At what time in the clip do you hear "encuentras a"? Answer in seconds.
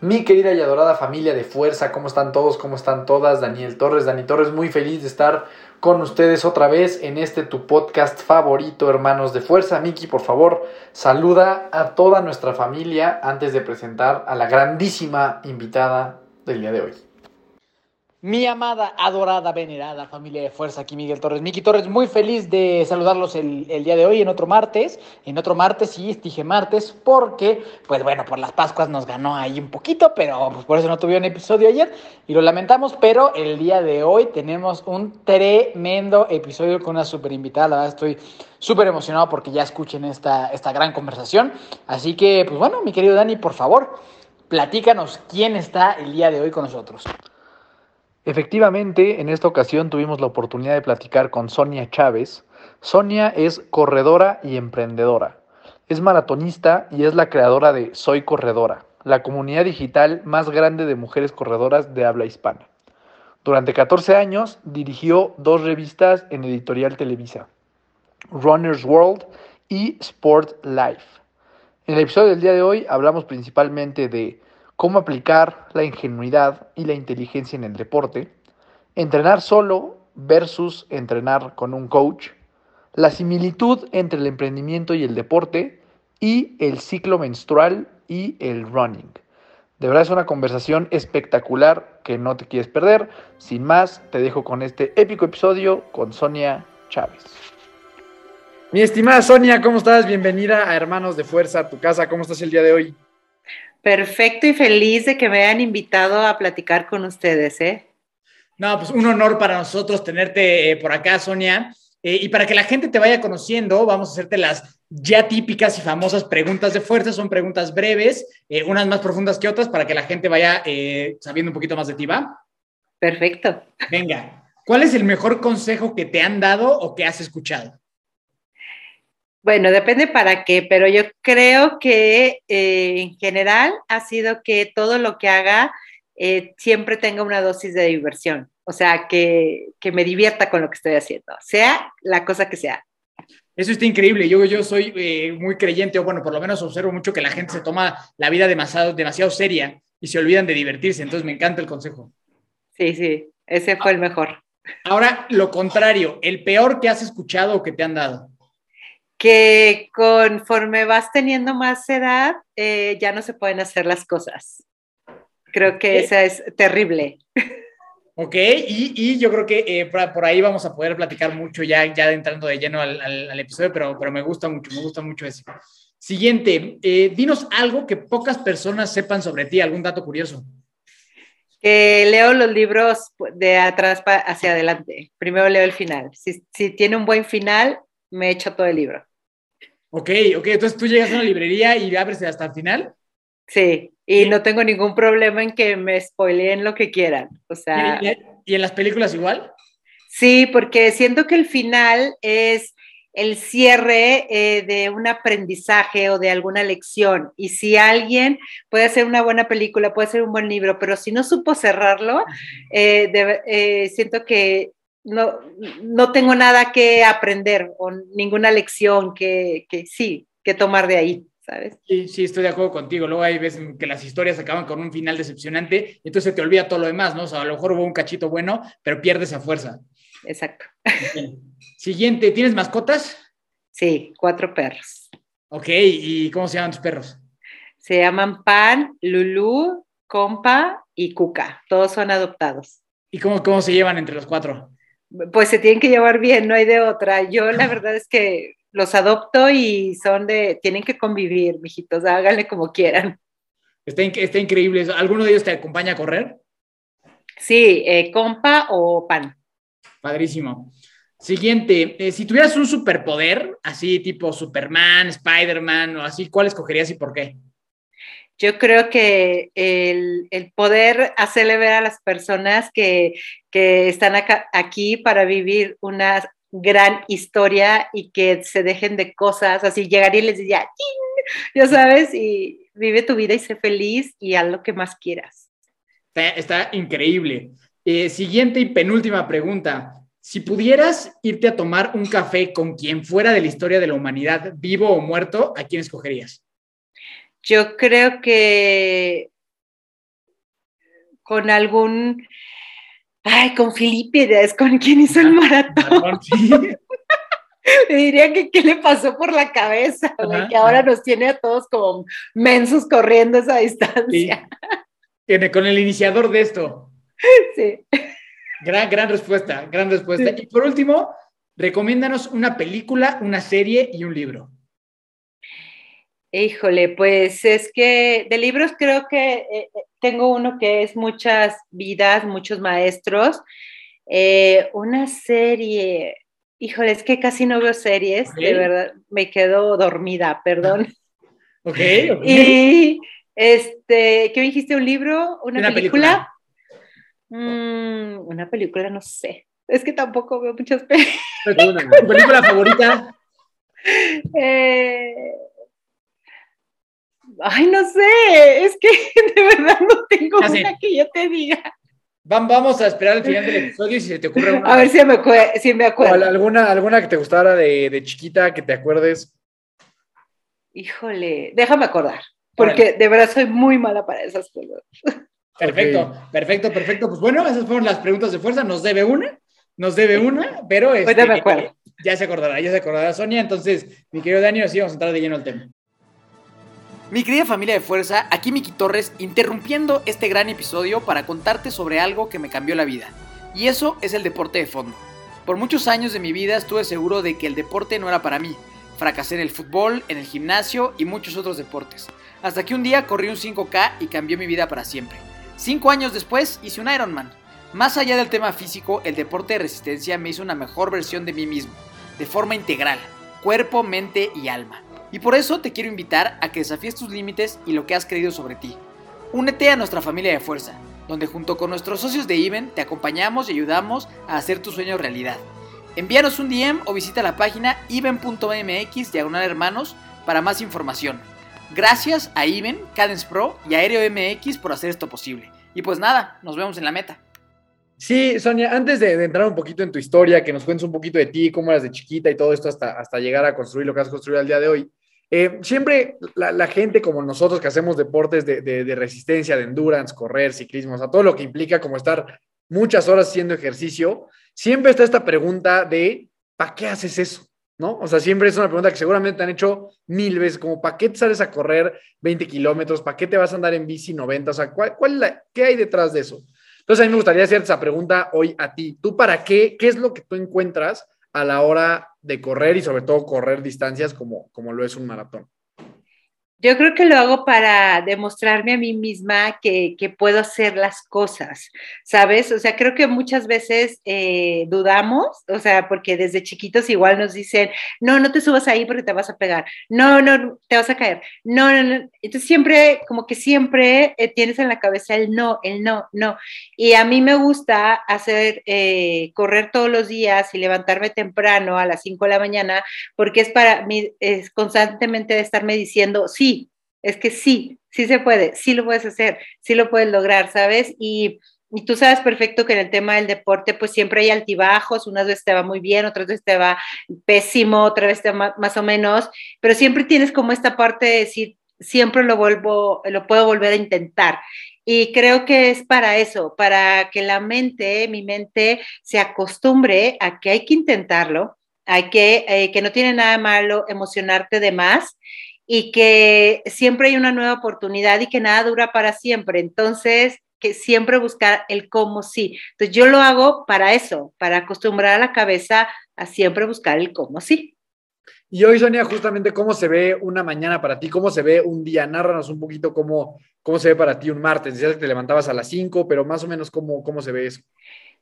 470.36-471.44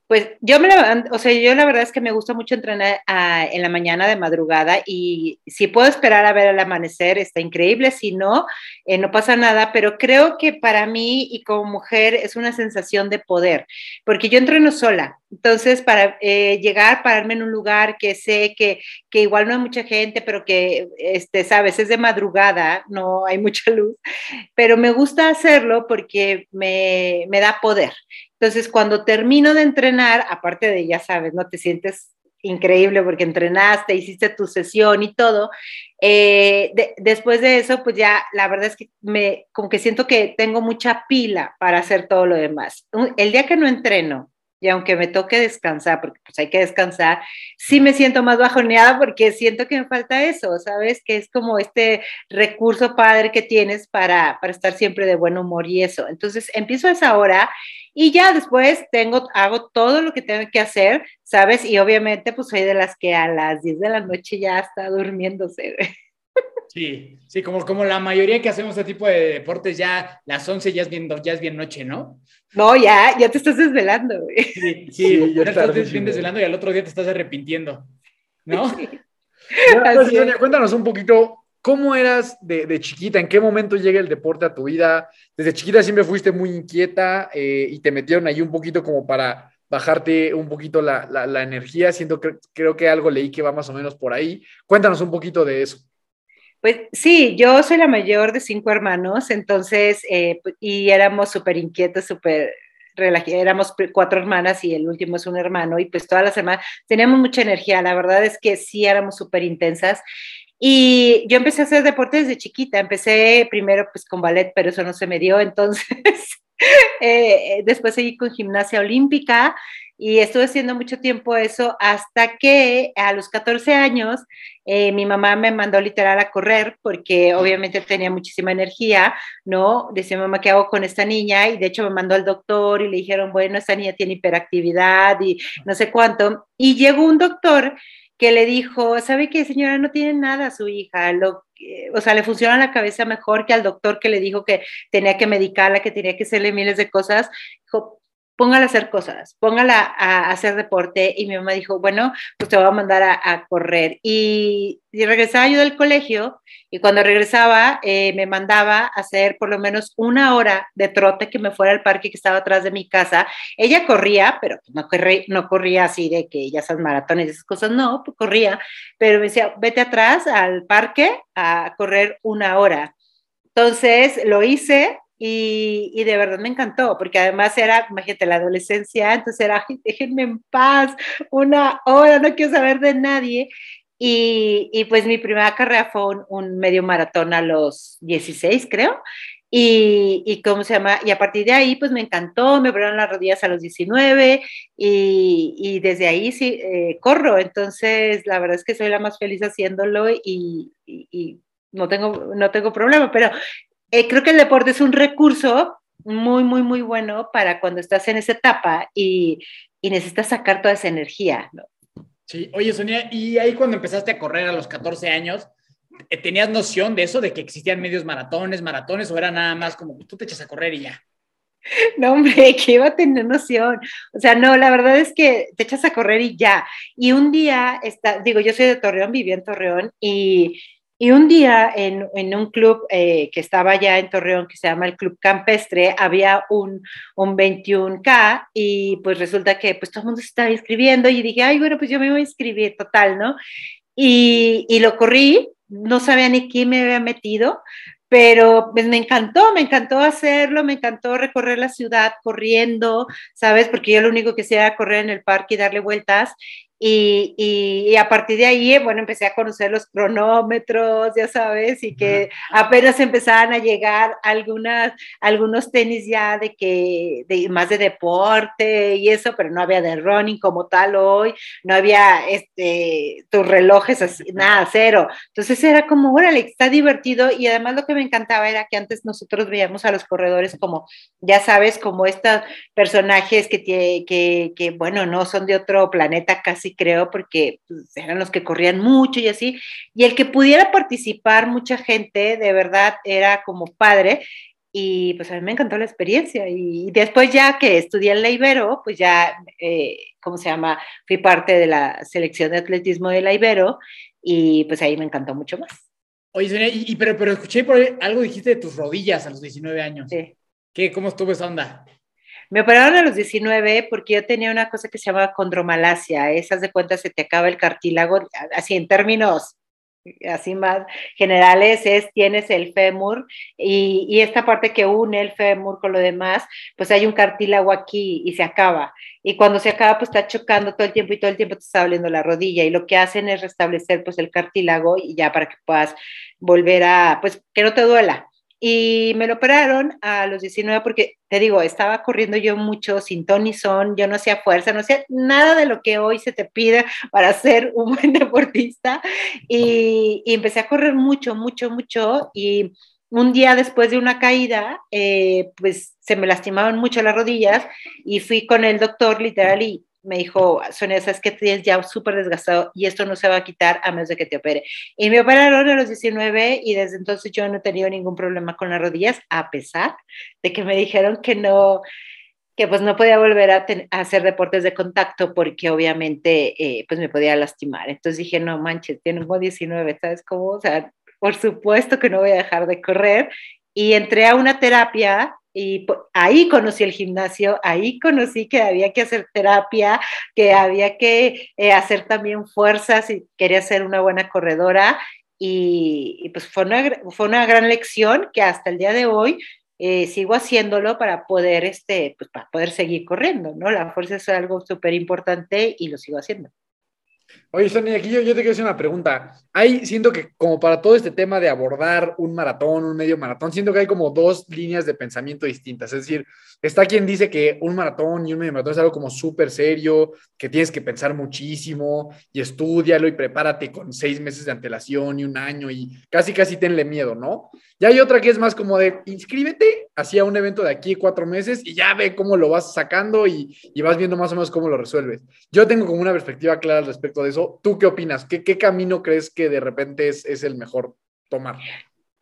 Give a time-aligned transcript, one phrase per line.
[0.06, 0.68] Pues yo me
[1.10, 4.06] o sea, yo la verdad es que me gusta mucho entrenar ah, en la mañana
[4.06, 8.46] de madrugada y si puedo esperar a ver el amanecer, está increíble, si no,
[8.84, 13.10] eh, no pasa nada, pero creo que para mí y como mujer es una sensación
[13.10, 13.66] de poder,
[14.04, 18.80] porque yo entreno sola, entonces para eh, llegar, pararme en un lugar que sé que,
[19.10, 23.38] que, igual no hay mucha gente, pero que, este, sabes, es de madrugada, no hay
[23.46, 23.96] mucha luz,
[24.54, 27.92] pero me gusta hacerlo porque me, me da poder.
[28.38, 31.48] Entonces, cuando termino de entrenar, aparte de, ya sabes, ¿no?
[31.48, 32.10] Te sientes
[32.42, 35.50] increíble porque entrenaste, hiciste tu sesión y todo.
[36.00, 40.34] Eh, después de eso, pues ya la verdad es que me, como que siento que
[40.36, 42.86] tengo mucha pila para hacer todo lo demás.
[43.16, 47.20] El día que no entreno, y aunque me toque descansar, porque pues hay que descansar,
[47.58, 51.02] sí me siento más bajoneada porque siento que me falta eso, ¿sabes?
[51.04, 55.66] Que es como este recurso padre que tienes para, para estar siempre de buen humor
[55.66, 56.08] y eso.
[56.08, 57.50] Entonces empiezo a esa hora
[57.98, 61.64] y ya después tengo, hago todo lo que tengo que hacer, ¿sabes?
[61.64, 64.90] Y obviamente pues soy de las que a las 10 de la noche ya está
[64.90, 65.76] durmiéndose.
[66.68, 70.74] Sí, sí, como, como la mayoría que hacemos este tipo de deportes, ya las 11
[70.74, 72.20] ya es bien, ya es bien noche, ¿no?
[72.52, 74.44] No, ya, ya te estás desvelando, güey.
[74.44, 77.82] Sí, sí, ya estás desvelando y al otro día te estás arrepintiendo,
[78.44, 78.70] ¿no?
[78.76, 83.18] Pues, cuéntanos un poquito, ¿cómo eras de, chiquita?
[83.18, 85.10] ¿En qué momento llega el deporte a tu vida?
[85.36, 89.50] Desde chiquita siempre fuiste muy inquieta eh, y te metieron ahí un poquito como para
[89.68, 91.90] bajarte un poquito la, la, energía.
[91.90, 94.44] Siento que creo que algo leí que va más o menos por ahí.
[94.64, 95.78] Cuéntanos un poquito de eso.
[96.60, 102.04] Pues sí, yo soy la mayor de cinco hermanos, entonces, eh, y éramos súper inquietos,
[102.04, 102.52] súper
[102.96, 107.18] éramos cuatro hermanas y el último es un hermano, y pues todas las semanas teníamos
[107.18, 110.02] mucha energía, la verdad es que sí éramos súper intensas.
[110.58, 114.82] Y yo empecé a hacer deporte desde chiquita, empecé primero pues con ballet, pero eso
[114.82, 115.86] no se me dio, entonces
[117.00, 119.54] eh, después seguí con gimnasia olímpica
[119.98, 124.20] y estuve haciendo mucho tiempo eso hasta que a los 14 años
[124.66, 129.88] eh, mi mamá me mandó literal a correr porque obviamente tenía muchísima energía, ¿no?
[129.94, 131.48] Decía mamá, ¿qué hago con esta niña?
[131.48, 135.18] Y de hecho me mandó al doctor y le dijeron, bueno, esta niña tiene hiperactividad
[135.20, 136.46] y no sé cuánto.
[136.58, 137.74] Y llegó un doctor
[138.18, 139.78] que le dijo, ¿sabe qué, señora?
[139.78, 141.44] No tiene nada su hija, lo,
[141.94, 145.18] o sea, le funciona la cabeza mejor que al doctor que le dijo que tenía
[145.18, 147.30] que medicarla, que tenía que hacerle miles de cosas.
[147.64, 148.00] Dijo,
[148.36, 151.14] póngala a hacer cosas, póngala a, hacer deporte.
[151.16, 153.98] Y mi mamá dijo, bueno, pues te voy a mandar a, correr.
[154.02, 156.40] Y, regresaba yo del colegio
[156.70, 161.28] y cuando regresaba eh, me mandaba a hacer por lo menos una hora de trote
[161.28, 163.26] que me fuera al parque que estaba atrás de mi casa.
[163.58, 167.44] Ella corría, pero no corría, no corría así de que ya esas maratones y esas
[167.44, 168.58] cosas, no, pues corría,
[168.96, 172.94] pero me decía, vete atrás al parque a correr una hora.
[173.56, 179.40] Entonces lo hice, y, de verdad me encantó, porque además era, imagínate, la adolescencia, entonces
[179.40, 180.94] era, déjenme en paz,
[181.30, 183.48] una hora, no quiero saber de nadie.
[183.98, 189.02] Y, y pues mi primera carrera fue un, medio maratón a los 16, creo.
[189.50, 192.96] Y, y, cómo se llama, y a partir de ahí, pues me encantó, me abrieron
[192.96, 194.42] las rodillas a los 19
[194.76, 197.38] y, y desde ahí sí eh, corro.
[197.38, 201.40] Entonces, la verdad es que soy la más feliz haciéndolo y, y
[201.72, 203.30] no tengo, no tengo problema, pero
[203.90, 208.06] eh, creo que el deporte es un recurso muy, muy, muy bueno para cuando estás
[208.08, 209.38] en esa etapa y,
[209.80, 211.50] y necesitas sacar toda esa energía.
[211.52, 211.64] ¿no?
[212.26, 215.48] Sí, oye Sonia, y ahí cuando empezaste a correr a los 14 años,
[216.10, 219.76] eh, ¿tenías noción de eso, de que existían medios maratones, maratones, o era nada más
[219.76, 221.02] como tú te echas a correr y ya?
[221.98, 223.80] No, hombre, que iba a tener noción.
[224.12, 226.64] O sea, no, la verdad es que te echas a correr y ya.
[226.94, 230.60] Y un día, está, digo, yo soy de Torreón, viví en Torreón y
[230.98, 234.68] y un día en, en un club eh, que estaba ya en Torreón, que se
[234.68, 236.82] llama el Club Campestre, había un,
[237.16, 241.42] un 21K y pues resulta que pues todo el mundo se estaba inscribiendo y dije,
[241.42, 243.36] ay, bueno, pues yo me voy a inscribir, total, ¿no?
[243.94, 247.60] Y, y lo corrí, no sabía ni quién me había metido,
[248.08, 253.68] pero pues me encantó, me encantó hacerlo, me encantó recorrer la ciudad corriendo, ¿sabes?
[253.68, 256.34] Porque yo lo único que hacía era correr en el parque y darle vueltas
[256.78, 261.96] y, y, a partir de ahí, bueno, empecé a conocer los cronómetros, ya sabes, y
[261.96, 264.92] que apenas empezaban a llegar algunas,
[265.22, 269.96] algunos tenis ya de que, de, más de deporte y eso, pero no había de
[269.96, 275.08] running como tal hoy, no había este, tus relojes así, nada, cero.
[275.28, 279.02] Entonces era como, órale, está divertido y además lo que me encantaba era que antes
[279.06, 280.86] nosotros veíamos a los corredores como,
[281.22, 282.42] ya sabes, como estos
[282.74, 288.18] personajes que, que, que bueno, no son de otro planeta casi creo, porque pues, eran
[288.18, 289.60] los que corrían mucho y así,
[289.94, 294.22] y el que pudiera participar mucha gente, de verdad, era como padre,
[294.78, 296.46] y pues a mí me encantó la experiencia.
[296.48, 300.78] Y después ya que estudié en la Ibero, pues ya, eh, ¿cómo se llama?
[301.06, 303.78] Fui parte de la selección de atletismo de la Ibero
[304.20, 305.70] y pues ahí me encantó mucho más.
[306.32, 309.40] Oye, Sonia, y, pero, pero escuché por ahí, algo dijiste de tus rodillas a los
[309.40, 310.08] 19 años.
[310.10, 310.36] Sí.
[310.74, 311.86] ¿Qué, ¿Cómo estuvo esa onda?
[312.50, 316.32] Me operaron a los 19 porque yo tenía una cosa que se llama condromalacia.
[316.32, 318.20] Esas de cuenta se te acaba el cartílago,
[318.54, 319.56] así en términos
[320.28, 320.86] así más
[321.16, 323.26] generales, es tienes el fémur
[323.56, 326.44] y, y, esta parte que une el fémur con lo demás,
[326.76, 328.94] pues hay un cartílago aquí y se acaba.
[329.22, 331.60] Y cuando se acaba, pues está chocando todo el tiempo y todo el tiempo te
[331.60, 335.32] está doliendo la rodilla y lo que hacen es restablecer pues el cartílago y ya
[335.32, 335.94] para que puedas
[336.38, 338.28] volver a, pues que no te duela.
[338.68, 343.24] Y me lo operaron a los 19 porque, te digo, estaba corriendo yo mucho sin
[343.24, 346.46] ton son, yo no hacía fuerza, no hacía nada de lo que hoy se te
[346.46, 349.00] pide para ser un buen deportista.
[349.46, 352.32] Y, empecé a correr mucho, mucho, mucho.
[352.34, 352.72] Y
[353.08, 357.64] un día después de una caída, eh, pues se me lastimaban mucho las rodillas
[358.04, 362.16] y fui con el doctor literal y me dijo, Sonia, sabes que tienes ya súper
[362.16, 364.64] desgastado y esto no se va a quitar a menos de que te opere.
[364.96, 368.56] Y me operaron a los 19 y desde entonces yo no he tenido ningún problema
[368.56, 369.96] con las rodillas, a pesar
[370.42, 371.82] de que me dijeron que no,
[372.56, 377.08] que pues no podía volver a, hacer deportes de contacto porque obviamente eh, pues me
[377.08, 377.90] podía lastimar.
[377.90, 380.46] Entonces dije, no manches, tengo 19, ¿sabes cómo?
[380.48, 383.30] O sea, por supuesto que no voy a dejar de correr.
[383.74, 389.00] Y entré a una terapia y ahí conocí el gimnasio, ahí conocí que había que
[389.00, 389.98] hacer terapia,
[390.34, 394.98] que había que eh, hacer también fuerzas y quería ser una buena corredora.
[395.38, 399.38] Y, pues fue una, fue una gran lección que hasta el día de hoy
[399.78, 403.70] eh, sigo haciéndolo para poder, este, pues para poder seguir corriendo, ¿no?
[403.70, 406.50] La fuerza es algo súper importante y lo sigo haciendo.
[407.52, 409.32] Oye, Sonia, aquí yo, yo, te quiero hacer una pregunta.
[409.52, 413.52] Hay, siento que como para todo este tema de abordar un maratón, un medio maratón,
[413.52, 415.92] siento que hay como dos líneas de pensamiento distintas.
[415.92, 416.26] Es decir,
[416.60, 420.12] está quien dice que un maratón y un medio maratón es algo como súper serio,
[420.36, 425.24] que tienes que pensar muchísimo y estudialo y prepárate con seis meses de antelación y
[425.24, 427.50] un año y casi, casi tenle miedo, ¿no?
[427.78, 431.26] Y hay otra que es más como de inscríbete hacia un evento de aquí cuatro
[431.26, 434.50] meses y ya ve cómo lo vas sacando y, y vas viendo más o menos
[434.50, 435.22] cómo lo resuelves.
[435.52, 437.35] Yo tengo como una perspectiva clara al respecto de eso.
[437.62, 438.24] ¿Tú qué opinas?
[438.24, 440.96] ¿Qué, camino crees que de repente es, el mejor
[441.28, 441.56] tomar?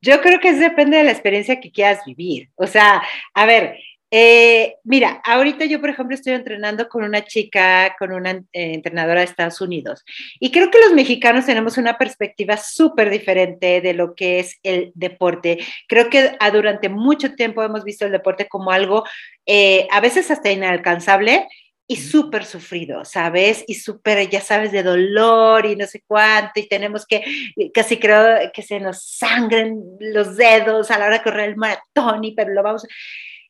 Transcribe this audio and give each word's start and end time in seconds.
Yo 0.01 0.21
creo 0.21 0.41
que 0.41 0.53
depende 0.53 0.99
de 0.99 1.05
la 1.05 1.13
experiencia 1.13 1.61
que 1.61 1.73
quieras 1.73 2.01
vivir. 2.05 2.51
O 2.57 2.67
sea, 2.67 3.03
a 3.33 3.47
ver, 3.47 3.77
eh, 4.11 4.77
mira, 4.85 5.21
ahorita 5.25 5.65
yo, 5.65 5.81
por 5.81 5.91
ejemplo, 5.91 6.15
estoy 6.15 6.35
entrenando 6.35 6.89
con 6.89 7.03
una 7.03 7.25
chica, 7.25 7.97
con 7.99 8.13
una 8.13 8.31
eh, 8.31 8.45
entrenadora 8.53 9.21
de 9.21 9.27
Estados 9.27 9.61
Unidos. 9.61 10.05
Y 10.39 10.53
creo 10.53 10.71
que 10.71 10.79
los 10.79 10.93
mexicanos 10.93 11.47
tenemos 11.47 11.79
una 11.79 11.99
perspectiva 11.99 12.57
súper 12.57 13.11
diferente 13.11 13.81
de 13.81 13.95
lo 13.95 14.15
que 14.15 14.41
es 14.41 14.59
el 14.63 14.93
deporte. 14.95 15.59
Creo 15.89 16.11
que 16.11 16.33
durante 16.53 16.89
mucho 16.89 17.35
tiempo 17.35 17.63
hemos 17.63 17.83
visto 17.83 18.05
el 18.05 18.13
deporte 18.13 18.47
como 18.47 18.71
algo 18.71 19.05
eh, 19.47 19.89
a 19.91 20.01
veces 20.01 20.31
hasta 20.31 20.53
inalcanzable 20.53 21.49
y 21.87 21.97
súper 21.97 22.45
sufrido, 22.45 23.05
¿sabes? 23.05 23.65
Y 23.67 23.75
súper, 23.75 24.29
ya 24.31 24.41
sabes, 24.41 24.73
de 24.73 24.83
dolor 24.83 25.67
y 25.67 25.77
no 25.77 25.87
sé 25.87 26.03
cuánto, 26.07 26.59
y 26.61 26.69
tenemos 26.69 27.05
que, 27.07 27.23
casi 27.75 27.99
creo 27.99 28.51
que 28.53 28.63
se 28.63 28.81
nos 28.81 29.03
sangren 29.05 29.83
los 30.01 30.37
dedos 30.37 30.91
a 30.91 30.99
la 30.99 31.07
hora 31.07 31.19
de 31.19 31.25
correr 31.25 31.51
el 31.51 31.57
maratón, 31.57 32.25
y 32.25 32.35
pero 32.35 32.53
lo 32.53 32.63
vamos. 32.63 32.87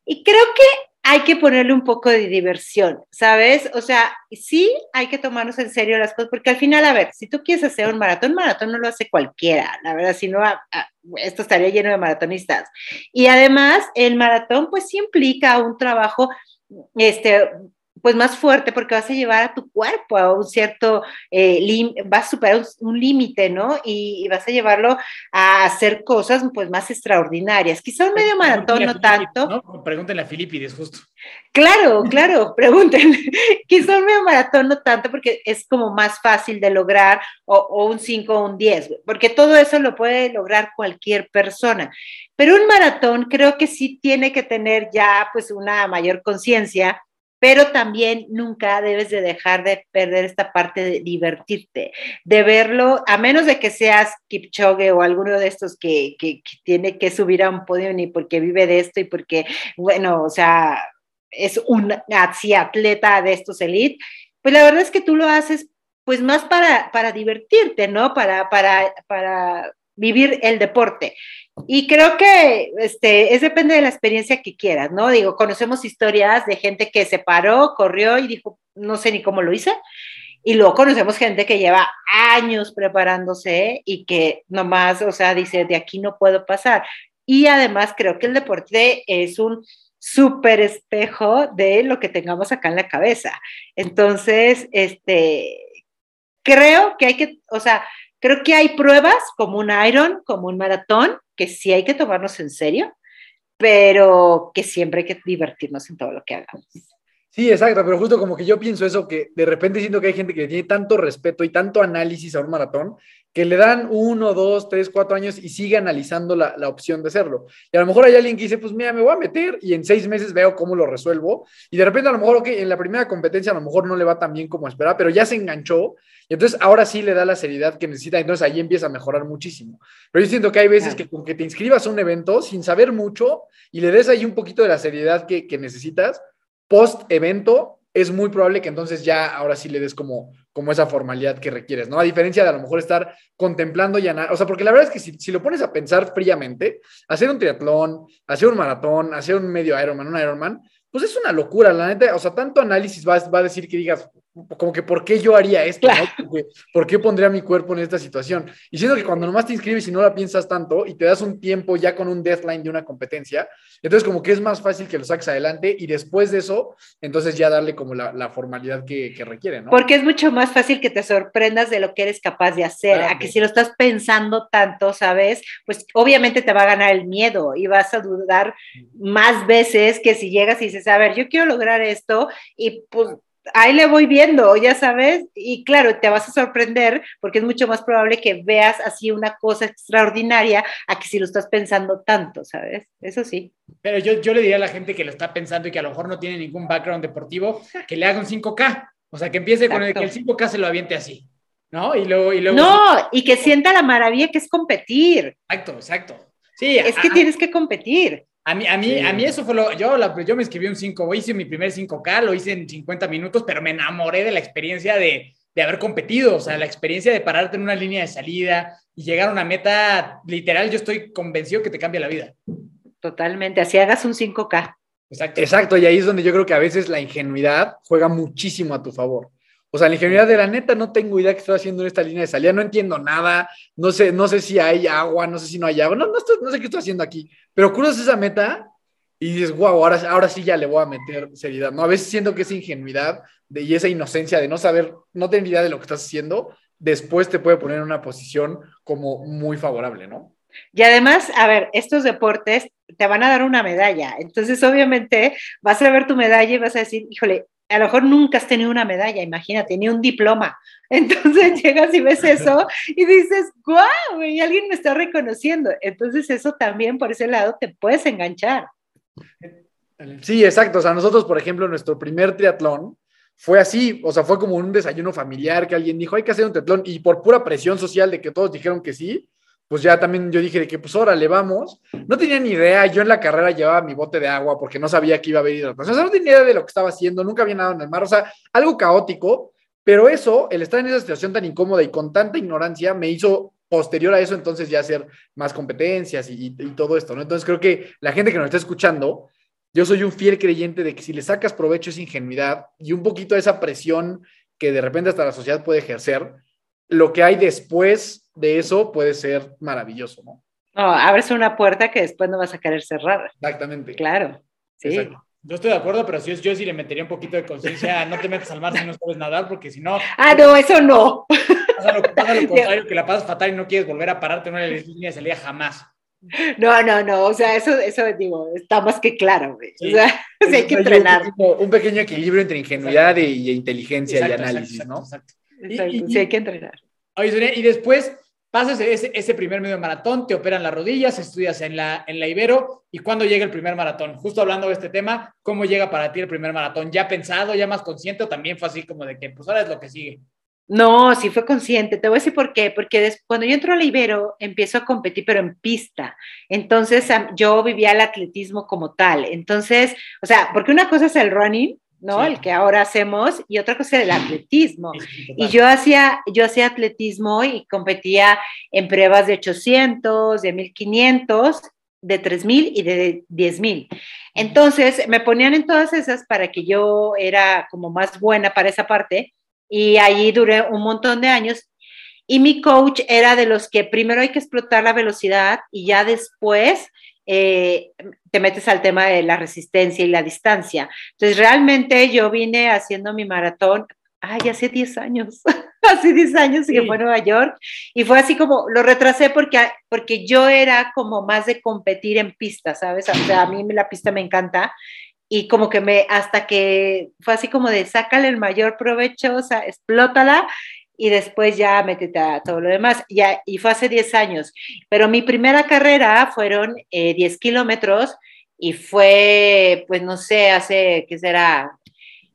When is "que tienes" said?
206.96-207.36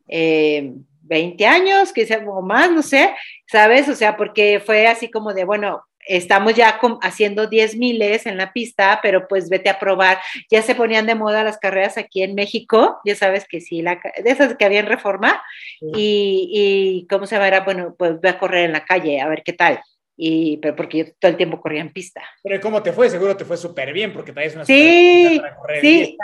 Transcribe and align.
20 0.08 1.43
eh, 1.43 1.48
años, 1.48 1.93
que 1.93 2.06
sea 2.06 2.19
o 2.28 2.41
más, 2.41 2.72
no 2.72 2.82
sé, 2.82 3.13
¿sabes? 3.48 3.88
O 3.88 3.95
sea, 3.95 4.17
porque 4.17 4.62
fue 4.63 4.88
así 4.88 5.10
como 5.10 5.34
de, 5.34 5.43
bueno, 5.45 5.84
estamos 6.10 6.56
ya 6.56 6.80
haciendo 7.02 7.48
10 7.48 7.78
miles 7.78 8.26
en 8.26 8.38
la 8.38 8.52
pista, 8.52 9.00
pero 9.02 9.28
pues 9.28 9.48
vete 9.50 9.69
a 9.69 9.80
probar. 9.80 10.17
Ya 10.50 10.62
se 10.62 10.76
ponían 10.76 11.06
de 11.06 11.15
moda 11.15 11.43
las 11.43 11.60
carreras 11.60 11.98
aquí 11.98 12.24
en 12.24 12.36
México, 12.36 13.00
ya 13.06 13.15
sabes 13.15 13.48
que 13.48 13.62
sí, 13.62 13.82
la, 13.82 14.02
de 14.22 14.30
esas 14.30 14.56
que 14.58 14.65
había 14.65 14.80
en 14.80 14.88
Reforma, 14.88 15.41
y, 15.80 16.50
y, 16.52 17.08
¿cómo 17.08 17.28
se 17.28 17.38
llama? 17.38 17.60
bueno, 17.62 17.95
pues 17.98 18.19
ve 18.19 18.30
a 18.30 18.39
correr 18.39 18.65
en 18.65 18.74
la 18.74 18.86
calle, 18.86 19.22
a 19.22 19.30
ver 19.30 19.43
qué 19.43 19.54
tal. 19.54 19.80
Y, 20.17 20.58
pero 20.58 20.76
porque 20.76 20.98
yo 20.98 21.06
todo 21.17 21.32
el 21.32 21.38
tiempo 21.38 21.62
corría 21.62 21.82
en 21.82 21.93
pista. 21.93 22.22
Pero 22.43 22.60
¿cómo 22.60 22.84
te 22.84 22.91
fue? 22.91 23.10
Seguro 23.10 23.38
te 23.38 23.45
fue 23.45 23.56
súper 23.56 23.93
bien 23.93 24.12
porque 24.12 24.34
traes 24.34 24.56
una 24.56 24.65
sí, 24.65 25.39
para 25.39 25.56
correr 25.56 25.82
sí, 25.82 26.17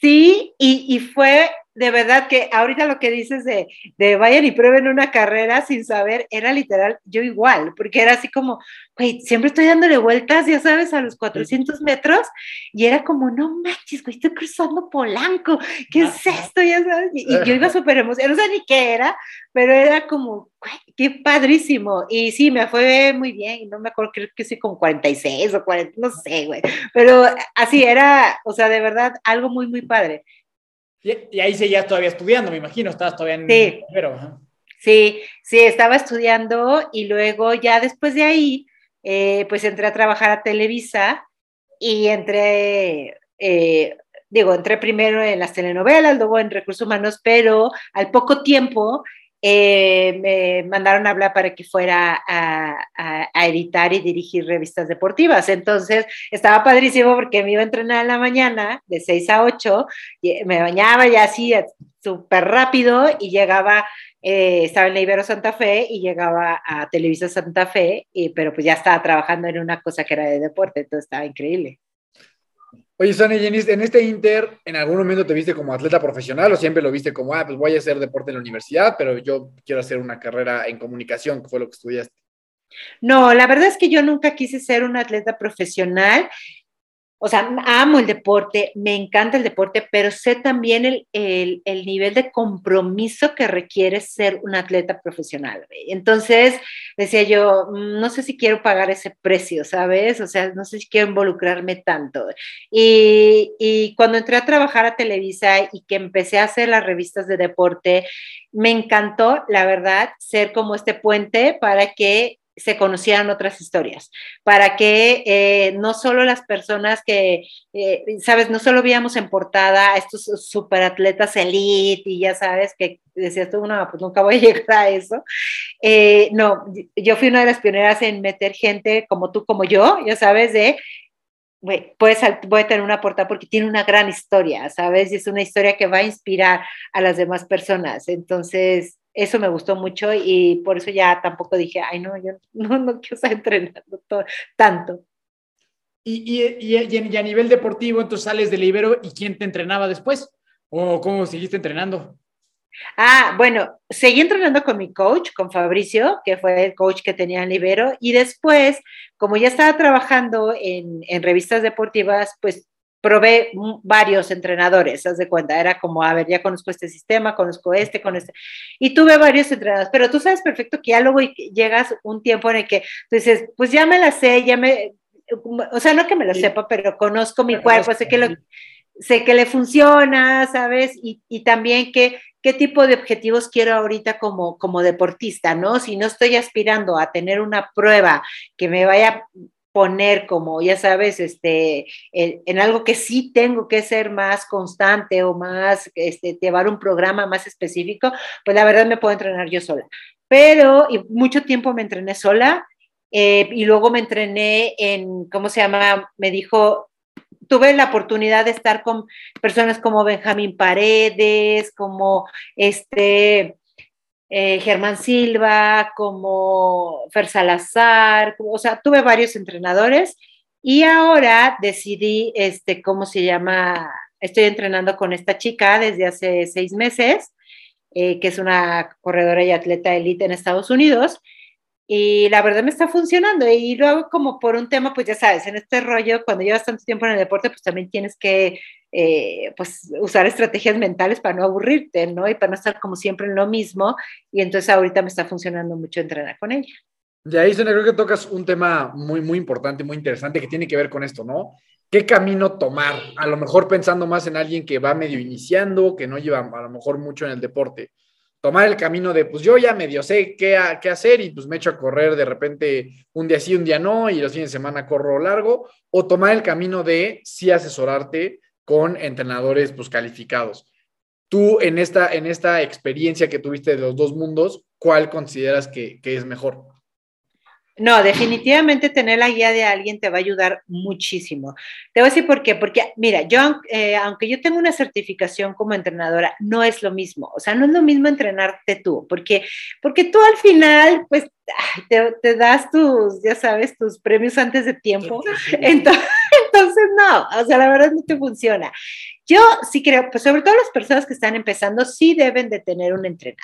sí, 0.00 0.54
y, 0.58 0.96
y 0.96 0.98
fue 0.98 1.48
de 1.74 1.90
verdad 1.90 2.28
que 2.28 2.50
ahorita 2.52 2.86
lo 2.86 2.98
que 2.98 3.10
dices 3.10 3.44
de, 3.44 3.66
de, 3.96 4.16
vayan 4.16 4.44
y 4.44 4.50
prueben 4.50 4.88
una 4.88 5.10
carrera 5.10 5.64
sin 5.64 5.84
saber, 5.84 6.26
era 6.30 6.52
literal 6.52 6.98
yo 7.04 7.22
igual, 7.22 7.72
porque 7.76 8.02
era 8.02 8.12
así 8.12 8.28
como, 8.28 8.58
güey, 8.96 9.20
siempre 9.22 9.48
estoy 9.48 9.66
dándole 9.66 9.96
vueltas, 9.96 10.46
ya 10.46 10.60
sabes, 10.60 10.92
a 10.92 11.00
los 11.00 11.16
400 11.16 11.80
metros, 11.80 12.26
y 12.72 12.84
era 12.84 13.04
como, 13.04 13.30
no 13.30 13.56
manches, 13.62 14.02
güey, 14.02 14.16
estoy 14.16 14.34
cruzando 14.34 14.90
Polanco, 14.90 15.58
¿qué 15.90 16.02
es 16.02 16.26
esto? 16.26 16.62
Ya 16.62 16.84
sabes, 16.84 17.10
y, 17.14 17.26
yo 17.44 17.54
iba 17.54 17.68
súper 17.70 17.98
emocionada, 17.98 18.36
no 18.36 18.42
sé 18.42 18.50
ni 18.50 18.64
qué 18.66 18.92
era, 18.92 19.16
pero 19.52 19.72
era 19.72 20.06
como, 20.06 20.50
güey, 20.60 20.74
qué 20.94 21.22
padrísimo, 21.24 22.04
y 22.10 22.32
sí, 22.32 22.50
me 22.50 22.66
fue 22.66 23.14
muy 23.14 23.32
bien, 23.32 23.70
no 23.70 23.78
me 23.78 23.88
acuerdo, 23.88 24.12
creo 24.12 24.28
que 24.36 24.44
sí, 24.44 24.58
como 24.58 24.78
46 24.78 25.54
o 25.54 25.64
40, 25.64 25.94
no 25.96 26.10
sé, 26.10 26.46
güey, 26.46 26.60
pero 26.92 27.24
así 27.54 27.82
era, 27.82 28.40
o 28.44 28.52
sea, 28.52 28.68
de 28.68 28.80
verdad, 28.80 29.14
algo 29.24 29.48
muy, 29.48 29.66
muy 29.66 29.82
padre. 29.82 30.24
Y, 31.02 31.40
ahí 31.40 31.54
seguías 31.54 31.86
todavía 31.86 32.08
estudiando, 32.08 32.50
me 32.50 32.58
imagino, 32.58 32.90
estabas 32.90 33.16
todavía 33.16 33.34
en 33.34 33.48
sí. 33.48 33.84
Sí, 34.78 35.22
sí, 35.42 35.60
estaba 35.60 35.96
estudiando 35.96 36.88
y 36.92 37.06
luego 37.06 37.54
ya 37.54 37.80
después 37.80 38.14
de 38.14 38.24
ahí, 38.24 38.66
eh, 39.02 39.46
pues 39.48 39.64
entré 39.64 39.86
a 39.86 39.92
trabajar 39.92 40.30
a 40.30 40.42
Televisa 40.42 41.28
y 41.78 42.08
entré, 42.08 43.16
eh, 43.38 43.96
digo, 44.28 44.54
entré 44.54 44.78
primero 44.78 45.22
en 45.22 45.38
las 45.38 45.52
telenovelas, 45.52 46.16
luego 46.16 46.38
en 46.38 46.50
recursos 46.50 46.86
humanos, 46.86 47.20
pero 47.22 47.70
al 47.92 48.10
poco 48.10 48.42
tiempo 48.42 49.04
eh, 49.42 50.18
me 50.20 50.62
mandaron 50.68 51.06
a 51.06 51.10
hablar 51.10 51.32
para 51.32 51.54
que 51.54 51.64
fuera 51.64 52.22
a, 52.26 52.78
editar 53.46 53.92
y 53.92 53.98
dirigir 53.98 54.46
revistas 54.46 54.86
deportivas. 54.86 55.48
Entonces 55.48 56.06
estaba 56.30 56.62
padrísimo 56.62 57.14
porque 57.16 57.42
me 57.42 57.52
iba 57.52 57.60
a 57.60 57.64
entrenar 57.64 58.02
en 58.02 58.08
la 58.08 58.18
mañana 58.18 58.82
de 58.86 59.00
6 59.00 59.28
a 59.30 59.42
8, 59.42 59.86
me 60.46 60.60
bañaba 60.60 61.08
ya 61.08 61.24
así 61.24 61.52
súper 62.02 62.44
rápido 62.44 63.06
y 63.18 63.30
llegaba, 63.30 63.86
eh, 64.22 64.64
estaba 64.64 64.88
en 64.88 64.94
la 64.94 65.00
Ibero 65.00 65.22
Santa 65.22 65.52
Fe 65.52 65.86
y 65.88 66.00
llegaba 66.00 66.60
a 66.64 66.88
Televisa 66.90 67.28
Santa 67.28 67.66
Fe, 67.66 68.06
y, 68.12 68.30
pero 68.30 68.52
pues 68.52 68.64
ya 68.64 68.74
estaba 68.74 69.02
trabajando 69.02 69.48
en 69.48 69.58
una 69.58 69.80
cosa 69.82 70.04
que 70.04 70.14
era 70.14 70.24
de 70.24 70.40
deporte, 70.40 70.80
entonces 70.80 71.04
estaba 71.04 71.24
increíble. 71.24 71.78
Oye, 72.98 73.14
Sonia, 73.14 73.38
en 73.44 73.80
este 73.82 74.02
Inter, 74.02 74.58
¿en 74.64 74.76
algún 74.76 74.98
momento 74.98 75.26
te 75.26 75.34
viste 75.34 75.54
como 75.54 75.72
atleta 75.74 76.00
profesional 76.00 76.52
o 76.52 76.56
siempre 76.56 76.82
lo 76.82 76.90
viste 76.90 77.12
como, 77.12 77.34
ah, 77.34 77.44
pues 77.44 77.58
voy 77.58 77.74
a 77.74 77.78
hacer 77.78 77.98
deporte 77.98 78.30
en 78.30 78.36
la 78.36 78.40
universidad, 78.40 78.94
pero 78.96 79.18
yo 79.18 79.50
quiero 79.64 79.80
hacer 79.80 79.98
una 79.98 80.20
carrera 80.20 80.66
en 80.66 80.78
comunicación, 80.78 81.42
que 81.42 81.48
fue 81.48 81.58
lo 81.58 81.66
que 81.66 81.74
estudiaste? 81.74 82.14
No, 83.00 83.34
la 83.34 83.46
verdad 83.46 83.66
es 83.66 83.76
que 83.76 83.90
yo 83.90 84.02
nunca 84.02 84.34
quise 84.34 84.60
ser 84.60 84.84
un 84.84 84.96
atleta 84.96 85.36
profesional 85.36 86.28
o 87.24 87.28
sea, 87.28 87.48
amo 87.66 88.00
el 88.00 88.06
deporte, 88.06 88.72
me 88.74 88.96
encanta 88.96 89.36
el 89.36 89.44
deporte, 89.44 89.86
pero 89.92 90.10
sé 90.10 90.34
también 90.34 90.84
el, 90.84 91.06
el, 91.12 91.62
el, 91.64 91.86
nivel 91.86 92.14
de 92.14 92.32
compromiso 92.32 93.36
que 93.36 93.46
requiere 93.46 94.00
ser 94.00 94.40
un 94.42 94.56
atleta 94.56 95.00
profesional. 95.00 95.64
Entonces, 95.86 96.56
decía 96.96 97.22
yo, 97.22 97.68
mm, 97.70 98.00
no 98.00 98.10
sé 98.10 98.24
si 98.24 98.36
quiero 98.36 98.60
pagar 98.60 98.90
ese 98.90 99.14
precio, 99.22 99.64
¿sabes? 99.64 100.20
O 100.20 100.26
sea, 100.26 100.52
no 100.52 100.64
sé 100.64 100.80
si 100.80 100.88
quiero 100.88 101.10
involucrarme 101.10 101.76
tanto. 101.76 102.26
Y, 102.72 103.52
y 103.56 103.94
cuando 103.94 104.18
entré 104.18 104.34
a 104.34 104.44
trabajar 104.44 104.84
a 104.84 104.96
Televisa 104.96 105.68
y 105.72 105.82
que 105.86 105.94
empecé 105.94 106.40
a 106.40 106.44
hacer 106.44 106.70
las 106.70 106.84
revistas 106.84 107.28
de 107.28 107.36
deporte, 107.36 108.04
me 108.50 108.72
encantó, 108.72 109.44
la 109.46 109.64
verdad, 109.64 110.10
ser 110.18 110.52
como 110.52 110.74
este 110.74 110.94
puente 110.94 111.56
para 111.60 111.94
que 111.94 112.40
se 112.56 112.76
conocieran 112.76 113.30
otras 113.30 113.60
historias, 113.60 114.10
para 114.42 114.76
que 114.76 115.22
eh, 115.26 115.72
no 115.78 115.94
solo 115.94 116.24
las 116.24 116.42
personas 116.42 117.02
que, 117.04 117.48
eh, 117.72 118.04
sabes, 118.20 118.50
no 118.50 118.58
solo 118.58 118.82
veíamos 118.82 119.16
en 119.16 119.30
portada 119.30 119.94
a 119.94 119.96
estos 119.96 120.24
superatletas 120.46 121.36
elite 121.36 122.02
y 122.04 122.20
ya 122.20 122.34
sabes 122.34 122.74
que 122.78 123.00
decías 123.14 123.50
tú, 123.50 123.66
no, 123.66 123.88
pues 123.90 124.02
nunca 124.02 124.22
voy 124.22 124.36
a 124.36 124.38
llegar 124.40 124.64
a 124.68 124.88
eso. 124.90 125.24
Eh, 125.80 126.28
no, 126.32 126.64
yo 126.96 127.16
fui 127.16 127.28
una 127.28 127.40
de 127.40 127.46
las 127.46 127.60
pioneras 127.60 128.02
en 128.02 128.20
meter 128.20 128.52
gente 128.52 129.06
como 129.08 129.30
tú, 129.32 129.44
como 129.44 129.64
yo, 129.64 129.98
ya 130.04 130.16
sabes, 130.16 130.52
de 130.52 130.76
puedes, 131.96 132.18
voy 132.48 132.62
a 132.62 132.66
tener 132.66 132.82
una 132.82 133.00
portada 133.00 133.28
porque 133.28 133.46
tiene 133.46 133.68
una 133.68 133.84
gran 133.84 134.08
historia, 134.08 134.68
¿sabes? 134.68 135.12
Y 135.12 135.16
es 135.16 135.26
una 135.26 135.42
historia 135.42 135.76
que 135.76 135.86
va 135.86 135.98
a 135.98 136.02
inspirar 136.02 136.60
a 136.92 137.00
las 137.00 137.16
demás 137.16 137.44
personas. 137.44 138.08
Entonces, 138.08 138.98
eso 139.14 139.38
me 139.38 139.48
gustó 139.48 139.76
mucho 139.76 140.12
y 140.12 140.62
por 140.64 140.78
eso 140.78 140.90
ya 140.90 141.20
tampoco 141.22 141.56
dije, 141.56 141.80
ay, 141.80 142.00
no, 142.00 142.16
yo 142.16 142.32
no, 142.52 142.78
no 142.78 143.00
quiero 143.00 143.16
estar 143.16 143.32
entrenando 143.32 144.02
tanto. 144.56 145.04
Y, 146.04 146.58
y, 146.58 146.76
y, 146.76 147.16
a 147.16 147.22
nivel 147.22 147.48
deportivo, 147.48 148.00
entonces 148.00 148.24
sales 148.24 148.50
del 148.50 148.64
Ibero 148.64 148.98
y 149.02 149.10
quién 149.12 149.38
te 149.38 149.44
entrenaba 149.44 149.86
después? 149.86 150.28
¿O 150.68 151.00
cómo 151.00 151.26
seguiste 151.26 151.56
entrenando? 151.56 152.18
Ah, 152.96 153.34
bueno, 153.36 153.78
seguí 153.88 154.20
entrenando 154.20 154.64
con 154.64 154.78
mi 154.78 154.92
coach, 154.92 155.30
con 155.34 155.52
Fabricio, 155.52 156.20
que 156.24 156.38
fue 156.38 156.64
el 156.64 156.74
coach 156.74 157.02
que 157.02 157.12
tenía 157.12 157.42
en 157.42 157.50
Libero, 157.50 157.92
y 158.00 158.12
después, 158.12 158.80
como 159.16 159.36
ya 159.36 159.48
estaba 159.48 159.76
trabajando 159.76 160.54
en, 160.58 161.00
en 161.06 161.22
revistas 161.22 161.62
deportivas, 161.62 162.36
pues 162.40 162.66
probé 163.02 163.50
varios 163.82 164.30
entrenadores, 164.30 165.04
haz 165.04 165.18
de 165.18 165.28
cuenta, 165.28 165.58
era 165.60 165.78
como, 165.78 166.02
a 166.02 166.14
ver, 166.14 166.26
ya 166.28 166.40
conozco 166.40 166.70
este 166.70 166.88
sistema, 166.88 167.34
conozco 167.34 167.74
este, 167.74 168.00
con 168.00 168.16
este, 168.16 168.32
y 168.78 168.94
tuve 168.94 169.18
varios 169.18 169.50
entrenadores, 169.50 169.90
pero 169.92 170.08
tú 170.08 170.20
sabes 170.20 170.40
perfecto 170.40 170.80
que 170.80 170.92
ya 170.92 171.00
luego 171.00 171.18
llegas 171.52 171.94
un 172.04 172.22
tiempo 172.22 172.48
en 172.50 172.58
el 172.58 172.68
que 172.68 172.80
tú 173.10 173.16
dices, 173.16 173.44
pues 173.56 173.72
ya 173.72 173.84
me 173.84 173.98
la 173.98 174.12
sé, 174.12 174.44
ya 174.44 174.56
me, 174.56 174.94
o 175.72 175.80
sea, 175.80 175.92
no 175.94 176.06
que 176.06 176.16
me 176.16 176.24
lo 176.24 176.32
sepa, 176.32 176.68
pero 176.68 176.96
conozco 176.96 177.44
mi 177.44 177.60
cuerpo, 177.60 177.92
sé 177.92 178.06
que 178.06 178.18
lo, 178.18 178.28
sé 179.00 179.24
que 179.24 179.34
le 179.34 179.46
funciona, 179.46 180.46
¿sabes? 180.46 180.92
Y, 181.02 181.20
y 181.28 181.42
también 181.42 181.90
que, 181.90 182.20
qué 182.40 182.52
tipo 182.52 182.86
de 182.86 182.94
objetivos 182.94 183.48
quiero 183.48 183.74
ahorita 183.74 184.18
como, 184.18 184.58
como 184.58 184.82
deportista, 184.82 185.54
¿no? 185.54 185.80
Si 185.80 185.96
no 185.96 186.06
estoy 186.06 186.36
aspirando 186.36 186.98
a 186.98 187.10
tener 187.12 187.40
una 187.40 187.70
prueba 187.74 188.22
que 188.56 188.68
me 188.68 188.84
vaya 188.84 189.24
poner 189.72 190.26
como, 190.26 190.60
ya 190.60 190.76
sabes, 190.76 191.18
este, 191.18 191.86
en, 192.12 192.58
algo 192.58 192.84
que 192.84 192.94
sí 192.94 193.32
tengo 193.32 193.68
que 193.68 193.82
ser 193.82 194.10
más 194.10 194.46
constante 194.46 195.22
o 195.24 195.34
más, 195.34 195.90
este, 195.94 196.38
llevar 196.40 196.68
un 196.68 196.78
programa 196.78 197.26
más 197.26 197.46
específico, 197.46 198.12
pues 198.44 198.54
la 198.54 198.64
verdad 198.64 198.86
me 198.86 198.98
puedo 198.98 199.12
entrenar 199.12 199.48
yo 199.48 199.60
sola. 199.60 199.86
Pero 200.28 200.86
y 200.90 200.98
mucho 201.08 201.42
tiempo 201.42 201.72
me 201.72 201.82
entrené 201.82 202.14
sola 202.14 202.66
eh, 203.10 203.48
y 203.52 203.64
luego 203.64 203.90
me 203.90 203.98
entrené 203.98 204.74
en, 204.78 205.28
¿cómo 205.30 205.48
se 205.48 205.60
llama? 205.60 206.10
Me 206.16 206.30
dijo, 206.30 206.90
tuve 207.48 207.72
la 207.74 207.84
oportunidad 207.84 208.44
de 208.44 208.50
estar 208.50 208.82
con 208.82 209.06
personas 209.40 209.78
como 209.78 210.04
Benjamín 210.04 210.56
Paredes, 210.56 211.72
como 211.74 212.26
este, 212.56 213.56
eh, 214.34 214.60
Germán 214.60 214.96
Silva, 214.96 215.92
como 215.94 217.04
Fer 217.10 217.26
Salazar, 217.26 218.34
o 218.38 218.56
sea, 218.56 218.80
tuve 218.82 219.02
varios 219.02 219.36
entrenadores 219.36 220.16
y 220.62 220.84
ahora 220.84 221.58
decidí, 221.60 222.32
este, 222.34 222.80
¿cómo 222.80 223.04
se 223.04 223.24
llama? 223.24 223.92
Estoy 224.20 224.44
entrenando 224.44 224.96
con 224.96 225.12
esta 225.12 225.36
chica 225.36 225.78
desde 225.78 226.06
hace 226.06 226.46
seis 226.46 226.72
meses, 226.72 227.34
eh, 227.94 228.20
que 228.20 228.28
es 228.28 228.38
una 228.38 228.96
corredora 229.02 229.44
y 229.44 229.50
atleta 229.50 229.94
élite 229.94 230.24
en 230.24 230.32
Estados 230.32 230.70
Unidos, 230.70 231.20
y 231.86 232.30
la 232.30 232.40
verdad 232.40 232.62
me 232.62 232.70
está 232.70 232.88
funcionando. 232.88 233.46
Y 233.46 233.74
luego, 233.76 234.08
como 234.08 234.38
por 234.38 234.56
un 234.56 234.70
tema, 234.70 234.94
pues 234.94 235.06
ya 235.08 235.14
sabes, 235.14 235.46
en 235.46 235.56
este 235.56 235.82
rollo, 235.82 236.24
cuando 236.24 236.42
llevas 236.42 236.64
tanto 236.64 236.84
tiempo 236.86 237.04
en 237.04 237.12
el 237.12 237.18
deporte, 237.18 237.50
pues 237.50 237.60
también 237.60 237.90
tienes 237.90 238.16
que 238.16 238.60
eh, 238.92 239.52
pues 239.56 239.92
usar 240.00 240.26
estrategias 240.26 240.76
mentales 240.76 241.18
para 241.18 241.36
no 241.36 241.44
aburrirte, 241.44 242.06
¿no? 242.06 242.28
Y 242.28 242.34
para 242.34 242.50
no 242.50 242.54
estar 242.54 242.78
como 242.78 242.94
siempre 242.94 243.26
en 243.26 243.34
lo 243.34 243.46
mismo. 243.46 243.96
Y 244.30 244.42
entonces 244.42 244.70
ahorita 244.70 245.02
me 245.02 245.08
está 245.08 245.24
funcionando 245.24 245.76
mucho 245.76 246.00
entrenar 246.00 246.38
con 246.38 246.52
ella. 246.52 246.74
Ahí, 247.38 247.54
Sonia, 247.54 247.72
creo 247.72 247.84
que 247.84 247.92
tocas 247.92 248.26
un 248.26 248.44
tema 248.44 248.92
muy, 248.94 249.20
muy 249.20 249.38
importante, 249.38 249.82
muy 249.82 249.96
interesante 249.96 250.40
que 250.40 250.48
tiene 250.48 250.66
que 250.66 250.76
ver 250.76 250.90
con 250.90 251.02
esto, 251.02 251.24
¿no? 251.24 251.56
qué 251.92 252.06
camino 252.06 252.52
tomar, 252.52 252.94
a 253.18 253.26
lo 253.26 253.36
mejor 253.36 253.68
pensando 253.68 254.06
más 254.06 254.26
en 254.26 254.38
alguien 254.38 254.64
que 254.64 254.78
va 254.78 254.94
medio 254.94 255.18
iniciando, 255.18 255.94
que 255.94 256.06
no 256.06 256.16
lleva 256.16 256.38
a 256.38 256.62
lo 256.62 256.70
mejor 256.70 256.96
mucho 256.96 257.26
en 257.26 257.32
el 257.32 257.40
deporte. 257.40 257.90
Tomar 258.40 258.66
el 258.66 258.78
camino 258.78 259.12
de, 259.12 259.26
pues 259.26 259.42
yo 259.42 259.58
ya 259.58 259.74
medio 259.74 260.02
sé 260.02 260.34
qué, 260.34 260.58
qué 260.80 260.88
hacer 260.88 261.20
y 261.20 261.30
pues 261.30 261.46
me 261.46 261.56
echo 261.56 261.68
a 261.68 261.76
correr 261.76 262.16
de 262.16 262.24
repente 262.24 262.88
un 263.12 263.28
día 263.28 263.38
sí, 263.38 263.54
un 263.54 263.64
día 263.64 263.78
no, 263.78 264.08
y 264.08 264.22
los 264.22 264.32
fines 264.32 264.50
de 264.50 264.58
semana 264.58 264.86
corro 264.86 265.18
largo, 265.18 265.68
o 265.90 266.06
tomar 266.06 266.32
el 266.32 266.42
camino 266.42 266.82
de 266.82 267.20
sí 267.24 267.50
asesorarte 267.50 268.40
con 268.72 268.96
entrenadores 268.96 269.70
pues 269.70 269.90
calificados. 269.90 270.64
Tú 271.28 271.60
en 271.60 271.76
esta, 271.76 272.10
en 272.10 272.24
esta 272.24 272.62
experiencia 272.62 273.28
que 273.28 273.38
tuviste 273.38 273.72
de 273.72 273.82
los 273.82 273.94
dos 273.94 274.16
mundos, 274.16 274.64
¿cuál 274.78 275.10
consideras 275.10 275.68
que, 275.68 276.00
que 276.00 276.16
es 276.16 276.24
mejor? 276.24 276.64
No, 277.76 278.02
definitivamente 278.02 278.88
tener 278.88 279.18
la 279.18 279.28
guía 279.28 279.50
de 279.50 279.64
alguien 279.64 280.00
te 280.00 280.08
va 280.08 280.16
a 280.16 280.20
ayudar 280.20 280.62
muchísimo. 280.68 281.54
Te 281.92 282.00
voy 282.00 282.06
a 282.06 282.10
decir 282.10 282.26
por 282.26 282.42
qué. 282.42 282.54
Porque, 282.54 282.92
mira, 282.96 283.22
yo, 283.22 283.60
eh, 283.68 283.96
aunque 283.96 284.26
yo 284.26 284.40
tengo 284.40 284.56
una 284.56 284.72
certificación 284.72 285.52
como 285.52 285.74
entrenadora, 285.74 286.34
no 286.40 286.62
es 286.62 286.82
lo 286.82 286.92
mismo. 286.92 287.30
O 287.34 287.40
sea, 287.40 287.54
no 287.54 287.66
es 287.66 287.72
lo 287.72 287.82
mismo 287.82 288.08
entrenarte 288.08 288.76
tú, 288.76 289.06
porque, 289.06 289.44
porque 289.82 290.04
tú 290.04 290.18
al 290.18 290.36
final, 290.38 291.06
pues, 291.10 291.24
te, 291.88 292.14
te 292.22 292.36
das 292.36 292.70
tus, 292.70 293.22
ya 293.22 293.34
sabes, 293.34 293.76
tus 293.76 293.98
premios 293.98 294.38
antes 294.38 294.64
de 294.64 294.74
tiempo. 294.74 295.22
Entonces, 295.52 296.02
entonces, 296.52 296.84
no, 296.96 297.40
o 297.40 297.44
sea, 297.46 297.58
la 297.58 297.68
verdad 297.70 297.92
no 297.92 298.02
te 298.06 298.16
funciona. 298.16 298.72
Yo 299.26 299.40
sí 299.70 299.82
creo, 299.82 300.10
pues 300.10 300.24
sobre 300.24 300.42
todo 300.42 300.54
las 300.56 300.70
personas 300.74 301.06
que 301.06 301.14
están 301.14 301.36
empezando, 301.36 301.84
sí 301.84 302.14
deben 302.14 302.50
de 302.50 302.58
tener 302.58 302.92
un 302.92 303.06
entrenador. 303.06 303.42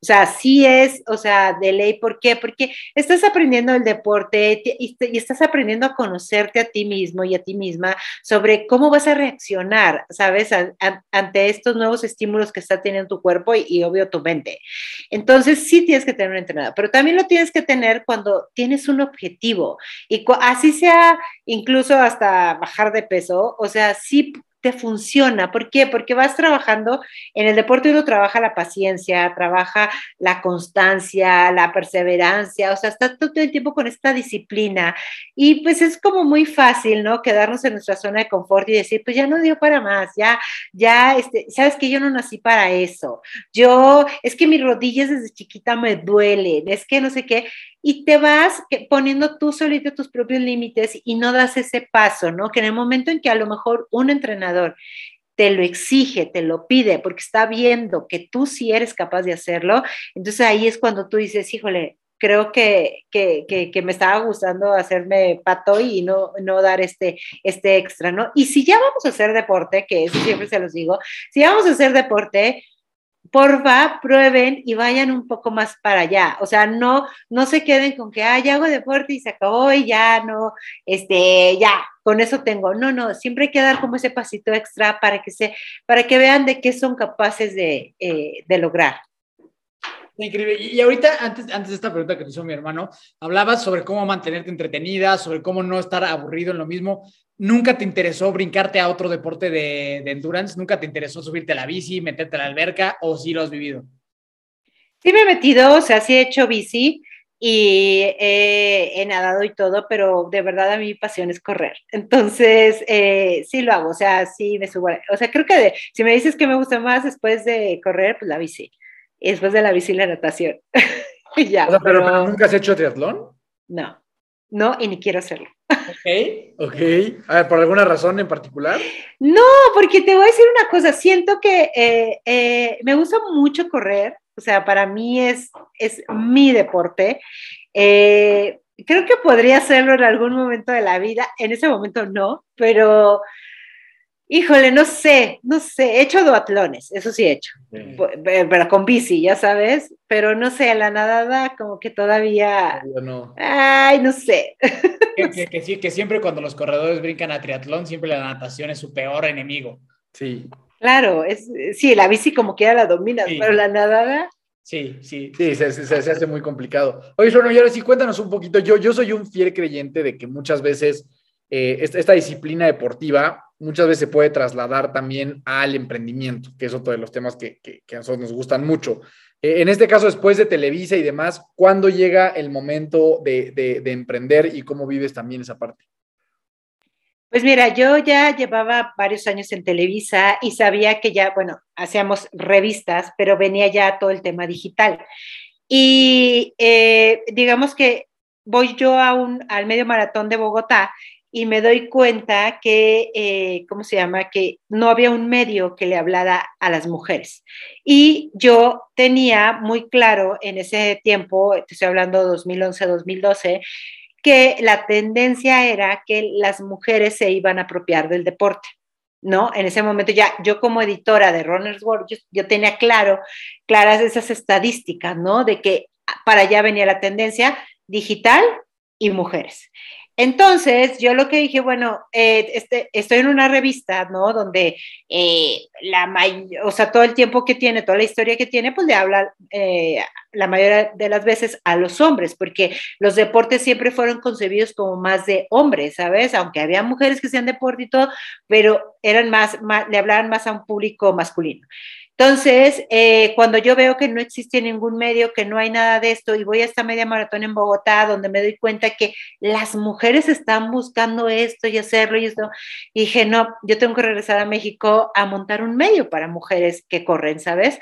O 0.00 0.06
sea, 0.06 0.26
sí 0.26 0.64
es, 0.64 1.02
o 1.06 1.16
sea, 1.16 1.56
de 1.60 1.72
ley. 1.72 1.98
¿Por 1.98 2.20
qué? 2.20 2.36
Porque 2.36 2.72
estás 2.94 3.24
aprendiendo 3.24 3.74
el 3.74 3.82
deporte 3.82 4.62
y, 4.64 4.96
estás 5.16 5.42
aprendiendo 5.42 5.86
a 5.86 5.94
conocerte 5.94 6.60
a 6.60 6.64
ti 6.64 6.84
mismo 6.84 7.24
y 7.24 7.34
a 7.34 7.42
ti 7.42 7.54
misma 7.54 7.96
sobre 8.22 8.66
cómo 8.66 8.90
vas 8.90 9.08
a 9.08 9.14
reaccionar, 9.14 10.06
¿sabes? 10.10 10.50
ante 11.10 11.48
estos 11.48 11.76
nuevos 11.76 12.04
estímulos 12.04 12.52
que 12.52 12.60
está 12.60 12.80
teniendo 12.80 13.08
tu 13.08 13.22
cuerpo 13.22 13.54
y, 13.54 13.64
y, 13.68 13.82
obvio 13.82 14.08
tu 14.08 14.20
mente. 14.20 14.60
Entonces, 15.10 15.68
sí 15.68 15.84
tienes 15.84 16.04
que 16.04 16.12
tener 16.12 16.30
un 16.30 16.38
entrenador, 16.38 16.74
pero 16.76 16.90
también 16.90 17.16
lo 17.16 17.24
tienes 17.24 17.50
que 17.50 17.62
tener 17.62 18.04
cuando 18.06 18.48
tienes 18.54 18.88
un 18.88 19.00
objetivo 19.00 19.78
y 20.08 20.24
así 20.40 20.72
sea 20.72 21.18
incluso 21.44 21.96
hasta 21.96 22.54
bajar 22.54 22.92
de 22.92 23.02
peso, 23.02 23.56
o 23.58 23.68
sea, 23.68 23.94
sí 23.94 24.32
funciona. 24.72 25.50
¿Por 25.50 25.70
qué? 25.70 25.86
Porque 25.86 26.14
vas 26.14 26.36
trabajando, 26.36 27.00
en 27.34 27.46
el 27.46 27.56
deporte 27.56 27.90
uno 27.90 28.04
trabaja 28.04 28.40
la 28.40 28.54
paciencia, 28.54 29.32
trabaja 29.34 29.90
la 30.18 30.40
constancia, 30.40 31.50
la 31.52 31.72
perseverancia, 31.72 32.72
o 32.72 32.76
sea, 32.76 32.90
está 32.90 33.16
todo 33.16 33.32
el 33.34 33.50
tiempo 33.50 33.74
con 33.74 33.86
esta 33.86 34.12
disciplina. 34.12 34.94
Y 35.34 35.62
pues 35.62 35.82
es 35.82 36.00
como 36.00 36.24
muy 36.24 36.44
fácil, 36.46 37.02
¿no? 37.02 37.22
Quedarnos 37.22 37.64
en 37.64 37.74
nuestra 37.74 37.96
zona 37.96 38.20
de 38.20 38.28
confort 38.28 38.68
y 38.68 38.72
decir, 38.72 39.02
pues 39.04 39.16
ya 39.16 39.26
no 39.26 39.40
dio 39.40 39.58
para 39.58 39.80
más, 39.80 40.10
ya, 40.16 40.38
ya, 40.72 41.16
este, 41.16 41.46
sabes 41.50 41.76
que 41.76 41.90
yo 41.90 42.00
no 42.00 42.10
nací 42.10 42.38
para 42.38 42.70
eso. 42.70 43.22
Yo, 43.52 44.06
es 44.22 44.36
que 44.36 44.46
mis 44.46 44.62
rodillas 44.62 45.10
desde 45.10 45.30
chiquita 45.30 45.76
me 45.76 45.96
duelen, 45.96 46.64
es 46.68 46.86
que 46.86 47.00
no 47.00 47.10
sé 47.10 47.24
qué 47.26 47.48
y 47.88 48.04
te 48.04 48.18
vas 48.18 48.62
poniendo 48.90 49.38
tú 49.38 49.50
solito 49.50 49.94
tus 49.94 50.10
propios 50.10 50.42
límites 50.42 51.00
y 51.04 51.14
no 51.14 51.32
das 51.32 51.56
ese 51.56 51.88
paso, 51.90 52.30
¿no? 52.30 52.50
Que 52.50 52.60
en 52.60 52.66
el 52.66 52.74
momento 52.74 53.10
en 53.10 53.18
que 53.18 53.30
a 53.30 53.34
lo 53.34 53.46
mejor 53.46 53.88
un 53.90 54.10
entrenador 54.10 54.76
te 55.36 55.50
lo 55.52 55.62
exige, 55.62 56.26
te 56.26 56.42
lo 56.42 56.66
pide, 56.66 56.98
porque 56.98 57.20
está 57.20 57.46
viendo 57.46 58.06
que 58.06 58.28
tú 58.30 58.44
sí 58.44 58.72
eres 58.72 58.92
capaz 58.92 59.22
de 59.22 59.32
hacerlo, 59.32 59.82
entonces 60.14 60.42
ahí 60.42 60.66
es 60.66 60.76
cuando 60.76 61.08
tú 61.08 61.16
dices, 61.16 61.54
híjole, 61.54 61.96
creo 62.18 62.52
que, 62.52 63.06
que, 63.10 63.46
que, 63.48 63.80
me 63.80 63.92
estaba 63.92 64.18
gustando 64.18 64.74
hacerme 64.74 65.40
pato 65.42 65.80
y 65.80 66.02
no, 66.02 66.32
no 66.42 66.60
dar 66.60 66.82
este, 66.82 67.18
este 67.42 67.78
extra, 67.78 68.12
¿no? 68.12 68.32
Y 68.34 68.44
si 68.44 68.66
ya 68.66 68.78
vamos 68.78 69.06
a 69.06 69.08
hacer 69.08 69.32
deporte, 69.32 69.86
que 69.88 70.04
eso 70.04 70.18
siempre 70.24 70.46
se 70.46 70.58
los 70.58 70.74
digo, 70.74 70.98
si 71.32 71.40
vamos 71.40 71.64
a 71.64 71.70
hacer 71.70 71.94
deporte, 71.94 72.62
porfa, 73.30 74.00
prueben 74.02 74.62
y 74.64 74.74
vayan 74.74 75.10
un 75.10 75.26
poco 75.26 75.50
más 75.50 75.76
para 75.82 76.00
allá. 76.02 76.36
O 76.40 76.46
sea, 76.46 76.66
no, 76.66 77.06
no 77.28 77.46
se 77.46 77.64
queden 77.64 77.96
con 77.96 78.10
que, 78.10 78.22
ah, 78.22 78.38
ya 78.38 78.54
hago 78.54 78.64
deporte 78.64 79.12
y 79.14 79.20
se 79.20 79.30
acabó 79.30 79.72
y 79.72 79.86
ya 79.86 80.22
no, 80.24 80.52
este, 80.86 81.58
ya, 81.58 81.84
con 82.02 82.20
eso 82.20 82.42
tengo. 82.42 82.74
No, 82.74 82.92
no, 82.92 83.14
siempre 83.14 83.46
hay 83.46 83.50
que 83.50 83.60
dar 83.60 83.80
como 83.80 83.96
ese 83.96 84.10
pasito 84.10 84.52
extra 84.52 84.98
para 85.00 85.22
que, 85.22 85.30
se, 85.30 85.54
para 85.86 86.04
que 86.04 86.18
vean 86.18 86.46
de 86.46 86.60
qué 86.60 86.72
son 86.72 86.94
capaces 86.96 87.54
de, 87.54 87.94
eh, 87.98 88.44
de 88.46 88.58
lograr. 88.58 89.07
Increíble. 90.20 90.56
Y 90.60 90.80
ahorita, 90.80 91.24
antes, 91.24 91.46
antes 91.52 91.68
de 91.68 91.74
esta 91.76 91.92
pregunta 91.92 92.18
que 92.18 92.24
te 92.24 92.30
hizo 92.30 92.42
mi 92.42 92.52
hermano, 92.52 92.90
hablabas 93.20 93.62
sobre 93.62 93.84
cómo 93.84 94.04
mantenerte 94.04 94.50
entretenida, 94.50 95.16
sobre 95.16 95.42
cómo 95.42 95.62
no 95.62 95.78
estar 95.78 96.02
aburrido 96.04 96.50
en 96.50 96.58
lo 96.58 96.66
mismo. 96.66 97.08
¿Nunca 97.36 97.78
te 97.78 97.84
interesó 97.84 98.32
brincarte 98.32 98.80
a 98.80 98.88
otro 98.88 99.08
deporte 99.08 99.48
de, 99.48 99.98
endurance? 99.98 100.58
¿Nunca 100.58 100.80
te 100.80 100.86
interesó 100.86 101.22
subirte 101.22 101.52
a 101.52 101.54
la 101.54 101.66
bici, 101.66 102.00
meterte 102.00 102.34
a 102.34 102.40
la 102.40 102.46
alberca 102.46 102.96
o 103.00 103.16
sí 103.16 103.32
lo 103.32 103.42
has 103.42 103.50
vivido? 103.50 103.84
Sí 105.00 105.12
me 105.12 105.20
he 105.20 105.24
metido, 105.24 105.76
o 105.76 105.80
sea, 105.80 106.00
sí 106.00 106.16
he 106.16 106.22
hecho 106.22 106.48
bici 106.48 107.00
y 107.38 108.02
he 108.18 109.04
nadado 109.06 109.44
y 109.44 109.54
todo, 109.54 109.86
pero 109.88 110.28
de 110.32 110.42
verdad 110.42 110.72
a 110.72 110.78
mí 110.78 110.86
mi 110.86 110.94
pasión 110.94 111.30
es 111.30 111.40
correr. 111.40 111.76
Entonces, 111.92 112.84
eh, 112.88 113.44
sí 113.48 113.62
lo 113.62 113.72
hago, 113.72 113.90
o 113.90 113.94
sea, 113.94 114.26
sí 114.26 114.58
me 114.58 114.66
subo. 114.66 114.88
O 115.12 115.16
sea, 115.16 115.30
creo 115.30 115.46
que 115.46 115.74
si 115.94 116.02
me 116.02 116.12
dices 116.12 116.34
que 116.34 116.48
me 116.48 116.56
gusta 116.56 116.80
más 116.80 117.04
después 117.04 117.44
de 117.44 117.80
correr, 117.84 118.16
pues 118.18 118.28
la 118.28 118.38
bici. 118.38 118.72
Y 119.20 119.30
después 119.30 119.52
de 119.52 119.62
la 119.62 119.72
bici, 119.72 119.92
la 119.92 120.06
natación. 120.06 120.60
ya, 121.36 121.68
pero, 121.82 122.26
nunca 122.26 122.46
has 122.46 122.54
hecho 122.54 122.76
triatlón? 122.76 123.30
No, 123.68 124.02
no, 124.50 124.76
y 124.78 124.88
ni 124.88 124.98
quiero 125.00 125.18
hacerlo. 125.18 125.48
Ok, 125.88 126.66
ok. 126.68 126.74
A 127.28 127.34
ver, 127.36 127.48
¿por 127.48 127.58
alguna 127.58 127.84
razón 127.84 128.20
en 128.20 128.28
particular? 128.28 128.78
No, 129.18 129.42
porque 129.74 130.02
te 130.02 130.14
voy 130.14 130.24
a 130.24 130.26
decir 130.26 130.44
una 130.58 130.68
cosa, 130.70 130.92
siento 130.92 131.40
que 131.40 131.70
eh, 131.74 132.20
eh, 132.26 132.78
me 132.82 132.94
gusta 132.94 133.16
mucho 133.32 133.68
correr, 133.70 134.14
o 134.36 134.40
sea, 134.40 134.64
para 134.66 134.86
mí 134.86 135.20
es, 135.20 135.50
es 135.78 136.02
mi 136.08 136.52
deporte. 136.52 137.20
Eh, 137.72 138.60
creo 138.86 139.06
que 139.06 139.16
podría 139.16 139.58
hacerlo 139.58 139.94
en 139.94 140.02
algún 140.02 140.34
momento 140.34 140.72
de 140.72 140.82
la 140.82 140.98
vida, 140.98 141.26
en 141.38 141.52
ese 141.52 141.68
momento 141.68 142.06
no, 142.06 142.44
pero 142.54 143.20
Híjole, 144.30 144.72
no 144.72 144.84
sé, 144.84 145.40
no 145.42 145.58
sé, 145.58 145.96
he 145.96 146.02
hecho 146.02 146.22
duatlones, 146.22 146.92
eso 146.92 147.12
sí 147.12 147.24
he 147.24 147.32
hecho, 147.32 147.52
pero 148.22 148.68
con 148.68 148.84
bici, 148.84 149.22
ya 149.22 149.36
sabes, 149.36 149.94
pero 150.06 150.34
no 150.34 150.50
sé, 150.50 150.74
la 150.74 150.90
nadada 150.90 151.54
como 151.56 151.80
que 151.80 151.88
todavía... 151.88 152.82
No. 153.02 153.34
Ay, 153.38 154.00
no 154.00 154.12
sé. 154.12 154.56
Que, 155.18 155.62
sí, 155.62 155.78
que 155.78 155.90
siempre 155.90 156.20
cuando 156.20 156.40
los 156.40 156.54
corredores 156.54 157.02
brincan 157.02 157.32
a 157.32 157.40
triatlón, 157.40 157.88
siempre 157.88 158.08
la 158.08 158.20
natación 158.20 158.70
es 158.70 158.78
su 158.78 158.92
peor 158.92 159.24
enemigo. 159.24 159.80
Sí. 160.12 160.46
Claro, 160.78 161.24
es, 161.24 161.50
sí, 161.76 161.96
la 161.96 162.06
bici 162.06 162.32
como 162.32 162.54
quiera 162.54 162.74
la 162.74 162.86
dominas, 162.86 163.26
pero 163.36 163.52
la 163.52 163.66
nadada... 163.66 164.30
Sí, 164.62 164.98
sí. 165.02 165.32
Sí, 165.36 165.56
se, 165.56 165.72
se, 165.72 165.94
hace 165.96 166.26
muy 166.26 166.40
complicado. 166.40 167.00
Oye, 167.16 167.32
bueno, 167.32 167.50
y 167.50 167.58
ahora 167.58 167.68
sí, 167.68 167.80
cuéntanos 167.80 168.20
un 168.20 168.30
poquito. 168.30 168.60
Yo, 168.60 168.76
yo 168.76 168.92
soy 168.92 169.10
un 169.10 169.26
fiel 169.26 169.52
creyente 169.52 170.04
de 170.04 170.16
que 170.16 170.28
muchas 170.28 170.62
veces 170.62 171.04
eh, 171.50 171.78
esta, 171.80 172.12
disciplina 172.12 172.66
deportiva 172.66 173.44
muchas 173.58 173.86
veces 173.86 174.00
se 174.00 174.06
puede 174.06 174.30
trasladar 174.30 174.92
también 174.92 175.42
al 175.44 175.74
emprendimiento, 175.74 176.50
que 176.58 176.66
es 176.66 176.74
otro 176.74 176.92
de 176.92 176.98
los 176.98 177.10
temas 177.10 177.36
que, 177.36 177.60
a 177.90 177.96
nosotros 177.96 178.18
nos 178.18 178.32
gustan 178.32 178.66
mucho. 178.66 179.00
Eh, 179.42 179.62
en 179.62 179.68
este 179.68 179.88
caso, 179.88 180.06
después 180.06 180.36
de 180.36 180.46
Televisa 180.46 180.96
y 180.96 181.02
demás, 181.02 181.42
¿cuándo 181.54 181.88
llega 181.88 182.28
el 182.28 182.50
momento 182.50 183.20
de, 183.24 183.82
emprender 183.86 184.54
y 184.54 184.62
cómo 184.62 184.86
vives 184.86 185.12
también 185.12 185.42
esa 185.42 185.58
parte? 185.58 185.84
Pues 187.30 187.44
mira, 187.44 187.68
yo 187.68 187.98
ya 187.98 188.34
llevaba 188.34 188.94
varios 188.96 189.26
años 189.26 189.52
en 189.52 189.62
Televisa 189.62 190.38
y 190.40 190.52
sabía 190.52 191.00
que 191.00 191.12
ya, 191.12 191.32
bueno, 191.34 191.60
hacíamos 191.76 192.28
revistas, 192.32 193.12
pero 193.18 193.36
venía 193.36 193.68
ya 193.68 193.98
todo 193.98 194.10
el 194.10 194.22
tema 194.22 194.46
digital. 194.46 195.04
Y 195.68 196.54
eh, 196.56 197.22
digamos 197.30 197.74
que 197.74 198.06
voy 198.46 198.74
yo 198.76 198.98
a 198.98 199.12
un, 199.12 199.44
al 199.50 199.66
medio 199.66 199.84
maratón 199.84 200.30
de 200.30 200.38
Bogotá 200.38 200.90
y 201.30 201.46
me 201.46 201.60
doy 201.60 201.88
cuenta 201.88 202.58
que, 202.62 203.10
eh, 203.14 203.66
¿cómo 203.68 203.84
se 203.84 203.96
llama? 203.96 204.30
Que 204.30 204.58
no 204.68 204.88
había 204.88 205.10
un 205.10 205.28
medio 205.28 205.76
que 205.76 205.86
le 205.86 205.96
hablara 205.96 206.48
a 206.58 206.70
las 206.70 206.86
mujeres. 206.86 207.44
Y 207.84 208.30
yo 208.34 208.82
tenía 208.94 209.52
muy 209.52 209.88
claro 209.90 210.38
en 210.40 210.58
ese 210.58 211.00
tiempo, 211.04 211.54
estoy 211.54 211.88
hablando 211.88 212.34
2011-2012, 212.34 213.60
que 214.22 214.56
la 214.60 214.86
tendencia 214.86 215.66
era 215.66 216.02
que 216.06 216.30
las 216.32 216.60
mujeres 216.60 217.16
se 217.16 217.30
iban 217.30 217.58
a 217.58 217.62
apropiar 217.62 218.08
del 218.08 218.24
deporte. 218.24 218.68
¿no? 219.20 219.50
En 219.54 219.66
ese 219.66 219.82
momento 219.82 220.12
ya 220.12 220.32
yo 220.44 220.60
como 220.60 220.80
editora 220.80 221.32
de 221.32 221.42
Runner's 221.42 221.82
World, 221.82 222.06
yo, 222.08 222.16
yo, 222.30 222.46
tenía 222.46 222.78
claro, 222.78 223.18
claras 223.66 224.00
esas 224.00 224.30
estadísticas, 224.30 225.16
¿no? 225.16 225.44
De 225.44 225.60
que 225.60 225.86
para 226.24 226.42
allá 226.42 226.62
venía 226.62 226.86
la 226.86 227.00
tendencia 227.00 227.58
digital 227.88 228.44
y 228.98 229.10
mujeres. 229.10 229.70
Entonces, 230.20 230.98
yo 230.98 231.14
lo 231.14 231.28
que 231.28 231.36
dije, 231.36 231.60
bueno, 231.60 232.00
eh, 232.10 232.50
este, 232.54 232.90
estoy 232.92 233.18
en 233.18 233.28
una 233.28 233.46
revista, 233.46 234.06
¿no? 234.06 234.32
Donde 234.32 234.76
eh, 235.08 235.60
la 235.80 236.12
o 236.64 236.72
sea, 236.72 236.90
todo 236.90 237.04
el 237.04 237.14
tiempo 237.14 237.44
que 237.44 237.54
tiene, 237.54 237.82
toda 237.82 237.98
la 237.98 238.02
historia 238.02 238.36
que 238.36 238.46
tiene, 238.46 238.72
pues 238.72 238.88
le 238.88 238.94
habla 238.94 239.32
eh, 239.52 240.04
la 240.32 240.48
mayoría 240.48 240.90
de 240.92 241.08
las 241.08 241.24
veces 241.24 241.60
a 241.62 241.76
los 241.76 242.00
hombres, 242.00 242.34
porque 242.34 242.76
los 242.98 243.14
deportes 243.14 243.62
siempre 243.62 243.92
fueron 243.92 244.20
concebidos 244.20 244.72
como 244.74 244.96
más 244.96 245.24
de 245.24 245.46
hombres, 245.50 245.94
¿sabes? 245.94 246.34
Aunque 246.34 246.58
había 246.58 246.82
mujeres 246.82 247.20
que 247.20 247.28
hacían 247.28 247.46
deporte 247.46 247.84
y 247.84 247.88
todo, 247.88 248.08
pero 248.48 248.96
eran 249.02 249.30
más, 249.30 249.62
más 249.62 249.88
le 249.88 249.98
hablaban 249.98 250.28
más 250.28 250.48
a 250.48 250.52
un 250.52 250.66
público 250.66 251.12
masculino. 251.12 251.64
Entonces, 252.20 252.84
eh, 252.90 253.32
cuando 253.36 253.58
yo 253.58 253.76
veo 253.76 253.96
que 253.96 254.08
no 254.08 254.20
existe 254.20 254.60
ningún 254.60 254.96
medio, 254.96 255.32
que 255.32 255.44
no 255.44 255.56
hay 255.56 255.70
nada 255.70 256.00
de 256.00 256.10
esto, 256.10 256.34
y 256.34 256.42
voy 256.42 256.62
a 256.62 256.64
esta 256.64 256.82
media 256.82 257.06
maratón 257.06 257.44
en 257.44 257.54
Bogotá, 257.54 258.06
donde 258.06 258.28
me 258.28 258.42
doy 258.42 258.58
cuenta 258.58 258.90
que 258.90 259.14
las 259.38 259.76
mujeres 259.76 260.28
están 260.28 260.72
buscando 260.72 261.28
esto 261.28 261.68
y 261.68 261.78
hacerlo 261.78 262.18
y 262.18 262.24
esto, 262.26 262.50
dije, 262.92 263.24
no, 263.24 263.54
yo 263.62 263.78
tengo 263.78 263.94
que 263.94 264.02
regresar 264.02 264.40
a 264.40 264.46
México 264.46 265.12
a 265.14 265.26
montar 265.26 265.62
un 265.62 265.76
medio 265.76 266.10
para 266.10 266.26
mujeres 266.26 266.84
que 266.88 267.04
corren, 267.04 267.38
¿sabes? 267.38 267.78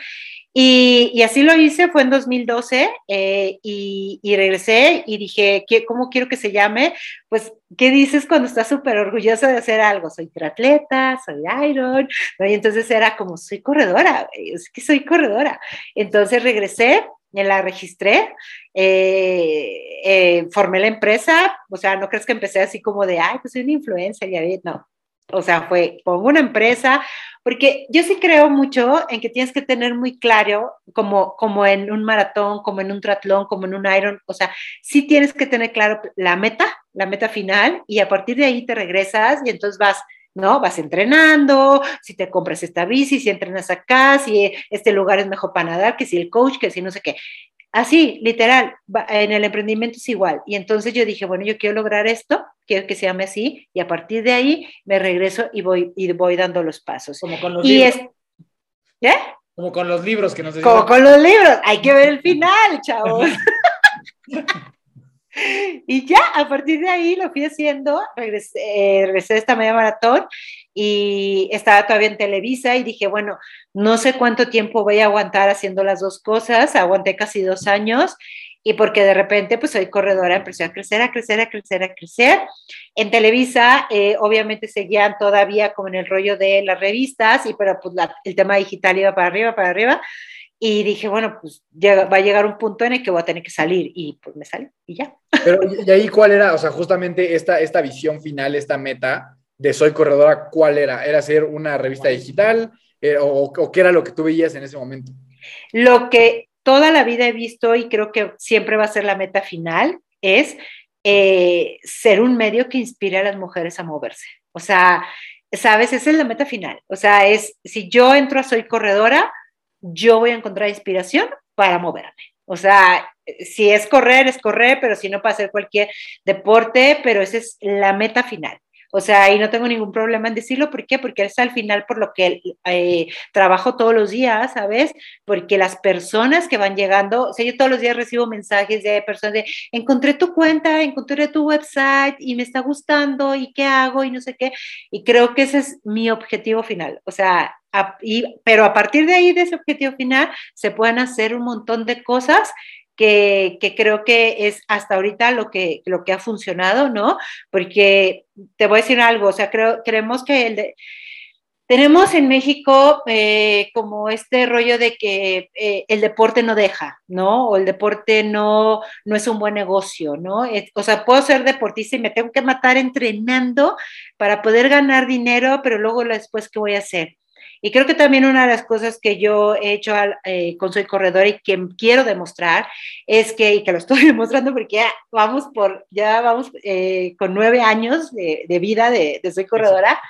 Y, 0.59 1.21
así 1.21 1.43
lo 1.43 1.55
hice, 1.55 1.89
fue 1.89 2.01
en 2.01 2.09
2012 2.09 2.89
eh, 3.09 3.59
y, 3.63 4.37
regresé 4.37 5.05
y 5.07 5.19
dije, 5.19 5.67
¿cómo 5.87 6.09
quiero 6.09 6.29
que 6.29 6.39
se 6.39 6.51
llame? 6.51 6.95
Pues, 7.29 7.53
¿qué 7.77 7.91
dices 7.91 8.25
cuando 8.25 8.49
estás 8.49 8.67
súper 8.67 8.97
orgullosa 8.97 9.49
de 9.49 9.59
hacer 9.59 9.83
algo? 9.83 10.09
Soy 10.09 10.29
triatleta, 10.29 11.21
soy 11.27 11.43
Iron, 11.69 12.09
y 12.39 12.55
entonces 12.55 12.91
era 12.91 13.19
como, 13.19 13.37
soy 13.37 13.61
corredora, 13.61 14.31
es 14.33 14.71
que 14.71 14.81
soy 14.81 15.05
corredora. 15.05 15.61
Entonces 15.95 16.43
regresé, 16.43 17.05
la 17.33 17.61
registré, 17.61 18.35
eh, 18.73 20.01
eh, 20.05 20.47
formé 20.53 20.81
la 20.81 20.87
empresa, 20.87 21.55
o 21.69 21.77
sea, 21.77 21.97
no 21.97 22.09
crees 22.09 22.25
que 22.25 22.33
empecé 22.33 22.61
así 22.61 22.81
como 22.81 23.05
de, 23.05 23.19
ay, 23.19 23.41
pues 23.43 23.53
soy 23.53 23.61
una 23.61 23.73
influencer, 23.73 24.31
ya 24.31 24.41
no, 24.65 24.89
o 25.33 25.43
sea, 25.43 25.63
fue, 25.63 25.99
pongo 26.05 26.29
una 26.29 26.41
empresa, 26.41 27.03
porque 27.43 27.87
yo 27.91 28.03
sí 28.03 28.19
creo 28.21 28.51
mucho 28.51 29.05
en 29.09 29.21
que 29.21 29.29
tienes 29.29 29.53
que 29.53 29.63
tener 29.63 29.95
muy 29.95 30.19
claro, 30.19 30.73
como, 30.93 31.37
como 31.37 31.65
en 31.65 31.93
un 31.93 32.05
maratón, 32.05 32.63
como 32.63 32.81
en 32.81 32.91
un 32.91 33.01
triatlón, 33.01 33.47
como 33.47 33.67
en 33.67 33.75
un 33.75 33.87
Iron, 33.87 34.21
o 34.27 34.35
sea, 34.35 34.55
sí 34.83 35.07
tienes 35.07 35.33
que 35.33 35.47
tener 35.47 35.73
claro 35.73 36.01
la 36.17 36.37
meta, 36.37 36.67
la 36.93 37.07
meta 37.07 37.29
final, 37.29 37.83
y 37.87 38.01
a 38.01 38.09
partir 38.09 38.37
de 38.37 38.47
ahí 38.47 38.67
te 38.67 38.75
regresas 38.75 39.41
y 39.45 39.51
entonces 39.51 39.79
vas 39.79 40.03
¿no? 40.37 40.61
Vas 40.61 40.79
entrenando, 40.79 41.83
si 42.03 42.15
te 42.15 42.29
compras 42.29 42.63
esta 42.63 42.85
bici, 42.85 43.19
si 43.21 43.31
entrenas 43.31 43.71
acá, 43.71 44.19
si 44.19 44.53
este 44.69 44.93
lugar 44.93 45.19
es 45.19 45.27
mejor 45.27 45.53
para 45.55 45.71
nadar, 45.71 45.97
que 45.97 46.05
si 46.05 46.19
el 46.19 46.29
coach, 46.29 46.59
que 46.59 46.71
si 46.71 46.83
no 46.83 46.91
sé 46.91 47.01
qué. 47.01 47.17
Así, 47.77 48.21
literal, 48.23 48.75
en 49.11 49.33
el 49.33 49.45
emprendimiento 49.45 49.99
es 49.99 50.09
igual. 50.09 50.41
Y 50.47 50.55
entonces 50.57 50.95
yo 50.95 51.05
dije, 51.05 51.27
bueno, 51.27 51.45
yo 51.45 51.59
quiero 51.59 51.75
lograr 51.75 52.07
esto, 52.07 52.43
quiero 52.67 52.87
que 52.87 52.95
se 52.95 53.05
llame 53.05 53.25
así, 53.25 53.69
y 53.75 53.81
a 53.81 53.87
partir 53.87 54.23
de 54.23 54.33
ahí 54.33 54.67
me 54.87 54.99
regreso 54.99 55.51
y 55.53 55.61
voy, 55.61 55.93
y 55.95 56.11
voy 56.13 56.37
dando 56.37 56.63
los 56.63 56.81
pasos. 56.81 57.21
Como 57.21 57.39
con 57.39 57.53
los 57.53 57.67
libros. 57.67 58.01
¿Eh? 59.03 59.13
Como 59.55 59.73
con 59.73 59.89
los 59.89 60.03
libros 60.03 60.35
que 60.35 60.43
nos 60.43 60.55
decían. 60.55 60.73
Como 60.73 60.87
con 60.87 61.05
los 61.05 61.21
libros, 61.21 61.59
hay 61.65 61.83
que 61.83 61.93
ver 61.93 62.09
el 62.09 62.23
final, 62.23 62.81
chavos. 62.81 63.29
y 65.87 66.07
ya, 66.07 66.21
a 66.35 66.49
partir 66.49 66.81
de 66.81 66.89
ahí 66.89 67.17
lo 67.17 67.31
fui 67.31 67.45
haciendo, 67.45 68.01
regresé, 68.17 69.03
regresé 69.05 69.35
de 69.35 69.41
esta 69.41 69.57
media 69.57 69.75
maratón 69.75 70.27
y 70.75 71.49
estaba 71.53 71.87
todavía 71.87 72.09
en 72.09 72.17
Televisa 72.17 72.77
y 72.77 72.83
dije, 72.83 73.07
bueno, 73.07 73.39
no 73.75 73.99
sé 73.99 74.15
cuánto 74.15 74.49
tiempo 74.49 74.83
voy 74.83 75.01
a 75.01 75.07
aguantar 75.07 75.49
haciendo 75.49 75.85
las 75.85 76.01
dos 76.01 76.23
cosas, 76.23 76.77
aguanté 76.77 77.17
casi 77.17 77.43
dos 77.43 77.67
años 77.67 78.17
y 78.63 78.73
porque 78.73 79.05
de 79.05 79.15
repente 79.15 79.59
pues 79.59 79.71
soy 79.73 79.87
corredora, 79.89 80.37
empecé 80.37 80.65
a 80.65 80.73
crecer, 80.73 81.01
a 81.01 81.13
crecer, 81.13 81.41
a 81.41 81.49
crecer, 81.49 81.85
a 81.85 81.95
crecer. 81.95 82.41
En 82.97 83.13
Televisa 83.13 83.87
eh, 83.91 84.17
obviamente 84.19 84.67
seguían 84.67 85.15
todavía 85.21 85.73
como 85.73 85.87
en 85.87 85.95
el 85.95 86.07
rollo 86.07 86.37
de 86.37 86.63
las 86.65 86.81
revistas, 86.81 87.47
y 87.47 87.55
pero 87.55 87.79
pues 87.81 87.95
el 88.25 88.35
tema 88.35 88.57
digital 88.57 88.99
iba 88.99 89.15
para 89.15 89.29
arriba, 89.29 89.55
para 89.55 89.69
arriba. 89.69 90.01
Y 90.59 90.83
dije, 90.85 91.09
bueno, 91.09 91.39
pues 91.41 91.63
va 91.75 92.17
a 92.17 92.21
llegar 92.21 92.47
un 92.47 92.57
punto 92.57 92.85
en 92.85 92.95
el 92.95 93.03
que 93.03 93.11
voy 93.11 93.21
a 93.21 93.25
tener 93.25 93.43
que 93.43 93.51
salir. 93.51 93.93
Y 93.95 94.19
pues 94.23 94.37
me 94.37 94.45
salí 94.45 94.69
y 94.87 94.97
ya. 94.97 95.15
Pero, 95.45 95.61
¿y 95.87 95.91
ahí 95.91 96.09
cuál 96.09 96.33
era? 96.33 96.55
O 96.55 96.59
sea, 96.59 96.71
justamente 96.71 97.35
esta, 97.35 97.61
esta 97.61 97.83
visión 97.83 98.23
final, 98.23 98.55
esta 98.55 98.79
meta, 98.79 99.37
de 99.59 99.73
Soy 99.73 99.93
Corredora, 99.93 100.49
¿cuál 100.51 100.79
era? 100.79 101.05
¿Era 101.05 101.23
ser 101.23 101.45
una 101.45 101.79
revista 101.79 102.09
digital 102.09 102.73
eh, 103.01 103.17
o, 103.21 103.71
qué 103.73 103.81
era 103.81 103.93
lo 103.93 104.05
que 104.05 104.13
tú 104.13 104.25
veías 104.25 104.55
en 104.55 104.63
ese 104.63 104.77
momento? 104.77 105.13
Lo 105.73 106.11
que 106.11 106.49
toda 106.63 106.91
la 106.91 107.05
vida 107.05 107.27
he 107.27 107.33
visto 107.33 107.75
y 107.75 107.89
creo 107.89 108.13
que 108.13 108.33
siempre 108.39 108.77
va 108.77 108.85
a 108.85 108.89
ser 108.89 109.05
la 109.05 109.17
meta 109.17 109.41
final 109.41 109.99
es 110.21 110.57
eh, 111.05 111.79
ser 111.83 112.21
un 112.21 112.37
medio 112.37 112.69
que 112.69 112.79
inspire 112.79 113.19
a 113.19 113.23
las 113.23 113.37
mujeres 113.37 113.79
a 113.79 113.85
moverse. 113.85 114.27
O 114.53 114.59
sea, 114.59 115.05
sabes, 115.53 115.93
esa 115.93 116.11
es 116.11 116.17
la 116.17 116.25
meta 116.25 116.45
final. 116.45 116.81
O 116.89 116.97
sea, 116.97 117.27
es 117.27 117.57
si 117.65 117.89
yo 117.89 118.15
entro 118.15 118.41
a 118.41 118.43
Soy 118.43 118.65
Corredora, 118.65 119.33
yo 119.93 120.19
voy 120.21 120.31
a 120.31 120.35
encontrar 120.35 120.69
inspiración 120.69 121.29
para 121.55 121.79
moverme. 121.79 122.13
O 122.45 122.57
sea, 122.57 123.13
si 123.41 123.71
es 123.71 123.87
correr, 123.87 124.29
es 124.29 124.39
correr, 124.39 124.79
pero 124.81 124.95
si 124.95 125.09
no, 125.09 125.21
para 125.21 125.35
hacer 125.35 125.51
cualquier 125.51 125.91
deporte, 126.25 127.01
pero 127.03 127.21
esa 127.21 127.39
es 127.39 127.57
la 127.61 127.93
meta 127.93 128.23
final. 128.23 128.59
O 128.97 129.01
sea, 129.03 129.31
y 129.31 129.39
no 129.39 129.51
tengo 129.51 129.69
ningún 129.69 129.93
problema 129.93 130.29
en 130.29 130.35
decirlo. 130.35 130.71
¿Por 130.71 130.87
qué? 130.87 130.99
Porque 130.99 131.25
es 131.25 131.39
al 131.39 131.51
final 131.51 131.85
por 131.87 131.99
lo 131.99 132.13
que 132.15 132.41
eh, 132.65 133.09
trabajo 133.31 133.77
todos 133.77 133.93
los 133.93 134.09
días, 134.09 134.55
¿sabes? 134.55 134.95
Porque 135.27 135.59
las 135.59 135.77
personas 135.77 136.49
que 136.49 136.57
van 136.57 136.77
llegando, 136.77 137.29
o 137.29 137.33
sea, 137.35 137.45
yo 137.45 137.59
todos 137.59 137.71
los 137.71 137.81
días 137.83 137.95
recibo 137.95 138.27
mensajes 138.27 138.83
de 138.83 139.03
personas 139.03 139.35
de, 139.35 139.45
encontré 139.71 140.15
tu 140.15 140.33
cuenta, 140.33 140.83
encontré 140.83 141.29
tu 141.29 141.47
website 141.47 142.17
y 142.19 142.37
me 142.37 142.43
está 142.43 142.61
gustando 142.61 143.35
y 143.35 143.53
qué 143.53 143.65
hago 143.65 144.03
y 144.03 144.11
no 144.11 144.23
sé 144.23 144.35
qué. 144.35 144.53
Y 144.91 145.05
creo 145.05 145.35
que 145.35 145.43
ese 145.43 145.59
es 145.59 145.79
mi 145.85 146.11
objetivo 146.11 146.63
final. 146.63 147.03
O 147.05 147.11
sea, 147.11 147.55
pero 148.45 148.65
a 148.65 148.73
partir 148.73 149.07
de 149.07 149.15
ahí, 149.15 149.33
de 149.33 149.43
ese 149.43 149.57
objetivo 149.57 149.93
final, 149.97 150.31
se 150.55 150.71
pueden 150.71 150.99
hacer 150.99 151.35
un 151.35 151.43
montón 151.43 151.85
de 151.85 152.03
cosas 152.03 152.51
que, 152.97 153.59
creo 153.77 154.05
que 154.05 154.47
es 154.47 154.63
hasta 154.69 154.95
ahorita 154.95 155.31
lo 155.31 155.51
que, 155.51 155.83
lo 155.85 156.05
que 156.05 156.13
ha 156.13 156.19
funcionado, 156.19 156.89
¿no? 156.91 157.19
Porque 157.51 158.25
te 158.57 158.67
voy 158.67 158.79
a 158.79 158.83
decir 158.83 159.01
algo, 159.01 159.29
o 159.29 159.33
sea, 159.33 159.51
creo, 159.51 159.83
creemos 159.85 160.25
que 160.25 160.47
el 160.47 160.75
tenemos 161.67 162.15
en 162.15 162.29
México 162.29 163.03
eh, 163.07 163.71
como 163.75 164.09
este 164.09 164.47
rollo 164.47 164.79
de 164.79 164.97
que 164.97 165.51
eh, 165.55 165.85
el 165.89 166.01
deporte 166.01 166.43
no 166.43 166.55
deja, 166.55 167.01
¿no? 167.09 167.49
O 167.49 167.57
el 167.57 167.65
deporte 167.65 168.23
no, 168.23 168.83
no 169.05 169.17
es 169.17 169.27
un 169.27 169.39
buen 169.41 169.55
negocio, 169.55 170.17
¿no? 170.17 170.45
o 170.75 170.83
sea, 170.83 171.05
puedo 171.05 171.23
ser 171.23 171.43
deportista 171.45 171.97
y 171.97 172.01
me 172.01 172.11
tengo 172.11 172.31
que 172.31 172.43
matar 172.43 172.77
entrenando 172.77 173.77
para 174.17 174.43
poder 174.43 174.69
ganar 174.69 175.07
dinero, 175.09 175.61
pero 175.63 175.79
luego 175.79 176.05
después, 176.05 176.49
¿qué 176.49 176.59
voy 176.61 176.75
a 176.77 176.79
hacer? 176.79 177.17
Y 177.67 177.73
creo 177.73 177.85
que 177.85 177.95
también 177.95 178.25
una 178.25 178.43
de 178.43 178.53
las 178.53 178.65
cosas 178.65 179.01
que 179.03 179.19
yo 179.19 179.57
he 179.57 179.73
hecho 179.73 179.93
eh, 180.23 180.57
con 180.57 180.73
Soy 180.73 180.85
Corredora 180.85 181.27
y 181.27 181.41
que 181.41 181.67
quiero 181.77 182.05
demostrar 182.05 182.69
es 183.09 183.33
que, 183.33 183.57
y 183.57 183.65
que 183.65 183.73
lo 183.73 183.79
estoy 183.79 184.05
demostrando 184.07 184.53
porque 184.53 184.77
ya 184.77 184.93
vamos 185.11 185.49
por, 185.53 185.85
ya 185.91 186.21
vamos 186.21 186.53
eh, 186.63 187.17
con 187.19 187.35
nueve 187.35 187.61
años 187.61 188.13
de, 188.13 188.59
vida 188.61 188.93
de, 188.93 189.21
Soy 189.35 189.47
Corredora, 189.47 190.01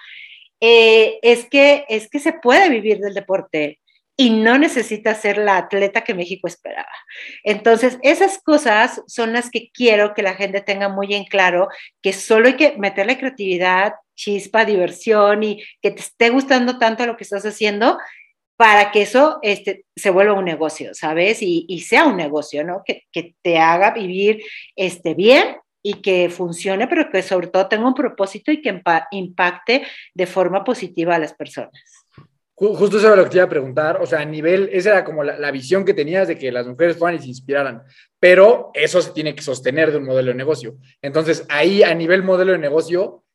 eh, 0.61 1.19
es, 1.23 1.47
que, 1.47 1.87
es 1.89 2.11
que 2.11 2.19
se 2.19 2.35
puede 2.35 2.69
vivir 2.69 2.99
del 2.99 3.15
deporte 3.15 3.81
y 4.19 4.29
no 4.29 4.59
necesita 4.59 5.15
ser 5.15 5.39
la 5.39 5.57
atleta 5.57 6.05
que 6.05 6.13
México 6.13 6.49
esperaba. 6.49 6.93
Entonces, 7.43 7.99
esas 8.03 8.39
cosas 8.39 9.01
son 9.07 9.33
las 9.33 9.49
que 9.49 9.71
quiero 9.73 10.13
que 10.13 10.21
la 10.21 10.35
gente 10.35 10.61
tenga 10.61 10.91
muy 10.91 11.15
en 11.15 11.25
claro, 11.25 11.69
que 12.03 12.13
solo 12.13 12.49
hay 12.49 12.57
que 12.57 12.77
meterle 12.77 13.17
creatividad, 13.17 13.95
chispa, 14.17 14.64
diversión 14.64 15.45
y 15.45 15.62
que 15.81 15.93
te 15.93 16.01
esté 16.01 16.31
gustando 16.31 16.79
tanto 16.79 17.07
lo 17.07 17.17
que 17.17 17.23
estás 17.25 17.47
haciendo 17.47 17.99
para 18.57 18.91
que 18.91 19.03
eso 19.03 19.39
este, 19.43 19.85
se 19.95 20.11
vuelva 20.11 20.33
un 20.33 20.45
negocio, 20.45 20.95
¿sabes? 20.95 21.39
Y, 21.43 21.81
sea 21.81 22.07
un 22.07 22.17
negocio, 22.17 22.64
¿no? 22.64 22.83
Que, 22.85 23.05
te 23.43 23.59
haga 23.59 23.93
vivir 23.93 24.43
este, 24.75 25.14
bien 25.14 25.57
y 25.83 26.01
que 26.01 26.31
funcione, 26.31 26.89
pero 26.89 27.11
que 27.11 27.23
sobre 27.23 27.49
todo 27.49 27.69
tenga 27.69 27.87
un 27.87 27.95
propósito 27.95 28.51
y 28.51 28.61
que 28.61 28.83
impacte 29.12 29.87
de 30.14 30.27
forma 30.27 30.64
positiva 30.64 31.14
a 31.14 31.19
las 31.19 31.35
personas. 31.35 32.07
Justo 32.59 32.97
eso 32.97 33.09
era 33.09 33.17
lo 33.17 33.25
que 33.25 33.31
te 33.31 33.37
iba 33.37 33.45
a 33.45 33.51
preguntar, 33.51 34.01
o 34.01 34.07
sea, 34.07 34.21
a 34.21 34.25
nivel, 34.25 34.71
esa 34.73 34.93
era 34.93 35.05
como 35.05 35.23
la, 35.23 35.51
visión 35.51 35.85
que 35.85 35.93
tenías 35.93 36.27
de 36.27 36.39
que 36.39 36.51
las 36.51 36.67
mujeres 36.67 36.97
fueran 36.97 37.21
y 37.21 37.23
se 37.23 37.29
inspiraran, 37.29 37.83
pero 38.19 38.71
eso 38.73 39.03
se 39.03 39.11
tiene 39.11 39.35
que 39.35 39.43
sostener 39.43 39.93
de 39.93 39.99
un 39.99 40.07
modelo 40.07 40.31
de 40.31 40.39
negocio. 40.39 40.79
Entonces, 41.03 41.45
ahí 41.51 41.83
a 41.83 41.95
nivel 41.95 42.23
modelo 42.23 42.53
de 42.53 42.59
negocio, 42.59 43.26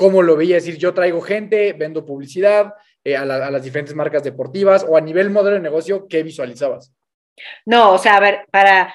¿cómo 0.00 0.22
lo 0.22 0.34
veía? 0.34 0.56
Es 0.56 0.64
decir, 0.64 0.80
yo 0.80 0.94
traigo 0.94 1.20
gente, 1.20 1.74
vendo 1.74 2.06
publicidad 2.06 2.72
eh, 3.04 3.16
a, 3.16 3.20
a, 3.20 3.50
las 3.50 3.62
diferentes 3.62 3.94
marcas 3.94 4.24
deportivas, 4.24 4.86
o 4.88 4.96
a 4.96 5.00
nivel 5.02 5.28
modelo 5.28 5.56
de 5.56 5.62
negocio, 5.62 6.08
¿qué 6.08 6.22
visualizabas? 6.22 6.90
No, 7.66 7.92
o 7.92 7.98
sea, 7.98 8.16
a 8.16 8.20
ver, 8.20 8.46
para, 8.50 8.94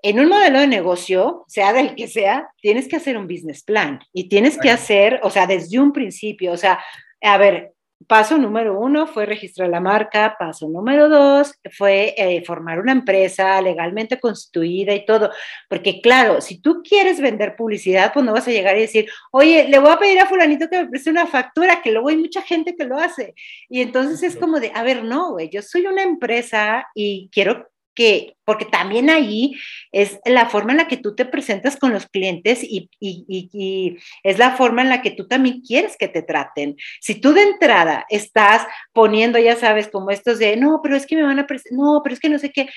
en 0.00 0.20
un 0.20 0.28
modelo 0.28 0.60
de 0.60 0.68
negocio, 0.68 1.44
sea 1.48 1.72
del 1.72 1.96
que 1.96 2.06
sea, 2.06 2.50
tienes 2.62 2.86
que 2.86 2.94
hacer 2.94 3.18
un 3.18 3.26
business 3.26 3.64
plan 3.64 3.98
y 4.12 4.28
tienes 4.28 4.56
que 4.56 4.70
hacer, 4.70 5.18
o 5.24 5.30
sea, 5.30 5.48
desde 5.48 5.80
un 5.80 5.92
principio, 5.92 6.52
o 6.52 6.56
sea, 6.56 6.78
a 7.20 7.36
ver, 7.36 7.72
Paso 8.06 8.36
número 8.36 8.78
uno 8.78 9.06
fue 9.06 9.24
registrar 9.24 9.68
la 9.70 9.80
marca, 9.80 10.36
paso 10.38 10.68
número 10.68 11.08
dos 11.08 11.54
fue 11.70 12.14
eh, 12.18 12.44
formar 12.44 12.78
una 12.78 12.92
empresa 12.92 13.60
legalmente 13.62 14.20
constituida 14.20 14.92
y 14.94 15.06
todo, 15.06 15.30
porque 15.70 16.02
claro, 16.02 16.40
si 16.42 16.60
tú 16.60 16.82
quieres 16.82 17.20
vender 17.20 17.56
publicidad, 17.56 18.12
pues 18.12 18.26
no 18.26 18.32
vas 18.32 18.46
a 18.46 18.50
llegar 18.50 18.76
y 18.76 18.82
decir, 18.82 19.08
oye, 19.30 19.68
le 19.68 19.78
voy 19.78 19.90
a 19.90 19.98
pedir 19.98 20.20
a 20.20 20.26
fulanito 20.26 20.68
que 20.68 20.82
me 20.82 20.88
preste 20.88 21.08
una 21.08 21.26
factura, 21.26 21.80
que 21.82 21.92
luego 21.92 22.08
hay 22.08 22.16
mucha 22.16 22.42
gente 22.42 22.76
que 22.76 22.84
lo 22.84 22.98
hace. 22.98 23.34
Y 23.70 23.80
entonces 23.80 24.22
es 24.22 24.36
como 24.36 24.60
de, 24.60 24.70
a 24.74 24.82
ver, 24.82 25.02
no, 25.04 25.32
güey, 25.32 25.48
yo 25.48 25.62
soy 25.62 25.86
una 25.86 26.02
empresa 26.02 26.86
y 26.94 27.30
quiero 27.32 27.68
que, 27.94 28.36
porque 28.44 28.64
también 28.64 29.10
ahí 29.10 29.54
es 29.92 30.18
la 30.24 30.46
forma 30.46 30.72
en 30.72 30.78
la 30.78 30.88
que 30.88 30.96
tú 30.96 31.14
te 31.14 31.24
presentas 31.24 31.76
con 31.76 31.92
los 31.92 32.06
clientes 32.06 32.62
y, 32.62 32.90
y, 33.00 33.98
es 34.22 34.38
la 34.38 34.56
forma 34.56 34.82
en 34.82 34.88
la 34.88 35.02
que 35.02 35.10
tú 35.10 35.26
también 35.26 35.60
quieres 35.60 35.96
que 35.96 36.08
te 36.08 36.22
traten. 36.22 36.76
Si 37.00 37.14
tú 37.14 37.32
de 37.32 37.42
entrada 37.42 38.04
estás 38.08 38.66
poniendo, 38.92 39.38
ya 39.38 39.56
sabes, 39.56 39.88
como 39.88 40.10
estos 40.10 40.38
de, 40.38 40.56
no, 40.56 40.80
pero 40.82 40.96
es 40.96 41.06
que 41.06 41.16
me 41.16 41.22
van 41.22 41.38
a, 41.38 41.46
no, 41.70 42.00
pero 42.02 42.14
es 42.14 42.20
que 42.20 42.28
no 42.28 42.38
sé 42.38 42.50
qué, 42.50 42.68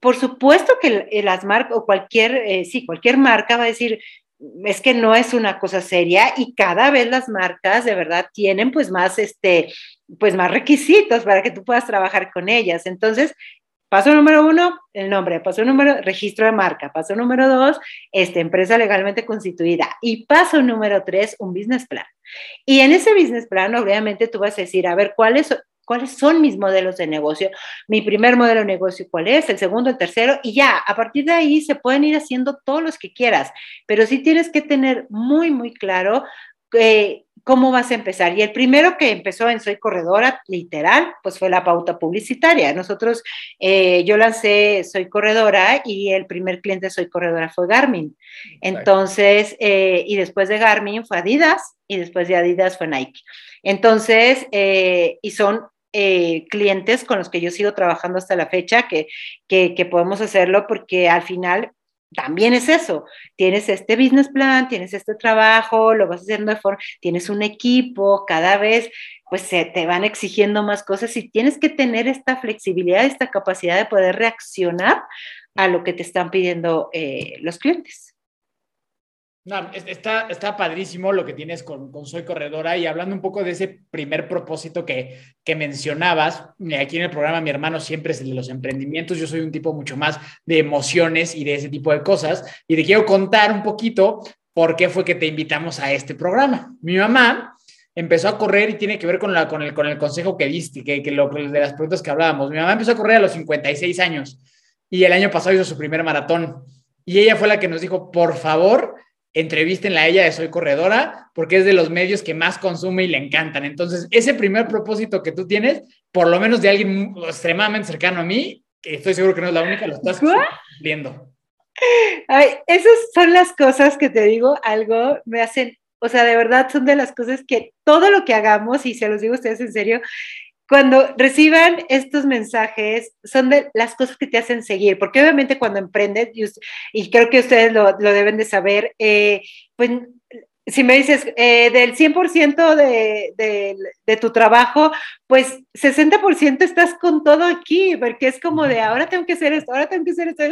por 0.00 0.16
supuesto 0.16 0.74
que 0.80 1.22
las 1.24 1.44
marcas 1.44 1.76
o 1.76 1.84
cualquier, 1.84 2.36
eh, 2.36 2.64
sí, 2.64 2.86
cualquier 2.86 3.16
marca 3.16 3.56
va 3.56 3.64
a 3.64 3.68
decir, 3.68 4.00
es 4.64 4.80
que 4.80 4.94
no 4.94 5.14
es 5.14 5.34
una 5.34 5.58
cosa 5.58 5.80
seria 5.80 6.32
y 6.36 6.54
cada 6.54 6.90
vez 6.90 7.08
las 7.08 7.28
marcas 7.28 7.84
de 7.84 7.94
verdad 7.94 8.26
tienen 8.32 8.70
pues 8.70 8.90
más, 8.90 9.18
este, 9.18 9.72
pues 10.18 10.36
más 10.36 10.50
requisitos 10.50 11.24
para 11.24 11.42
que 11.42 11.50
tú 11.50 11.64
puedas 11.64 11.86
trabajar 11.86 12.30
con 12.32 12.48
ellas. 12.48 12.86
Entonces, 12.86 13.34
paso 13.88 14.14
número 14.14 14.46
uno, 14.46 14.78
el 14.92 15.10
nombre, 15.10 15.40
paso 15.40 15.64
número, 15.64 16.00
registro 16.02 16.46
de 16.46 16.52
marca, 16.52 16.92
paso 16.92 17.14
número 17.14 17.48
dos, 17.48 17.78
esta 18.12 18.40
empresa 18.40 18.78
legalmente 18.78 19.24
constituida. 19.24 19.96
Y 20.02 20.26
paso 20.26 20.62
número 20.62 21.04
tres, 21.04 21.36
un 21.38 21.54
business 21.54 21.86
plan. 21.86 22.06
Y 22.66 22.80
en 22.80 22.92
ese 22.92 23.14
business 23.14 23.46
plan, 23.46 23.74
obviamente 23.74 24.28
tú 24.28 24.38
vas 24.38 24.58
a 24.58 24.62
decir, 24.62 24.86
a 24.86 24.94
ver, 24.94 25.14
¿cuáles 25.16 25.54
cuáles 25.88 26.18
son 26.18 26.42
mis 26.42 26.58
modelos 26.58 26.98
de 26.98 27.06
negocio, 27.06 27.50
mi 27.88 28.02
primer 28.02 28.36
modelo 28.36 28.60
de 28.60 28.66
negocio 28.66 29.06
cuál 29.10 29.26
es, 29.26 29.48
el 29.48 29.56
segundo, 29.56 29.88
el 29.88 29.96
tercero, 29.96 30.38
y 30.42 30.52
ya, 30.52 30.76
a 30.76 30.94
partir 30.94 31.24
de 31.24 31.32
ahí 31.32 31.62
se 31.62 31.76
pueden 31.76 32.04
ir 32.04 32.14
haciendo 32.14 32.58
todos 32.62 32.82
los 32.82 32.98
que 32.98 33.14
quieras, 33.14 33.50
pero 33.86 34.04
sí 34.04 34.18
tienes 34.18 34.50
que 34.50 34.60
tener 34.60 35.06
muy, 35.08 35.50
muy 35.50 35.72
claro 35.72 36.24
eh, 36.74 37.24
cómo 37.44 37.70
vas 37.70 37.90
a 37.90 37.94
empezar. 37.94 38.36
Y 38.36 38.42
el 38.42 38.52
primero 38.52 38.96
que 38.98 39.10
empezó 39.10 39.48
en 39.48 39.60
Soy 39.60 39.76
Corredora, 39.76 40.42
literal, 40.46 41.14
pues 41.22 41.38
fue 41.38 41.50
la 41.50 41.64
pauta 41.64 41.98
publicitaria. 41.98 42.72
Nosotros, 42.72 43.22
eh, 43.58 44.04
yo 44.04 44.16
lancé 44.16 44.84
Soy 44.84 45.08
Corredora 45.08 45.82
y 45.84 46.12
el 46.12 46.26
primer 46.26 46.60
cliente 46.60 46.86
de 46.86 46.90
Soy 46.90 47.08
Corredora 47.08 47.48
fue 47.48 47.66
Garmin. 47.66 48.16
Entonces, 48.60 49.56
eh, 49.60 50.04
y 50.06 50.16
después 50.16 50.48
de 50.48 50.58
Garmin 50.58 51.06
fue 51.06 51.18
Adidas 51.18 51.76
y 51.86 51.96
después 51.96 52.28
de 52.28 52.36
Adidas 52.36 52.78
fue 52.78 52.86
Nike. 52.86 53.20
Entonces, 53.62 54.46
y 54.50 55.30
son 55.30 55.62
eh, 55.94 56.44
clientes 56.50 57.02
con 57.02 57.16
los 57.16 57.30
que 57.30 57.40
yo 57.40 57.50
sigo 57.50 57.72
trabajando 57.72 58.18
hasta 58.18 58.36
la 58.36 58.48
fecha, 58.48 58.88
que, 58.88 59.08
que, 59.48 59.86
podemos 59.90 60.20
hacerlo 60.20 60.66
porque 60.68 61.08
al 61.08 61.22
final 61.22 61.72
también 62.14 62.54
es 62.54 62.68
eso, 62.68 63.04
tienes 63.36 63.68
este 63.68 63.96
business 63.96 64.28
plan, 64.28 64.68
tienes 64.68 64.94
este 64.94 65.14
trabajo, 65.14 65.94
lo 65.94 66.08
vas 66.08 66.22
haciendo 66.22 66.54
de 66.54 66.60
forma, 66.60 66.78
tienes 67.00 67.28
un 67.28 67.42
equipo, 67.42 68.24
cada 68.26 68.56
vez 68.56 68.90
pues 69.30 69.42
se 69.42 69.64
te 69.66 69.84
van 69.86 70.04
exigiendo 70.04 70.62
más 70.62 70.82
cosas 70.82 71.14
y 71.16 71.28
tienes 71.28 71.58
que 71.58 71.68
tener 71.68 72.08
esta 72.08 72.36
flexibilidad, 72.36 73.04
esta 73.04 73.30
capacidad 73.30 73.76
de 73.76 73.84
poder 73.84 74.16
reaccionar 74.16 75.02
a 75.54 75.68
lo 75.68 75.84
que 75.84 75.92
te 75.92 76.02
están 76.02 76.30
pidiendo 76.30 76.88
eh, 76.92 77.34
los 77.40 77.58
clientes. 77.58 78.07
No, 79.48 79.70
está, 79.72 80.26
está 80.28 80.58
padrísimo 80.58 81.10
lo 81.10 81.24
que 81.24 81.32
tienes 81.32 81.62
con, 81.62 81.90
Soy 82.04 82.22
Corredora 82.22 82.76
y 82.76 82.86
hablando 82.86 83.14
un 83.14 83.22
poco 83.22 83.42
de 83.42 83.52
ese 83.52 83.80
primer 83.90 84.28
propósito 84.28 84.84
que, 84.84 85.18
que 85.42 85.56
mencionabas, 85.56 86.50
aquí 86.78 86.98
en 86.98 87.04
el 87.04 87.10
programa 87.10 87.40
mi 87.40 87.48
hermano 87.48 87.80
siempre 87.80 88.12
es 88.12 88.20
el 88.20 88.28
de 88.28 88.34
los 88.34 88.50
emprendimientos, 88.50 89.16
yo 89.16 89.26
soy 89.26 89.40
un 89.40 89.50
tipo 89.50 89.72
mucho 89.72 89.96
más 89.96 90.20
de 90.44 90.58
emociones 90.58 91.34
y 91.34 91.44
de 91.44 91.54
ese 91.54 91.70
tipo 91.70 91.92
de 91.92 92.02
cosas 92.02 92.44
y 92.66 92.76
te 92.76 92.84
quiero 92.84 93.06
contar 93.06 93.50
un 93.50 93.62
poquito 93.62 94.20
por 94.52 94.76
qué 94.76 94.90
fue 94.90 95.02
que 95.02 95.14
te 95.14 95.24
invitamos 95.24 95.80
a 95.80 95.94
este 95.94 96.14
programa. 96.14 96.76
Mi 96.82 96.98
mamá 96.98 97.56
empezó 97.94 98.28
a 98.28 98.36
correr 98.36 98.68
y 98.68 98.74
tiene 98.74 98.98
que 98.98 99.06
ver 99.06 99.18
con, 99.18 99.32
la, 99.32 99.48
con, 99.48 99.62
el, 99.62 99.72
con 99.72 99.86
el 99.86 99.96
consejo 99.96 100.36
que 100.36 100.44
diste, 100.44 100.84
que, 100.84 101.02
que 101.02 101.10
lo, 101.10 101.30
de 101.30 101.58
las 101.58 101.72
preguntas 101.72 102.02
que 102.02 102.10
hablábamos. 102.10 102.50
Mi 102.50 102.58
mamá 102.58 102.72
empezó 102.72 102.92
a 102.92 102.96
correr 102.96 103.16
a 103.16 103.20
los 103.20 103.32
56 103.32 103.98
años 104.00 104.38
y 104.90 105.04
el 105.04 105.12
año 105.14 105.30
pasado 105.30 105.54
hizo 105.54 105.64
su 105.64 105.78
primer 105.78 106.04
maratón 106.04 106.64
y 107.06 107.20
ella 107.20 107.36
fue 107.36 107.48
la 107.48 107.58
que 107.58 107.68
nos 107.68 107.80
dijo, 107.80 108.10
por 108.10 108.36
favor, 108.36 108.96
entrevístenla 109.34 110.02
a 110.02 110.08
ella 110.08 110.24
de 110.24 110.32
Soy 110.32 110.50
Corredora, 110.50 111.30
porque 111.34 111.58
es 111.58 111.64
de 111.64 111.72
los 111.72 111.90
medios 111.90 112.22
que 112.22 112.34
más 112.34 112.58
consume 112.58 113.04
y 113.04 113.08
le 113.08 113.18
encantan. 113.18 113.64
Entonces, 113.64 114.06
ese 114.10 114.34
primer 114.34 114.68
propósito 114.68 115.22
que 115.22 115.32
tú 115.32 115.46
tienes, 115.46 115.82
por 116.12 116.28
lo 116.28 116.40
menos 116.40 116.62
de 116.62 116.70
alguien 116.70 117.14
extremadamente 117.26 117.86
cercano 117.86 118.20
a 118.20 118.24
mí, 118.24 118.64
que 118.82 118.94
estoy 118.94 119.14
seguro 119.14 119.34
que 119.34 119.40
no 119.40 119.48
es 119.48 119.54
la 119.54 119.62
única, 119.62 119.86
lo 119.86 119.94
estás 119.94 120.20
cumpliendo. 120.20 121.32
esas 122.66 122.92
son 123.14 123.32
las 123.32 123.52
cosas 123.52 123.96
que 123.96 124.10
te 124.10 124.22
digo, 124.24 124.58
algo 124.62 125.18
me 125.24 125.42
hacen, 125.42 125.76
o 126.00 126.08
sea, 126.08 126.24
de 126.24 126.36
verdad 126.36 126.68
son 126.70 126.84
de 126.84 126.96
las 126.96 127.12
cosas 127.12 127.44
que 127.46 127.72
todo 127.84 128.10
lo 128.10 128.24
que 128.24 128.34
hagamos, 128.34 128.86
y 128.86 128.94
se 128.94 129.08
los 129.08 129.20
digo 129.20 129.34
a 129.34 129.36
ustedes 129.36 129.60
en 129.60 129.72
serio, 129.72 130.00
cuando 130.68 131.14
reciban 131.16 131.78
estos 131.88 132.26
mensajes, 132.26 133.12
son 133.24 133.50
de 133.50 133.70
las 133.72 133.94
cosas 133.94 134.16
que 134.16 134.26
te 134.26 134.38
hacen 134.38 134.62
seguir, 134.62 134.98
porque 134.98 135.20
obviamente 135.20 135.58
cuando 135.58 135.78
emprendes, 135.78 136.30
y, 136.92 137.10
creo 137.10 137.30
que 137.30 137.40
ustedes 137.40 137.72
lo, 137.72 137.92
deben 137.94 138.36
de 138.36 138.44
saber, 138.44 138.94
eh, 138.98 139.42
pues 139.76 139.90
si 140.68 140.84
me 140.84 140.96
dices 140.96 141.26
eh, 141.36 141.70
del 141.70 141.96
100% 141.96 142.74
de, 142.74 143.34
de, 144.06 144.16
tu 144.16 144.30
trabajo, 144.30 144.92
pues 145.26 145.60
60% 145.74 146.62
estás 146.62 146.94
con 146.94 147.24
todo 147.24 147.44
aquí, 147.44 147.96
porque 147.96 148.28
es 148.28 148.38
como 148.38 148.66
de 148.66 148.80
ahora 148.80 149.08
tengo 149.08 149.24
que 149.24 149.32
hacer 149.32 149.54
esto, 149.54 149.72
ahora 149.72 149.88
tengo 149.88 150.04
que 150.04 150.10
hacer 150.10 150.28
esto, 150.28 150.44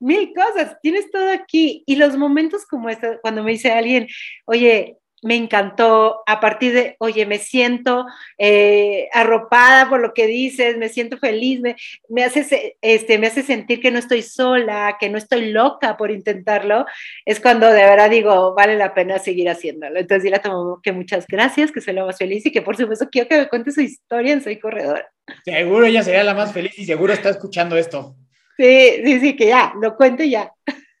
mil 0.00 0.32
cosas, 0.34 0.76
tienes 0.82 1.10
todo 1.10 1.30
aquí. 1.30 1.82
Y 1.86 1.96
los 1.96 2.16
momentos 2.16 2.66
como 2.66 2.90
este, 2.90 3.18
cuando 3.22 3.42
me 3.42 3.52
dice 3.52 3.72
alguien, 3.72 4.06
oye, 4.44 4.98
me 5.22 5.36
encantó 5.36 6.22
a 6.26 6.40
partir 6.40 6.74
de, 6.74 6.96
oye, 6.98 7.26
me 7.26 7.38
siento 7.38 8.06
eh, 8.38 9.08
arropada 9.12 9.88
por 9.88 10.00
lo 10.00 10.12
que 10.14 10.26
dices, 10.26 10.76
me 10.76 10.88
siento 10.88 11.16
feliz, 11.16 11.60
me, 11.60 11.76
me, 12.08 12.24
hace, 12.24 12.76
este, 12.82 13.18
me 13.18 13.28
hace 13.28 13.42
sentir 13.42 13.80
que 13.80 13.92
no 13.92 13.98
estoy 13.98 14.22
sola, 14.22 14.96
que 14.98 15.08
no 15.08 15.18
estoy 15.18 15.52
loca 15.52 15.96
por 15.96 16.10
intentarlo, 16.10 16.86
es 17.24 17.38
cuando 17.38 17.68
de 17.68 17.84
verdad 17.84 18.10
digo, 18.10 18.54
vale 18.54 18.76
la 18.76 18.94
pena 18.94 19.18
seguir 19.20 19.48
haciéndolo. 19.48 19.98
Entonces 19.98 20.24
dile 20.24 20.36
a 20.36 20.42
tu 20.42 20.80
que 20.82 20.92
muchas 20.92 21.26
gracias, 21.26 21.70
que 21.70 21.80
soy 21.80 21.94
la 21.94 22.04
más 22.04 22.18
feliz 22.18 22.44
y 22.44 22.52
que 22.52 22.62
por 22.62 22.76
supuesto 22.76 23.08
quiero 23.10 23.28
que 23.28 23.38
me 23.38 23.48
cuente 23.48 23.70
su 23.70 23.80
historia 23.80 24.32
en 24.32 24.42
Soy 24.42 24.58
Corredora. 24.58 25.08
Seguro 25.44 25.86
ella 25.86 26.02
sería 26.02 26.24
la 26.24 26.34
más 26.34 26.52
feliz 26.52 26.76
y 26.78 26.84
seguro 26.84 27.12
está 27.12 27.30
escuchando 27.30 27.76
esto. 27.76 28.16
Sí, 28.56 29.02
sí, 29.04 29.20
sí, 29.20 29.36
que 29.36 29.46
ya, 29.46 29.72
lo 29.80 29.96
cuente 29.96 30.28
ya. 30.28 30.52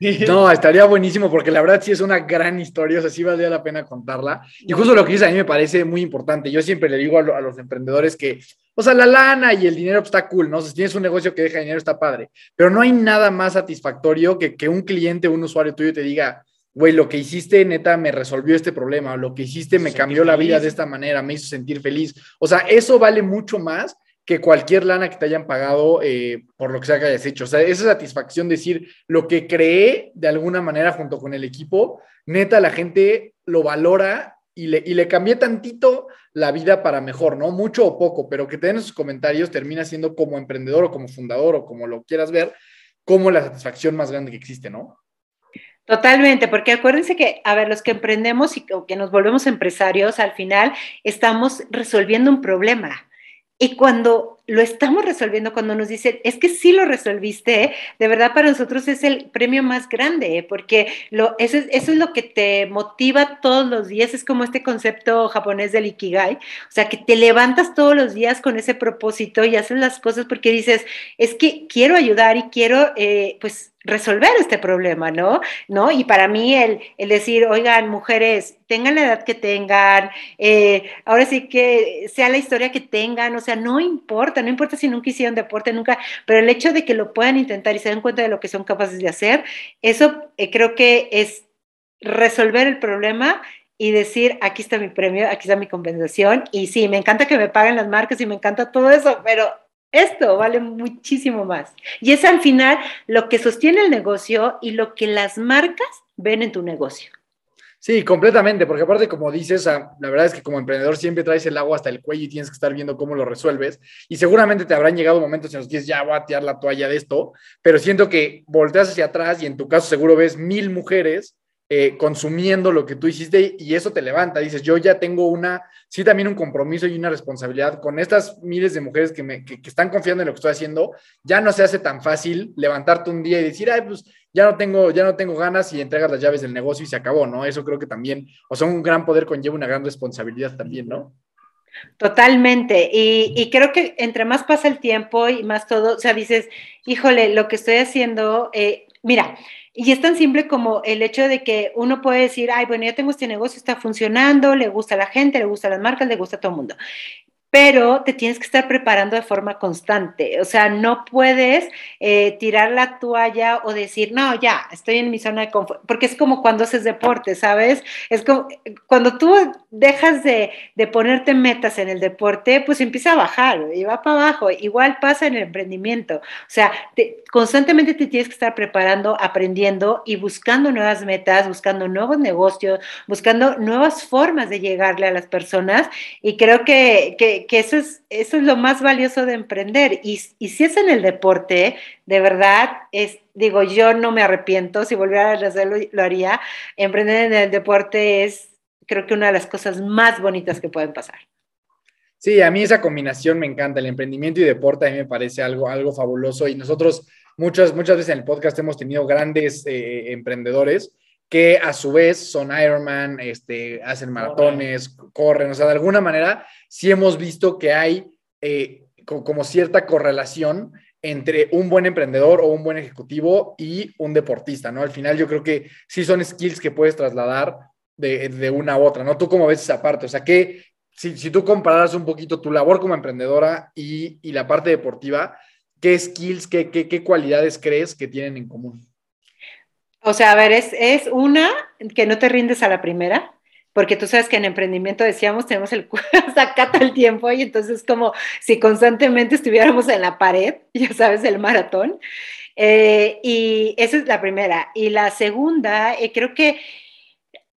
No, 0.26 0.50
estaría 0.50 0.84
buenísimo 0.84 1.30
porque 1.30 1.50
la 1.50 1.60
verdad 1.60 1.80
sí 1.82 1.92
es 1.92 2.00
una 2.00 2.20
gran 2.20 2.58
historia, 2.58 2.98
o 2.98 3.02
sea, 3.02 3.10
sí 3.10 3.22
valdría 3.22 3.50
la 3.50 3.62
pena 3.62 3.84
contarla. 3.84 4.42
Y 4.60 4.72
justo 4.72 4.94
lo 4.94 5.04
que 5.04 5.12
dices 5.12 5.28
a 5.28 5.30
mí 5.30 5.36
me 5.36 5.44
parece 5.44 5.84
muy 5.84 6.00
importante. 6.00 6.50
Yo 6.50 6.62
siempre 6.62 6.88
le 6.88 6.96
digo 6.96 7.18
a, 7.18 7.40
los 7.40 7.58
emprendedores 7.58 8.16
que, 8.16 8.40
o 8.74 8.82
sea, 8.82 8.94
la 8.94 9.06
lana 9.06 9.54
y 9.54 9.66
el 9.66 9.74
dinero 9.74 10.00
pues, 10.00 10.08
está 10.08 10.28
cool, 10.28 10.50
¿no? 10.50 10.60
si 10.60 10.74
tienes 10.74 10.94
un 10.94 11.02
negocio 11.02 11.34
que 11.34 11.42
deja 11.42 11.60
dinero 11.60 11.78
está 11.78 11.98
padre, 11.98 12.30
pero 12.56 12.70
no 12.70 12.80
hay 12.80 12.92
nada 12.92 13.30
más 13.30 13.54
satisfactorio 13.54 14.38
que 14.38 14.56
que 14.56 14.68
un 14.68 14.82
cliente, 14.82 15.28
un 15.28 15.42
usuario 15.42 15.74
tuyo 15.74 15.92
te 15.92 16.02
diga, 16.02 16.44
güey, 16.74 16.92
lo 16.92 17.08
que 17.08 17.18
hiciste 17.18 17.64
neta 17.64 17.96
me 17.96 18.12
resolvió 18.12 18.56
este 18.56 18.72
problema, 18.72 19.16
lo 19.16 19.34
que 19.34 19.42
hiciste 19.42 19.78
me 19.78 19.92
cambió 19.92 20.24
la 20.24 20.36
vida 20.36 20.58
de 20.58 20.68
esta 20.68 20.86
manera, 20.86 21.22
me 21.22 21.34
hizo 21.34 21.46
sentir 21.46 21.80
feliz. 21.80 22.14
O 22.38 22.46
sea, 22.46 22.58
eso 22.60 22.98
vale 22.98 23.22
mucho 23.22 23.58
más 23.58 23.96
que 24.24 24.40
cualquier 24.40 24.84
lana 24.84 25.10
que 25.10 25.16
te 25.16 25.24
hayan 25.24 25.46
pagado 25.46 26.00
eh, 26.02 26.44
por 26.56 26.70
lo 26.70 26.80
que 26.80 26.86
sea 26.86 26.98
que 26.98 27.06
hayas 27.06 27.26
hecho. 27.26 27.44
O 27.44 27.46
sea, 27.46 27.60
esa 27.60 27.84
satisfacción 27.84 28.48
de 28.48 28.56
decir 28.56 28.88
lo 29.08 29.26
que 29.26 29.46
creé 29.46 30.12
de 30.14 30.28
alguna 30.28 30.62
manera 30.62 30.92
junto 30.92 31.18
con 31.18 31.34
el 31.34 31.44
equipo, 31.44 32.00
neta, 32.26 32.60
la 32.60 32.70
gente 32.70 33.34
lo 33.44 33.62
valora 33.62 34.38
y 34.54 34.68
le, 34.68 34.82
y 34.84 34.94
le 34.94 35.08
cambié 35.08 35.36
tantito 35.36 36.06
la 36.34 36.52
vida 36.52 36.82
para 36.82 37.00
mejor, 37.00 37.36
¿no? 37.36 37.50
Mucho 37.50 37.86
o 37.86 37.98
poco, 37.98 38.28
pero 38.28 38.46
que 38.46 38.58
te 38.58 38.68
den 38.68 38.76
esos 38.76 38.92
comentarios 38.92 39.50
termina 39.50 39.84
siendo 39.84 40.14
como 40.14 40.38
emprendedor 40.38 40.84
o 40.84 40.90
como 40.90 41.08
fundador 41.08 41.56
o 41.56 41.64
como 41.64 41.86
lo 41.86 42.04
quieras 42.04 42.30
ver, 42.30 42.54
como 43.04 43.30
la 43.30 43.42
satisfacción 43.42 43.96
más 43.96 44.10
grande 44.10 44.30
que 44.30 44.36
existe, 44.36 44.70
¿no? 44.70 44.98
Totalmente, 45.84 46.46
porque 46.46 46.72
acuérdense 46.72 47.16
que, 47.16 47.40
a 47.44 47.56
ver, 47.56 47.68
los 47.68 47.82
que 47.82 47.90
emprendemos 47.90 48.56
y 48.56 48.64
que 48.86 48.94
nos 48.94 49.10
volvemos 49.10 49.46
empresarios, 49.46 50.20
al 50.20 50.32
final 50.32 50.72
estamos 51.02 51.64
resolviendo 51.70 52.30
un 52.30 52.40
problema. 52.40 53.08
Y 53.62 53.76
cuando 53.76 54.38
lo 54.48 54.60
estamos 54.60 55.04
resolviendo, 55.04 55.52
cuando 55.52 55.76
nos 55.76 55.86
dicen, 55.86 56.18
es 56.24 56.36
que 56.36 56.48
sí 56.48 56.72
lo 56.72 56.84
resolviste, 56.84 57.72
de 57.96 58.08
verdad 58.08 58.34
para 58.34 58.48
nosotros 58.48 58.88
es 58.88 59.04
el 59.04 59.26
premio 59.26 59.62
más 59.62 59.88
grande, 59.88 60.44
porque 60.48 60.92
lo, 61.10 61.36
eso, 61.38 61.58
es, 61.58 61.66
eso 61.70 61.92
es 61.92 61.96
lo 61.96 62.12
que 62.12 62.24
te 62.24 62.66
motiva 62.66 63.38
todos 63.40 63.64
los 63.64 63.86
días, 63.86 64.14
es 64.14 64.24
como 64.24 64.42
este 64.42 64.64
concepto 64.64 65.28
japonés 65.28 65.70
del 65.70 65.86
ikigai, 65.86 66.34
o 66.34 66.70
sea, 66.70 66.88
que 66.88 66.96
te 66.96 67.14
levantas 67.14 67.72
todos 67.76 67.94
los 67.94 68.14
días 68.14 68.40
con 68.40 68.58
ese 68.58 68.74
propósito 68.74 69.44
y 69.44 69.54
haces 69.54 69.78
las 69.78 70.00
cosas 70.00 70.26
porque 70.26 70.50
dices, 70.50 70.84
es 71.16 71.36
que 71.36 71.68
quiero 71.68 71.94
ayudar 71.94 72.36
y 72.36 72.42
quiero, 72.50 72.90
eh, 72.96 73.38
pues, 73.40 73.71
resolver 73.84 74.30
este 74.38 74.58
problema, 74.58 75.10
¿no? 75.10 75.40
¿No? 75.68 75.90
Y 75.90 76.04
para 76.04 76.28
mí 76.28 76.54
el, 76.54 76.80
el, 76.98 77.08
decir, 77.08 77.46
oigan, 77.46 77.88
mujeres, 77.88 78.56
tengan 78.66 78.94
la 78.94 79.04
edad 79.04 79.24
que 79.24 79.34
tengan, 79.34 80.10
eh, 80.38 80.90
ahora 81.04 81.26
sí 81.26 81.48
que 81.48 82.10
sea 82.12 82.28
la 82.28 82.38
historia 82.38 82.72
que 82.72 82.80
tengan, 82.80 83.34
o 83.36 83.40
sea, 83.40 83.56
no 83.56 83.80
importa, 83.80 84.42
no 84.42 84.48
importa 84.48 84.76
si 84.76 84.88
nunca 84.88 85.10
hicieron 85.10 85.34
deporte, 85.34 85.72
nunca, 85.72 85.98
pero 86.26 86.40
el 86.40 86.48
hecho 86.48 86.72
de 86.72 86.84
que 86.84 86.94
lo 86.94 87.12
puedan 87.12 87.36
intentar 87.36 87.74
y 87.74 87.78
se 87.78 87.88
den 87.88 88.00
cuenta 88.00 88.22
de 88.22 88.28
lo 88.28 88.40
que 88.40 88.48
son 88.48 88.64
capaces 88.64 88.98
de 88.98 89.08
hacer, 89.08 89.44
eso 89.82 90.30
eh, 90.36 90.50
creo 90.50 90.74
que 90.74 91.08
es 91.12 91.44
resolver 92.00 92.66
el 92.66 92.78
problema 92.78 93.42
y 93.78 93.90
decir, 93.90 94.38
aquí 94.40 94.62
está 94.62 94.78
mi 94.78 94.88
premio, 94.88 95.28
aquí 95.28 95.48
está 95.48 95.56
mi 95.56 95.66
compensación, 95.66 96.44
y 96.52 96.68
sí, 96.68 96.88
me 96.88 96.98
encanta 96.98 97.26
que 97.26 97.36
me 97.36 97.48
paguen 97.48 97.76
las 97.76 97.88
marcas 97.88 98.20
y 98.20 98.26
me 98.26 98.36
encanta 98.36 98.70
todo 98.70 98.90
eso, 98.90 99.20
pero 99.24 99.50
Esto 99.92 100.38
vale 100.38 100.58
muchísimo 100.58 101.44
más. 101.44 101.74
Y 102.00 102.12
es 102.12 102.24
al 102.24 102.40
final 102.40 102.78
lo 103.06 103.28
que 103.28 103.38
sostiene 103.38 103.82
el 103.82 103.90
negocio 103.90 104.58
y 104.62 104.72
lo 104.72 104.94
que 104.94 105.06
las 105.06 105.38
marcas 105.38 105.88
ven 106.16 106.42
en 106.42 106.50
tu 106.50 106.62
negocio. 106.62 107.10
Sí, 107.78 108.04
completamente, 108.04 108.64
porque 108.64 108.84
aparte, 108.84 109.08
como 109.08 109.32
dices, 109.32 109.66
la 109.66 109.90
verdad 109.98 110.26
es 110.26 110.34
que 110.34 110.42
como 110.42 110.60
emprendedor 110.60 110.96
siempre 110.96 111.24
traes 111.24 111.44
el 111.46 111.58
agua 111.58 111.74
hasta 111.74 111.88
el 111.88 112.00
cuello 112.00 112.22
y 112.22 112.28
tienes 112.28 112.48
que 112.48 112.54
estar 112.54 112.72
viendo 112.72 112.96
cómo 112.96 113.16
lo 113.16 113.24
resuelves. 113.24 113.80
Y 114.08 114.16
seguramente 114.18 114.64
te 114.64 114.72
habrán 114.72 114.96
llegado 114.96 115.20
momentos 115.20 115.52
en 115.52 115.58
los 115.58 115.68
que 115.68 115.82
ya 115.82 116.04
voy 116.04 116.14
a 116.14 116.24
tirar 116.24 116.44
la 116.44 116.60
toalla 116.60 116.86
de 116.86 116.94
esto, 116.94 117.32
pero 117.60 117.80
siento 117.80 118.08
que 118.08 118.44
volteas 118.46 118.90
hacia 118.90 119.06
atrás 119.06 119.42
y 119.42 119.46
en 119.46 119.56
tu 119.56 119.66
caso 119.66 119.88
seguro 119.88 120.14
ves 120.14 120.36
mil 120.36 120.70
mujeres 120.70 121.34
eh, 121.74 121.96
consumiendo 121.96 122.70
lo 122.70 122.84
que 122.84 122.96
tú 122.96 123.06
hiciste 123.08 123.56
y 123.58 123.74
eso 123.74 123.94
te 123.94 124.02
levanta. 124.02 124.40
Dices, 124.40 124.60
yo 124.60 124.76
ya 124.76 124.98
tengo 124.98 125.28
una, 125.28 125.62
sí, 125.88 126.04
también 126.04 126.28
un 126.28 126.34
compromiso 126.34 126.86
y 126.86 126.98
una 126.98 127.08
responsabilidad 127.08 127.80
con 127.80 127.98
estas 127.98 128.42
miles 128.42 128.74
de 128.74 128.82
mujeres 128.82 129.10
que, 129.10 129.22
me, 129.22 129.42
que, 129.42 129.58
están 129.64 129.88
confiando 129.88 130.22
en 130.22 130.26
lo 130.26 130.34
que 130.34 130.36
estoy 130.36 130.50
haciendo. 130.50 130.94
Ya 131.24 131.40
no 131.40 131.50
se 131.50 131.62
hace 131.62 131.78
tan 131.78 132.02
fácil 132.02 132.52
levantarte 132.58 133.08
un 133.08 133.22
día 133.22 133.40
y 133.40 133.44
decir, 133.44 133.70
ay, 133.70 133.80
pues 133.86 134.04
ya 134.34 134.44
no 134.44 134.58
tengo, 134.58 134.90
ya 134.90 135.02
no 135.02 135.16
tengo 135.16 135.34
ganas 135.34 135.72
y 135.72 135.80
entregas 135.80 136.10
las 136.10 136.20
llaves 136.20 136.42
del 136.42 136.52
negocio 136.52 136.84
y 136.84 136.88
se 136.88 136.96
acabó, 136.96 137.26
¿no? 137.26 137.46
Eso 137.46 137.64
creo 137.64 137.78
que 137.78 137.86
también, 137.86 138.28
o 138.50 138.54
sea, 138.54 138.66
un 138.66 138.82
gran 138.82 139.06
poder 139.06 139.24
conlleva 139.24 139.54
una 139.54 139.66
gran 139.66 139.82
responsabilidad 139.82 140.54
también, 140.58 140.88
¿no? 140.88 141.14
Totalmente. 141.96 142.90
Y, 142.92 143.48
creo 143.50 143.72
que 143.72 143.94
entre 143.96 144.26
más 144.26 144.44
pasa 144.44 144.68
el 144.68 144.78
tiempo 144.78 145.30
y 145.30 145.42
más 145.42 145.66
todo, 145.66 145.96
o 145.96 145.98
sea, 145.98 146.12
dices, 146.12 146.50
híjole, 146.84 147.34
lo 147.34 147.48
que 147.48 147.56
estoy 147.56 147.76
haciendo, 147.76 148.50
eh, 148.52 148.88
mira, 149.02 149.38
y 149.74 149.92
es 149.92 150.00
tan 150.00 150.16
simple 150.16 150.48
como 150.48 150.82
el 150.84 151.02
hecho 151.02 151.28
de 151.28 151.42
que 151.42 151.72
uno 151.74 152.02
puede 152.02 152.20
decir, 152.20 152.50
ay, 152.50 152.66
bueno, 152.66 152.84
ya 152.84 152.94
tengo 152.94 153.10
este 153.10 153.26
negocio, 153.26 153.56
está 153.56 153.76
funcionando, 153.76 154.54
le 154.54 154.68
gusta 154.68 154.94
a 154.96 154.98
la 154.98 155.06
gente, 155.06 155.38
le 155.38 155.46
gusta 155.46 155.68
a 155.68 155.70
las 155.70 155.80
marcas, 155.80 156.08
le 156.08 156.16
gusta 156.16 156.36
a 156.36 156.40
todo 156.40 156.52
el 156.52 156.56
mundo 156.56 156.76
pero 157.52 158.02
te 158.02 158.14
tienes 158.14 158.38
que 158.38 158.46
estar 158.46 158.66
preparando 158.66 159.14
de 159.14 159.20
forma 159.20 159.58
constante. 159.58 160.40
O 160.40 160.44
sea, 160.46 160.70
no 160.70 161.04
puedes 161.04 161.68
eh, 162.00 162.38
tirar 162.40 162.72
la 162.72 162.98
toalla 162.98 163.60
o 163.64 163.74
decir, 163.74 164.12
no, 164.12 164.40
ya, 164.40 164.66
estoy 164.72 164.96
en 164.96 165.10
mi 165.10 165.18
zona 165.18 165.42
de 165.42 165.50
confort, 165.50 165.82
porque 165.86 166.06
es 166.06 166.16
como 166.16 166.40
cuando 166.40 166.64
haces 166.64 166.82
deporte, 166.82 167.34
¿sabes? 167.34 167.84
Es 168.08 168.24
como 168.24 168.48
cuando 168.86 169.18
tú 169.18 169.34
dejas 169.70 170.24
de, 170.24 170.50
ponerte 170.94 171.34
metas 171.34 171.78
en 171.78 171.90
el 171.90 172.00
deporte, 172.00 172.62
pues 172.64 172.80
empieza 172.80 173.12
a 173.12 173.16
bajar 173.16 173.66
y 173.74 173.84
va 173.84 174.00
para 174.00 174.28
abajo. 174.28 174.50
Igual 174.50 174.96
pasa 174.98 175.26
en 175.26 175.34
el 175.36 175.42
emprendimiento. 175.42 176.16
O 176.16 176.48
sea, 176.48 176.72
constantemente 177.32 177.94
te 177.94 178.08
tienes 178.08 178.28
que 178.28 178.34
estar 178.34 178.54
preparando, 178.54 179.16
aprendiendo 179.18 180.02
y 180.04 180.16
buscando 180.16 180.70
nuevas 180.70 181.02
metas, 181.02 181.48
buscando 181.48 181.88
nuevos 181.88 182.18
negocios, 182.18 182.78
buscando 183.06 183.56
nuevas 183.56 184.04
formas 184.04 184.50
de 184.50 184.60
llegarle 184.60 185.06
a 185.06 185.12
las 185.12 185.28
personas. 185.28 185.88
Y 186.20 186.36
creo 186.36 186.66
que, 186.66 187.16
que 187.18 187.46
que, 187.46 187.58
eso, 187.58 187.78
es, 187.78 188.02
eso 188.10 188.36
es 188.36 188.42
lo 188.42 188.54
más 188.56 188.82
valioso 188.82 189.24
de 189.24 189.32
emprender. 189.32 190.00
Y, 190.02 190.18
si 190.18 190.64
es 190.64 190.76
en 190.76 190.90
el 190.90 191.00
deporte, 191.00 191.76
de 192.04 192.20
verdad, 192.20 192.68
es, 192.92 193.18
digo, 193.32 193.62
yo 193.62 193.94
no 193.94 194.12
me 194.12 194.22
arrepiento, 194.22 194.84
si 194.84 194.94
volviera 194.94 195.30
a 195.30 195.46
hacerlo, 195.46 195.78
lo 195.90 196.02
haría. 196.02 196.38
Emprender 196.76 197.32
en 197.32 197.32
el 197.32 197.50
deporte 197.50 198.24
es, 198.24 198.50
creo 198.86 199.06
que 199.06 199.14
una 199.14 199.28
de 199.28 199.32
las 199.32 199.46
cosas 199.46 199.80
más 199.80 200.20
bonitas 200.20 200.60
que 200.60 200.68
pueden 200.68 200.92
pasar. 200.92 201.16
Sí, 202.18 202.40
a 202.40 202.52
mí 202.52 202.62
esa 202.62 202.80
combinación 202.80 203.38
me 203.38 203.46
encanta, 203.46 203.80
el 203.80 203.86
emprendimiento 203.86 204.40
y 204.40 204.44
deporte 204.44 204.86
a 204.86 204.90
mí 204.90 204.98
me 204.98 205.06
parece 205.06 205.42
algo, 205.42 205.68
algo 205.68 205.92
fabuloso 205.92 206.46
y 206.46 206.54
nosotros 206.54 207.04
muchas, 207.42 207.74
muchas 207.74 207.96
veces 207.96 208.12
en 208.12 208.18
el 208.18 208.24
podcast 208.24 208.56
hemos 208.60 208.76
tenido 208.76 209.04
grandes 209.04 209.66
eh, 209.66 210.12
emprendedores 210.12 210.94
que 211.28 211.58
a 211.58 211.72
su 211.72 211.90
vez 211.90 212.30
son 212.30 212.52
Ironman, 212.56 213.18
este, 213.18 213.82
hacen 213.82 214.12
maratones, 214.12 214.96
corren, 215.12 215.50
o 215.50 215.54
sea, 215.54 215.66
de 215.66 215.72
alguna 215.72 216.00
manera 216.00 216.46
sí 216.68 216.90
hemos 216.90 217.18
visto 217.18 217.58
que 217.58 217.72
hay 217.72 218.06
eh, 218.40 218.84
como 219.04 219.42
cierta 219.42 219.86
correlación 219.86 220.72
entre 221.00 221.48
un 221.50 221.68
buen 221.68 221.86
emprendedor 221.86 222.40
o 222.40 222.46
un 222.46 222.62
buen 222.62 222.78
ejecutivo 222.78 223.56
y 223.58 223.92
un 223.98 224.14
deportista, 224.14 224.70
¿no? 224.70 224.82
Al 224.82 224.90
final 224.90 225.18
yo 225.18 225.26
creo 225.26 225.42
que 225.42 225.68
sí 225.88 226.04
son 226.04 226.24
skills 226.24 226.60
que 226.60 226.70
puedes 226.70 226.94
trasladar 226.94 227.58
de, 227.96 228.50
una 228.50 228.78
u 228.78 228.84
otra, 228.84 229.02
¿no? 229.02 229.16
¿Tú 229.16 229.28
cómo 229.28 229.48
ves 229.48 229.62
esa 229.62 229.82
parte? 229.82 230.06
O 230.06 230.08
sea, 230.08 230.22
que 230.22 230.64
si, 230.90 231.16
si 231.16 231.30
tú 231.30 231.44
compararas 231.44 231.94
un 231.94 232.04
poquito 232.04 232.40
tu 232.40 232.52
labor 232.52 232.78
como 232.78 232.94
emprendedora 232.94 233.72
y, 233.74 234.20
y 234.22 234.30
la 234.30 234.46
parte 234.46 234.70
deportiva, 234.70 235.36
¿qué 235.82 235.98
skills, 235.98 236.46
qué, 236.46 236.70
qué, 236.70 236.88
qué 236.88 237.04
cualidades 237.04 237.58
crees 237.58 237.94
que 237.94 238.08
tienen 238.08 238.38
en 238.38 238.48
común? 238.48 238.86
O 240.00 240.14
sea, 240.14 240.32
a 240.32 240.36
ver, 240.36 240.52
es, 240.52 240.70
es 240.72 241.08
una 241.12 241.50
que 241.94 242.06
no 242.06 242.18
te 242.18 242.28
rindes 242.28 242.62
a 242.62 242.68
la 242.68 242.80
primera, 242.80 243.34
porque 243.72 243.96
tú 243.96 244.06
sabes 244.06 244.28
que 244.28 244.36
en 244.36 244.44
emprendimiento 244.44 245.04
decíamos, 245.04 245.46
tenemos 245.46 245.72
el 245.72 245.88
sacata 246.34 246.78
el 246.80 246.92
tiempo 246.94 247.30
y 247.30 247.42
entonces 247.42 247.84
como 247.86 248.12
si 248.40 248.58
constantemente 248.58 249.34
estuviéramos 249.34 249.88
en 249.88 250.00
la 250.00 250.18
pared, 250.18 250.54
ya 250.74 250.92
sabes, 250.94 251.24
el 251.24 251.38
maratón. 251.38 251.98
Eh, 252.54 253.18
y 253.22 253.74
esa 253.78 253.96
es 253.96 254.06
la 254.06 254.20
primera. 254.20 254.70
Y 254.74 254.90
la 254.90 255.10
segunda, 255.10 255.94
eh, 255.94 256.12
creo 256.12 256.34
que 256.34 256.60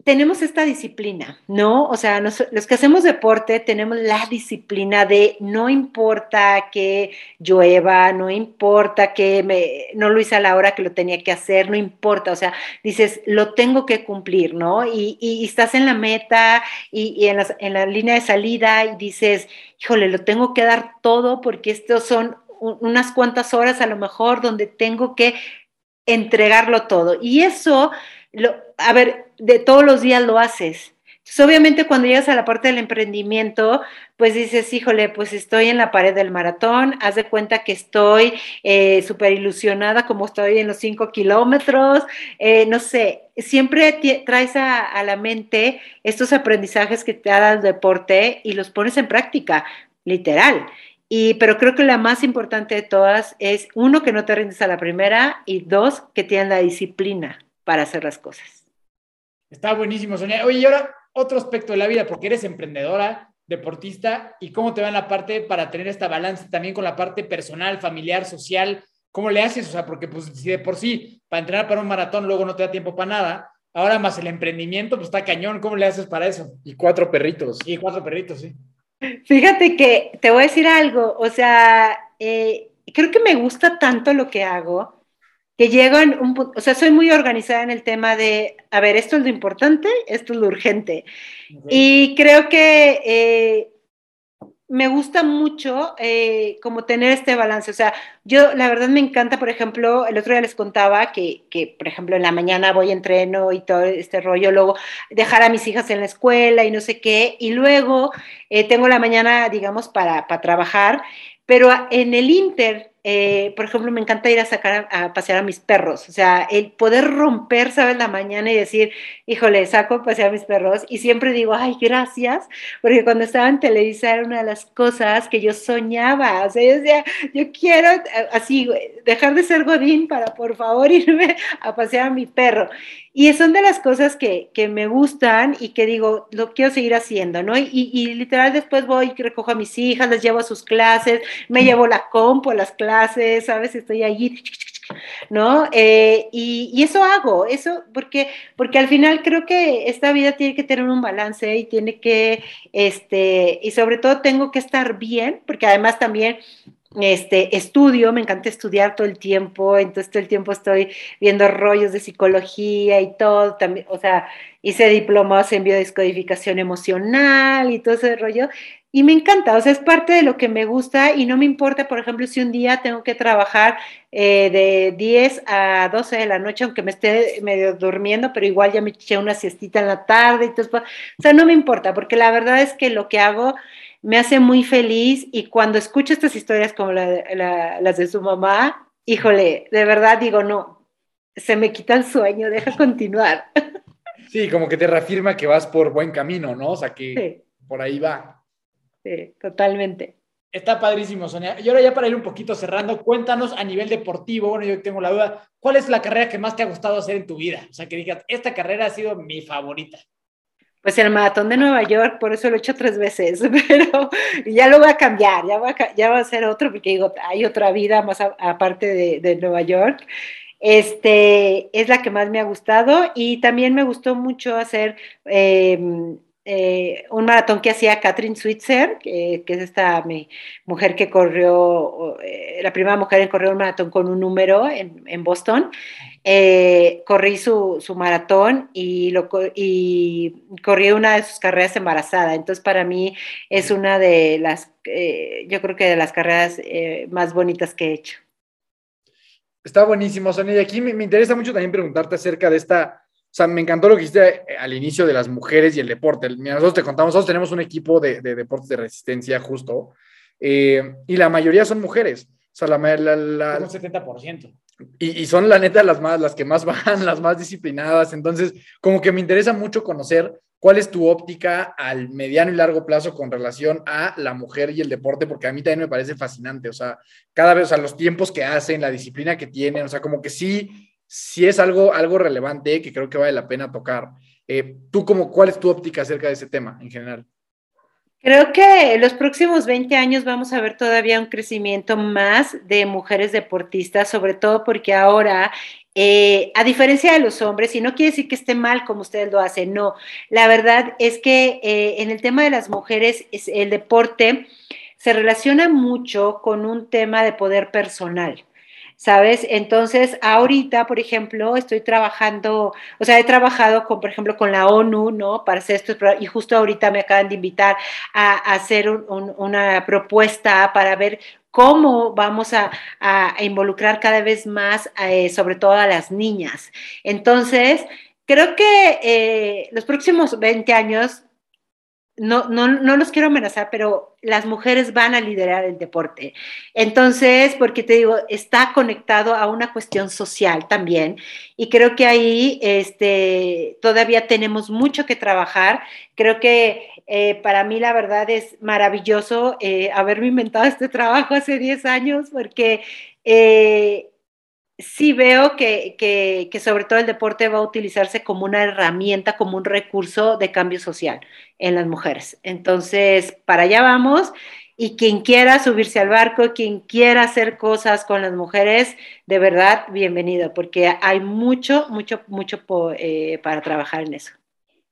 tenemos 0.05 0.43
esta 0.43 0.65
disciplina, 0.65 1.39
¿no? 1.47 1.89
O 1.89 1.97
sea, 1.97 2.19
los 2.21 2.37
que 2.67 2.75
hacemos 2.75 3.01
deporte 3.01 3.59
tenemos 3.59 3.97
la 3.97 4.27
disciplina 4.29 5.03
de 5.07 5.35
no 5.39 5.67
importa 5.67 6.69
que 6.71 7.17
llueva, 7.39 8.13
no 8.13 8.29
importa 8.29 9.15
que 9.15 9.91
no 9.95 10.11
lo 10.11 10.19
hice 10.19 10.35
a 10.35 10.39
la 10.39 10.55
hora 10.55 10.75
que 10.75 10.83
lo 10.83 10.91
tenía 10.91 11.23
que 11.23 11.31
hacer, 11.31 11.71
no 11.71 11.75
importa, 11.75 12.31
o 12.31 12.35
sea, 12.35 12.53
dices, 12.83 13.21
lo 13.25 13.55
tengo 13.55 13.87
que 13.87 14.03
cumplir, 14.03 14.53
¿no? 14.53 14.85
Y, 14.85 15.43
estás 15.43 15.73
en 15.73 15.87
la 15.87 15.95
meta 15.95 16.63
y, 16.91 17.25
en, 17.25 17.73
la 17.73 17.85
línea 17.87 18.13
de 18.13 18.21
salida 18.21 18.85
y 18.85 18.97
dices, 18.97 19.47
híjole, 19.81 20.07
lo 20.09 20.19
tengo 20.19 20.53
que 20.53 20.65
dar 20.65 20.91
todo 21.01 21.41
porque 21.41 21.71
estos 21.71 22.03
son 22.05 22.37
unas 22.59 23.11
cuantas 23.11 23.55
horas 23.55 23.81
a 23.81 23.87
lo 23.87 23.95
mejor 23.95 24.41
donde 24.41 24.67
tengo 24.67 25.15
que 25.15 25.33
entregarlo 26.05 26.83
todo. 26.83 27.17
Y 27.19 27.41
eso, 27.41 27.91
a 28.77 28.93
ver, 28.93 29.24
de 29.37 29.59
todos 29.59 29.83
los 29.83 30.01
días 30.01 30.23
lo 30.23 30.39
haces. 30.39 30.95
Entonces, 31.25 31.43
obviamente 31.43 31.87
cuando 31.87 32.07
llegas 32.07 32.29
a 32.29 32.35
la 32.35 32.45
parte 32.45 32.67
del 32.67 32.77
emprendimiento, 32.77 33.81
pues 34.15 34.35
dices, 34.35 34.71
híjole, 34.73 35.09
pues 35.09 35.33
estoy 35.33 35.69
en 35.69 35.77
la 35.77 35.89
pared 35.89 36.13
del 36.13 36.29
maratón, 36.29 36.99
haz 37.01 37.15
de 37.15 37.23
cuenta 37.23 37.63
que 37.63 37.71
estoy 37.71 38.33
eh, 38.61 39.01
súper 39.01 39.33
ilusionada 39.33 40.05
como 40.05 40.27
estoy 40.27 40.59
en 40.59 40.67
los 40.67 40.77
cinco 40.77 41.11
kilómetros, 41.11 42.03
eh, 42.37 42.67
no 42.67 42.77
sé, 42.79 43.23
siempre 43.37 43.99
traes 44.23 44.55
a, 44.55 45.01
la 45.03 45.15
mente 45.15 45.81
estos 46.03 46.31
aprendizajes 46.31 47.03
que 47.03 47.15
te 47.15 47.31
ha 47.31 47.39
dado 47.39 47.55
el 47.55 47.61
deporte 47.63 48.41
y 48.43 48.53
los 48.53 48.69
pones 48.69 48.95
en 48.97 49.07
práctica, 49.07 49.65
literal. 50.03 50.67
Y, 51.09 51.33
pero 51.35 51.57
creo 51.57 51.73
que 51.73 51.83
la 51.83 51.97
más 51.97 52.23
importante 52.23 52.75
de 52.75 52.83
todas 52.83 53.35
es, 53.39 53.67
uno, 53.73 54.03
que 54.03 54.11
no 54.11 54.25
te 54.25 54.35
rindes 54.35 54.61
a 54.61 54.67
la 54.67 54.77
primera 54.77 55.41
y 55.47 55.61
dos, 55.61 56.03
que 56.13 56.23
tienes 56.23 56.49
la 56.49 56.59
disciplina 56.59 57.39
para 57.63 57.81
hacer 57.81 58.03
las 58.03 58.19
cosas. 58.19 58.54
Está 59.49 59.73
buenísimo, 59.73 60.17
Sonia. 60.17 60.45
Oye, 60.45 60.59
y 60.59 60.65
ahora 60.65 60.93
otro 61.13 61.37
aspecto 61.37 61.73
de 61.73 61.77
la 61.77 61.87
vida, 61.87 62.05
porque 62.05 62.27
eres 62.27 62.43
emprendedora, 62.43 63.31
deportista, 63.47 64.35
y 64.39 64.51
cómo 64.51 64.73
te 64.73 64.81
va 64.81 64.87
en 64.87 64.93
la 64.93 65.07
parte 65.07 65.41
para 65.41 65.71
tener 65.71 65.87
esta 65.87 66.07
balance 66.07 66.49
también 66.49 66.73
con 66.73 66.83
la 66.83 66.95
parte 66.95 67.23
personal, 67.23 67.79
familiar, 67.79 68.25
social. 68.25 68.83
¿Cómo 69.11 69.29
le 69.29 69.41
haces? 69.41 69.69
O 69.69 69.71
sea, 69.71 69.85
porque 69.85 70.07
pues 70.07 70.25
si 70.25 70.49
de 70.49 70.59
por 70.59 70.75
sí 70.75 71.21
para 71.29 71.39
entrenar 71.39 71.67
para 71.67 71.81
un 71.81 71.87
maratón 71.87 72.27
luego 72.27 72.45
no 72.45 72.55
te 72.55 72.63
da 72.63 72.71
tiempo 72.71 72.95
para 72.95 73.09
nada, 73.09 73.51
ahora 73.73 73.97
más 73.97 74.17
el 74.19 74.27
emprendimiento, 74.27 74.97
pues 74.97 75.07
está 75.07 75.23
cañón. 75.23 75.59
¿Cómo 75.59 75.75
le 75.75 75.85
haces 75.85 76.05
para 76.07 76.27
eso? 76.27 76.51
Y 76.63 76.75
cuatro 76.75 77.09
perritos. 77.09 77.59
Y 77.65 77.77
cuatro 77.77 78.03
perritos, 78.03 78.41
sí. 78.41 78.53
Fíjate 79.25 79.75
que 79.75 80.17
te 80.21 80.31
voy 80.31 80.43
a 80.43 80.47
decir 80.47 80.67
algo, 80.67 81.15
o 81.19 81.29
sea, 81.29 81.97
eh, 82.17 82.71
creo 82.93 83.11
que 83.11 83.19
me 83.19 83.35
gusta 83.35 83.77
tanto 83.77 84.13
lo 84.13 84.29
que 84.29 84.43
hago 84.43 84.94
que 85.57 85.69
llegan 85.69 86.19
un 86.19 86.33
punto, 86.33 86.53
o 86.57 86.61
sea, 86.61 86.75
soy 86.75 86.91
muy 86.91 87.11
organizada 87.11 87.63
en 87.63 87.71
el 87.71 87.83
tema 87.83 88.15
de, 88.15 88.57
a 88.71 88.79
ver, 88.79 88.97
esto 88.97 89.15
es 89.15 89.23
lo 89.23 89.29
importante, 89.29 89.89
esto 90.07 90.33
es 90.33 90.39
lo 90.39 90.47
urgente. 90.47 91.05
Y 91.69 92.13
creo 92.15 92.49
que 92.49 93.01
eh, 93.05 93.75
me 94.67 94.87
gusta 94.87 95.23
mucho 95.23 95.95
eh, 95.97 96.57
como 96.61 96.85
tener 96.85 97.11
este 97.11 97.35
balance. 97.35 97.71
O 97.71 97.73
sea, 97.73 97.93
yo 98.23 98.53
la 98.55 98.67
verdad 98.67 98.89
me 98.89 98.99
encanta, 98.99 99.39
por 99.39 99.49
ejemplo, 99.49 100.07
el 100.07 100.17
otro 100.17 100.33
día 100.33 100.41
les 100.41 100.55
contaba 100.55 101.11
que, 101.11 101.43
que, 101.49 101.75
por 101.77 101.87
ejemplo, 101.87 102.15
en 102.15 102.23
la 102.23 102.31
mañana 102.31 102.73
voy, 102.73 102.91
entreno 102.91 103.51
y 103.51 103.61
todo 103.61 103.83
este 103.83 104.21
rollo, 104.21 104.51
luego 104.51 104.75
dejar 105.09 105.43
a 105.43 105.49
mis 105.49 105.67
hijas 105.67 105.89
en 105.89 105.99
la 105.99 106.05
escuela 106.05 106.65
y 106.65 106.71
no 106.71 106.81
sé 106.81 106.99
qué, 106.99 107.37
y 107.39 107.51
luego 107.51 108.11
eh, 108.49 108.67
tengo 108.67 108.87
la 108.87 108.99
mañana, 108.99 109.47
digamos, 109.49 109.87
para, 109.87 110.27
para 110.27 110.41
trabajar, 110.41 111.03
pero 111.45 111.69
en 111.91 112.13
el 112.13 112.29
Inter 112.29 112.94
eh, 113.07 113.53
por 113.55 113.65
ejemplo, 113.65 113.91
me 113.91 114.01
encanta 114.01 114.31
ir 114.31 114.39
a 114.39 114.45
sacar 114.45 114.87
a, 114.91 115.13
pasear 115.13 115.37
a 115.37 115.43
mis 115.43 115.59
perros. 115.59 116.09
O 116.09 116.11
sea, 116.11 116.47
el 116.49 116.71
poder 116.71 117.05
romper, 117.13 117.71
¿sabes? 117.71 117.97
La 117.97 118.07
mañana 118.07 118.51
y 118.51 118.55
decir, 118.55 118.93
híjole, 119.27 119.63
saco 119.67 119.93
a 119.93 120.03
pasear 120.03 120.29
a 120.29 120.31
mis 120.31 120.43
perros. 120.43 120.85
Y 120.89 120.97
siempre 120.97 121.31
digo, 121.31 121.53
ay, 121.53 121.77
gracias, 121.79 122.49
porque 122.81 123.03
cuando 123.03 123.23
estaba 123.23 123.47
en 123.47 123.59
Televisa 123.59 124.11
era 124.11 124.23
una 124.23 124.39
de 124.39 124.45
las 124.45 124.65
cosas 124.65 125.29
que 125.29 125.39
yo 125.39 125.53
soñaba. 125.53 126.45
O 126.45 126.49
sea, 126.49 126.63
yo 126.63 126.81
decía, 126.81 127.05
yo 127.31 127.51
quiero 127.51 127.89
así, 128.31 128.67
dejar 129.05 129.35
de 129.35 129.43
ser 129.43 129.65
Godín 129.65 130.07
para 130.07 130.33
por 130.33 130.55
favor 130.55 130.91
irme 130.91 131.37
a 131.61 131.75
pasear 131.75 132.07
a 132.07 132.09
mi 132.09 132.25
perro. 132.25 132.69
Y 133.17 133.31
son 133.31 133.53
de 133.53 133.61
las 133.61 133.79
cosas 133.79 134.17
que, 134.17 134.49
que 134.53 134.67
me 134.67 134.87
gustan 134.87 135.55
y 135.61 135.69
que 135.69 135.85
digo, 135.85 136.27
lo 136.31 136.53
quiero 136.53 136.73
seguir 136.73 136.93
haciendo, 136.95 137.43
¿no? 137.43 137.57
Y, 137.57 137.69
y, 137.71 138.13
literal 138.13 138.51
después 138.51 138.85
voy, 138.85 139.13
recojo 139.17 139.51
a 139.51 139.55
mis 139.55 139.77
hijas, 139.77 140.09
las 140.09 140.21
llevo 140.21 140.39
a 140.39 140.43
sus 140.43 140.63
clases, 140.63 141.21
me 141.47 141.63
llevo 141.63 141.87
la 141.87 142.09
compo 142.09 142.51
a 142.51 142.55
las 142.55 142.73
clases, 142.73 142.94
¿sabes? 143.45 143.75
Estoy 143.75 144.03
allí, 144.03 144.43
¿no? 145.29 145.67
Eh, 145.71 146.27
y, 146.31 146.83
eso 146.83 147.03
hago, 147.03 147.45
eso, 147.45 147.83
porque, 147.93 148.29
porque 148.55 148.79
al 148.79 148.87
final 148.87 149.21
creo 149.23 149.45
que 149.45 149.89
esta 149.89 150.11
vida 150.13 150.33
tiene 150.33 150.55
que 150.55 150.63
tener 150.63 150.85
un 150.85 151.01
balance 151.01 151.55
y 151.55 151.65
tiene 151.65 151.99
que, 151.99 152.43
este, 152.73 153.59
y 153.63 153.71
sobre 153.71 153.97
todo 153.97 154.21
tengo 154.21 154.51
que 154.51 154.59
estar 154.59 154.97
bien, 154.97 155.41
porque 155.45 155.67
además 155.67 155.99
también 155.99 156.37
este, 157.01 157.55
estudio, 157.57 158.13
me 158.13 158.21
encanta 158.21 158.49
estudiar 158.49 158.95
todo 158.95 159.07
el 159.07 159.17
tiempo, 159.19 159.77
entonces 159.77 160.11
todo 160.11 160.21
el 160.21 160.29
tiempo 160.29 160.51
estoy 160.51 160.91
viendo 161.19 161.47
rollos 161.47 161.91
de 161.91 161.99
psicología 161.99 163.01
y 163.01 163.17
todo, 163.17 163.55
también, 163.55 163.85
o 163.89 163.97
sea, 163.97 164.27
hice 164.61 164.87
diplomados 164.89 165.51
en 165.51 165.63
biodescodificación 165.63 166.59
emocional 166.59 167.71
y 167.71 167.79
todo 167.79 167.95
ese 167.95 168.15
rollo, 168.15 168.49
y 168.95 169.03
me 169.03 169.11
encanta, 169.11 169.57
o 169.57 169.59
sea, 169.59 169.73
es 169.73 169.79
parte 169.79 170.13
de 170.13 170.23
lo 170.23 170.37
que 170.37 170.47
me 170.47 170.63
gusta 170.63 171.13
y 171.13 171.25
no 171.25 171.35
me 171.35 171.43
importa, 171.43 171.89
por 171.89 171.99
ejemplo, 171.99 172.25
si 172.27 172.39
un 172.39 172.53
día 172.53 172.79
tengo 172.81 173.03
que 173.03 173.13
trabajar 173.13 173.77
eh, 174.09 174.49
de 174.49 174.93
10 174.95 175.43
a 175.47 175.89
12 175.91 176.15
de 176.15 176.25
la 176.25 176.39
noche, 176.39 176.63
aunque 176.63 176.81
me 176.81 176.91
esté 176.91 177.41
medio 177.41 177.73
durmiendo, 177.73 178.31
pero 178.31 178.45
igual 178.45 178.71
ya 178.71 178.79
me 178.79 178.91
eché 178.91 179.17
una 179.17 179.33
siestita 179.33 179.81
en 179.81 179.87
la 179.87 180.05
tarde, 180.05 180.45
y 180.45 180.53
todo, 180.55 180.81
o 180.81 181.21
sea, 181.21 181.33
no 181.33 181.45
me 181.45 181.51
importa, 181.51 181.93
porque 181.93 182.15
la 182.15 182.31
verdad 182.31 182.61
es 182.61 182.71
que 182.71 182.89
lo 182.89 183.09
que 183.09 183.19
hago 183.19 183.55
me 184.01 184.17
hace 184.17 184.39
muy 184.39 184.63
feliz 184.63 185.27
y 185.33 185.47
cuando 185.47 185.77
escucho 185.77 186.13
estas 186.13 186.33
historias 186.33 186.71
como 186.71 186.93
las 186.93 187.97
de 187.97 188.07
su 188.07 188.21
mamá, 188.21 188.89
híjole, 189.05 189.67
de 189.73 189.83
verdad 189.83 190.19
digo, 190.19 190.41
no, 190.41 190.87
se 191.35 191.57
me 191.57 191.73
quita 191.73 191.95
el 191.95 192.05
sueño, 192.05 192.49
deja 192.49 192.77
continuar. 192.77 193.47
Sí, 194.29 194.49
como 194.49 194.69
que 194.69 194.77
te 194.77 194.87
reafirma 194.87 195.35
que 195.35 195.47
vas 195.47 195.67
por 195.67 195.91
buen 195.91 196.11
camino, 196.11 196.55
¿no? 196.55 196.69
O 196.69 196.77
sea, 196.77 196.93
que 196.93 197.43
por 197.67 197.81
ahí 197.81 197.99
va. 197.99 198.44
Sí, 199.05 199.35
totalmente. 199.39 200.17
Está 200.51 200.79
padrísimo, 200.79 201.29
Sonia. 201.29 201.59
Y 201.59 201.69
ahora 201.69 201.81
ya 201.81 201.93
para 201.93 202.07
ir 202.07 202.15
un 202.15 202.23
poquito 202.23 202.55
cerrando, 202.55 203.03
cuéntanos 203.03 203.53
a 203.53 203.63
nivel 203.63 203.87
deportivo, 203.87 204.49
bueno, 204.49 204.65
yo 204.65 204.81
tengo 204.81 204.99
la 204.99 205.11
duda, 205.11 205.47
¿cuál 205.59 205.75
es 205.75 205.89
la 205.89 206.01
carrera 206.01 206.27
que 206.27 206.39
más 206.39 206.55
te 206.55 206.63
ha 206.63 206.65
gustado 206.65 206.97
hacer 206.97 207.17
en 207.17 207.27
tu 207.27 207.35
vida? 207.35 207.67
O 207.69 207.73
sea, 207.73 207.87
que 207.87 207.97
digas, 207.97 208.25
esta 208.27 208.55
carrera 208.55 208.87
ha 208.87 208.89
sido 208.89 209.15
mi 209.15 209.43
favorita. 209.43 209.99
Pues 210.81 210.97
el 210.97 211.11
maratón 211.11 211.49
de 211.49 211.57
Nueva 211.57 211.83
York, 211.83 212.17
por 212.19 212.33
eso 212.33 212.49
lo 212.49 212.55
he 212.55 212.59
hecho 212.59 212.73
tres 212.73 212.97
veces, 212.97 213.43
pero 213.67 214.09
ya 214.47 214.67
lo 214.67 214.79
voy 214.79 214.89
a 214.89 214.97
cambiar, 214.97 215.45
ya 215.45 215.59
va 215.59 215.69
a, 215.69 215.95
ya 215.95 216.09
va 216.09 216.17
a 216.17 216.23
ser 216.23 216.45
otro, 216.45 216.71
porque 216.71 216.89
digo, 216.89 217.13
hay 217.29 217.45
otra 217.45 217.71
vida 217.71 218.01
más 218.01 218.21
aparte 218.21 218.87
de, 218.87 219.19
de, 219.19 219.35
Nueva 219.35 219.61
York. 219.61 220.07
Este 220.59 221.69
es 221.79 221.89
la 221.89 222.01
que 222.01 222.09
más 222.09 222.31
me 222.31 222.39
ha 222.39 222.43
gustado 222.43 223.11
y 223.13 223.39
también 223.39 223.75
me 223.75 223.83
gustó 223.83 224.15
mucho 224.15 224.55
hacer 224.55 224.95
em, 225.25 226.17
eh, 226.47 227.05
un 227.09 227.25
maratón 227.25 227.59
que 227.59 227.71
hacía 227.71 227.99
Catherine 227.99 228.35
Switzer, 228.35 228.99
que, 228.99 229.43
es 229.47 229.57
esta 229.57 230.03
mi, 230.03 230.29
mujer 230.65 230.95
que 230.95 231.09
corrió, 231.09 232.19
eh, 232.21 232.59
la 232.61 232.71
primera 232.71 232.95
mujer 232.97 233.21
en 233.21 233.29
correr 233.29 233.49
un 233.49 233.57
maratón 233.57 233.89
con 233.89 234.07
un 234.07 234.19
número 234.19 234.69
en, 234.69 235.01
en 235.07 235.23
Boston. 235.23 235.71
Eh, 236.23 237.01
corrí 237.07 237.37
su, 237.37 237.77
su, 237.81 237.95
maratón 237.95 238.69
y, 238.73 239.09
lo, 239.09 239.27
y 239.55 240.43
corrí 240.63 240.91
una 240.91 241.15
de 241.15 241.23
sus 241.23 241.39
carreras 241.39 241.75
embarazada. 241.77 242.35
Entonces, 242.35 242.63
para 242.63 242.83
mí 242.83 243.17
es 243.49 243.71
una 243.71 243.97
de 243.97 244.37
las, 244.37 244.71
yo 245.47 245.61
creo 245.61 245.75
que 245.75 245.85
de 245.85 245.95
las 245.95 246.11
carreras 246.11 246.61
más 247.09 247.33
bonitas 247.33 247.73
que 247.73 247.87
he 247.87 247.93
hecho. 247.93 248.19
Está 249.63 249.83
buenísimo, 249.83 250.31
Sonia. 250.31 250.53
Y 250.53 250.59
aquí 250.59 250.79
me, 250.79 250.93
me 250.93 251.05
interesa 251.05 251.35
mucho 251.35 251.53
también 251.53 251.71
preguntarte 251.71 252.13
acerca 252.13 252.51
de 252.51 252.57
esta 252.57 253.04
o 253.35 253.37
sea, 253.37 253.47
me 253.47 253.59
encantó 253.59 253.89
lo 253.89 253.95
que 253.95 254.03
dijiste 254.03 254.43
eh, 254.47 254.55
al 254.57 254.71
inicio 254.71 255.05
de 255.05 255.11
las 255.11 255.27
mujeres 255.27 255.75
y 255.75 255.81
el 255.81 255.89
deporte. 255.89 256.29
nosotros 256.29 256.73
te 256.73 256.83
contamos, 256.83 257.09
nosotros 257.13 257.27
tenemos 257.27 257.51
un 257.51 257.59
equipo 257.59 257.99
de, 257.99 258.21
deportes 258.21 258.69
de 258.69 258.77
resistencia 258.77 259.41
justo, 259.41 259.89
eh, 260.39 260.95
y 261.05 261.17
la 261.17 261.27
mayoría 261.27 261.65
son 261.65 261.81
mujeres. 261.81 262.29
O 262.29 262.31
sea, 262.53 262.69
la, 262.69 262.77
la, 262.77 263.17
la 263.17 263.57
un 263.57 263.67
70%. 263.67 264.57
Y, 264.99 265.21
y, 265.21 265.25
son 265.25 265.49
la 265.49 265.59
neta 265.59 265.83
las 265.83 265.99
más, 265.99 266.17
las 266.21 266.33
que 266.33 266.45
más 266.45 266.63
van, 266.85 267.05
las 267.05 267.19
más 267.19 267.37
disciplinadas. 267.37 268.13
Entonces, 268.13 268.53
como 268.79 269.01
que 269.01 269.11
me 269.11 269.19
interesa 269.19 269.51
mucho 269.51 269.83
conocer 269.83 270.39
cuál 270.57 270.77
es 270.77 270.89
tu 270.89 271.05
óptica 271.05 271.75
al 271.77 272.07
mediano 272.11 272.53
y 272.53 272.55
largo 272.55 272.85
plazo 272.85 273.13
con 273.13 273.29
relación 273.29 273.83
a 273.85 274.13
la 274.15 274.33
mujer 274.33 274.69
y 274.69 274.79
el 274.79 274.87
deporte, 274.87 275.27
porque 275.27 275.47
a 275.47 275.51
mí 275.51 275.61
también 275.61 275.79
me 275.79 275.87
parece 275.89 276.15
fascinante. 276.15 276.69
O 276.69 276.73
sea, 276.73 276.99
cada 277.33 277.53
vez, 277.53 277.65
o 277.65 277.67
sea, 277.67 277.79
los 277.79 277.97
tiempos 277.97 278.31
que 278.31 278.45
hacen, 278.45 278.79
la 278.79 278.91
disciplina 278.91 279.35
que 279.35 279.47
tienen, 279.47 279.83
o 279.83 279.89
sea, 279.89 279.99
como 279.99 280.21
que 280.21 280.29
sí 280.29 280.94
si 281.07 281.47
es 281.47 281.59
algo, 281.59 281.93
algo 281.93 282.17
relevante 282.17 282.81
que 282.81 282.93
creo 282.93 283.09
que 283.09 283.17
vale 283.17 283.31
la 283.31 283.47
pena 283.47 283.71
tocar. 283.71 284.11
Eh, 284.47 284.77
¿Tú 284.91 285.05
como, 285.05 285.31
cuál 285.31 285.49
es 285.49 285.59
tu 285.59 285.69
óptica 285.69 286.01
acerca 286.01 286.27
de 286.27 286.33
ese 286.33 286.47
tema 286.47 286.77
en 286.81 286.91
general? 286.91 287.25
Creo 288.25 288.51
que 288.53 288.97
los 288.97 289.13
próximos 289.13 289.67
20 289.67 289.95
años 289.95 290.23
vamos 290.23 290.51
a 290.51 290.59
ver 290.59 290.77
todavía 290.77 291.19
un 291.19 291.27
crecimiento 291.27 291.95
más 291.95 292.57
de 292.67 292.87
mujeres 292.87 293.31
deportistas, 293.31 294.09
sobre 294.09 294.33
todo 294.33 294.63
porque 294.63 294.95
ahora, 294.95 295.51
eh, 295.93 296.51
a 296.55 296.63
diferencia 296.63 297.13
de 297.13 297.19
los 297.19 297.43
hombres, 297.43 297.75
y 297.75 297.81
no 297.81 297.93
quiere 297.93 298.09
decir 298.09 298.27
que 298.27 298.33
esté 298.33 298.55
mal 298.55 298.83
como 298.83 299.01
ustedes 299.01 299.31
lo 299.31 299.39
hacen, 299.39 299.75
no, 299.75 299.93
la 300.31 300.47
verdad 300.47 300.95
es 300.97 301.19
que 301.19 301.59
eh, 301.61 302.01
en 302.01 302.09
el 302.09 302.19
tema 302.19 302.43
de 302.43 302.49
las 302.49 302.67
mujeres, 302.67 303.27
el 303.31 303.69
deporte 303.69 304.47
se 304.97 305.13
relaciona 305.13 305.69
mucho 305.69 306.39
con 306.41 306.65
un 306.65 306.89
tema 306.89 307.23
de 307.23 307.33
poder 307.33 307.69
personal. 307.69 308.43
¿Sabes? 308.95 309.45
Entonces, 309.49 310.17
ahorita, 310.21 310.87
por 310.87 310.99
ejemplo, 310.99 311.55
estoy 311.57 311.81
trabajando, 311.81 312.73
o 312.99 313.05
sea, 313.05 313.19
he 313.19 313.23
trabajado 313.23 313.83
con, 313.85 313.99
por 313.99 314.09
ejemplo, 314.09 314.37
con 314.37 314.51
la 314.51 314.67
ONU, 314.67 315.11
¿no? 315.11 315.43
Para 315.45 315.59
hacer 315.59 315.75
esto, 315.77 315.95
y 316.19 316.25
justo 316.25 316.57
ahorita 316.57 316.91
me 316.91 316.99
acaban 317.01 317.29
de 317.29 317.35
invitar 317.35 317.77
a, 318.13 318.35
hacer 318.53 318.89
una 318.89 319.85
propuesta 319.85 320.71
para 320.73 320.95
ver 320.95 321.19
cómo 321.51 322.13
vamos 322.13 322.53
a, 322.53 322.71
involucrar 323.39 323.99
cada 323.99 324.21
vez 324.21 324.45
más, 324.45 324.91
eh, 325.01 325.29
sobre 325.29 325.55
todo 325.55 325.71
a 325.71 325.87
las 325.87 326.11
niñas. 326.11 326.71
Entonces, 327.03 327.85
creo 328.25 328.55
que 328.55 328.99
eh, 329.03 329.69
los 329.71 329.85
próximos 329.85 330.39
20 330.39 330.73
años 330.73 331.23
no, 332.17 332.47
no, 332.47 332.67
no 332.67 332.95
los 332.95 333.11
quiero 333.11 333.27
amenazar, 333.27 333.69
pero 333.69 334.15
las 334.21 334.45
mujeres 334.45 334.93
van 334.93 335.15
a 335.15 335.21
liderar 335.21 335.65
el 335.65 335.77
deporte. 335.77 336.33
Entonces, 336.73 337.55
porque 337.59 337.83
te 337.83 337.93
digo, 337.93 338.15
está 338.29 338.71
conectado 338.73 339.35
a 339.35 339.47
una 339.47 339.73
cuestión 339.73 340.09
social 340.09 340.67
también. 340.67 341.17
Y 341.57 341.69
creo 341.69 341.95
que 341.95 342.05
ahí 342.05 342.59
este, 342.61 343.77
todavía 343.81 344.27
tenemos 344.27 344.69
mucho 344.69 345.05
que 345.05 345.17
trabajar. 345.17 345.83
Creo 346.15 346.39
que 346.39 346.87
eh, 347.07 347.35
para 347.35 347.65
mí 347.65 347.79
la 347.79 347.91
verdad 347.91 348.29
es 348.29 348.55
maravilloso 348.61 349.57
eh, 349.59 349.91
haberme 349.93 350.27
inventado 350.27 350.65
este 350.65 350.87
trabajo 350.87 351.33
hace 351.35 351.59
10 351.59 351.85
años, 351.85 352.29
porque... 352.31 352.81
Eh, 353.25 354.09
sí 354.77 355.13
veo 355.13 355.55
que, 355.55 355.95
que, 355.97 356.59
sobre 356.59 356.83
todo 356.83 356.99
el 356.99 357.05
deporte 357.05 357.47
va 357.47 357.59
a 357.59 357.61
utilizarse 357.61 358.23
como 358.23 358.45
una 358.45 358.63
herramienta, 358.63 359.37
como 359.37 359.57
un 359.57 359.65
recurso 359.65 360.37
de 360.37 360.51
cambio 360.51 360.79
social 360.79 361.21
en 361.59 361.75
las 361.75 361.87
mujeres. 361.87 362.39
Entonces, 362.43 363.37
para 363.45 363.63
allá 363.63 363.81
vamos. 363.81 364.33
Y 364.77 364.97
quien 364.97 365.21
quiera 365.21 365.63
subirse 365.63 365.99
al 365.99 366.09
barco, 366.09 366.53
quien 366.53 366.81
quiera 366.81 367.23
hacer 367.23 367.57
cosas 367.57 368.03
con 368.03 368.21
las 368.21 368.33
mujeres, 368.33 368.97
de 369.25 369.39
verdad, 369.39 369.85
bienvenido, 369.89 370.53
porque 370.53 370.97
hay 371.01 371.21
mucho, 371.21 371.87
mucho, 371.89 372.21
mucho 372.27 372.59
eh, 372.97 373.39
para 373.41 373.61
trabajar 373.61 374.01
en 374.01 374.15
eso. 374.15 374.33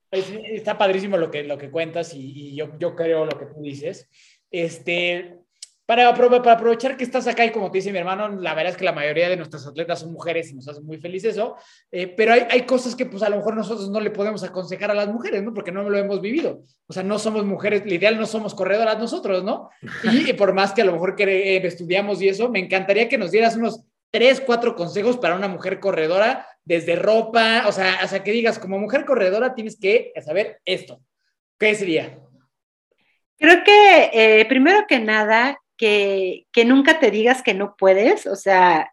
Está 0.09 0.77
padrísimo 0.77 1.17
lo 1.17 1.29
que, 1.29 1.43
lo 1.43 1.57
que 1.57 1.69
cuentas 1.69 2.13
y, 2.13 2.51
y 2.51 2.55
yo, 2.55 2.77
yo 2.79 2.95
creo 2.95 3.25
lo 3.25 3.37
que 3.37 3.47
tú 3.47 3.61
dices. 3.61 4.07
Este, 4.51 5.42
para, 5.85 6.07
aprovechar 6.07 6.95
que 6.95 7.03
estás 7.03 7.27
acá 7.27 7.45
y 7.45 7.51
como 7.51 7.69
te 7.69 7.79
dice 7.79 7.91
mi 7.91 7.97
hermano, 7.97 8.29
la 8.29 8.53
verdad 8.53 8.71
es 8.71 8.77
que 8.77 8.85
la 8.85 8.93
mayoría 8.93 9.27
de 9.27 9.35
nuestras 9.35 9.67
atletas 9.67 9.99
son 9.99 10.13
mujeres 10.13 10.49
y 10.49 10.55
nos 10.55 10.67
hace 10.67 10.81
muy 10.81 10.97
feliz 10.97 11.25
eso, 11.25 11.55
eh, 11.91 12.07
pero 12.07 12.33
hay, 12.33 12.47
hay, 12.49 12.61
cosas 12.61 12.95
que 12.95 13.05
pues 13.05 13.21
a 13.21 13.29
lo 13.29 13.37
mejor 13.37 13.55
nosotros 13.55 13.89
no 13.89 13.99
le 13.99 14.09
podemos 14.09 14.43
aconsejar 14.43 14.91
a 14.91 14.93
las 14.93 15.09
mujeres, 15.09 15.43
¿no? 15.43 15.53
Porque 15.53 15.71
no 15.71 15.89
lo 15.89 15.97
hemos 15.97 16.21
vivido. 16.21 16.61
O 16.87 16.93
sea, 16.93 17.03
no 17.03 17.19
somos 17.19 17.45
mujeres, 17.45 17.85
lo 17.85 17.93
ideal 17.93 18.17
no 18.17 18.25
somos 18.25 18.55
corredoras 18.55 18.97
nosotros, 18.97 19.43
¿no? 19.43 19.69
Y, 20.27 20.33
por 20.33 20.53
más 20.53 20.71
que 20.71 20.83
a 20.83 20.85
lo 20.85 20.93
mejor 20.93 21.15
que 21.15 21.23
eh, 21.23 21.67
estudiamos 21.67 22.21
y 22.21 22.29
eso, 22.29 22.49
me 22.49 22.59
encantaría 22.59 23.09
que 23.09 23.17
nos 23.17 23.31
dieras 23.31 23.55
unos 23.55 23.83
tres, 24.09 24.41
cuatro 24.41 24.75
consejos 24.75 25.17
para 25.17 25.35
una 25.35 25.47
mujer 25.47 25.79
corredora, 25.79 26.47
desde 26.63 26.95
ropa, 26.95 27.63
o 27.67 27.71
sea, 27.71 27.99
o 28.03 28.07
sea, 28.07 28.23
que 28.23 28.31
digas, 28.31 28.59
como 28.59 28.79
mujer 28.79 29.05
corredora 29.05 29.53
tienes 29.53 29.77
que 29.77 30.13
saber 30.23 30.61
esto. 30.65 31.01
¿Qué 31.59 31.75
sería? 31.75 32.17
Creo 33.37 33.63
que 33.63 34.09
eh, 34.13 34.45
primero 34.45 34.85
que 34.87 34.99
nada, 34.99 35.57
que, 35.77 36.45
nunca 36.65 36.99
te 36.99 37.11
digas 37.11 37.41
que 37.41 37.53
no 37.53 37.75
puedes, 37.77 38.25
o 38.27 38.35
sea, 38.35 38.91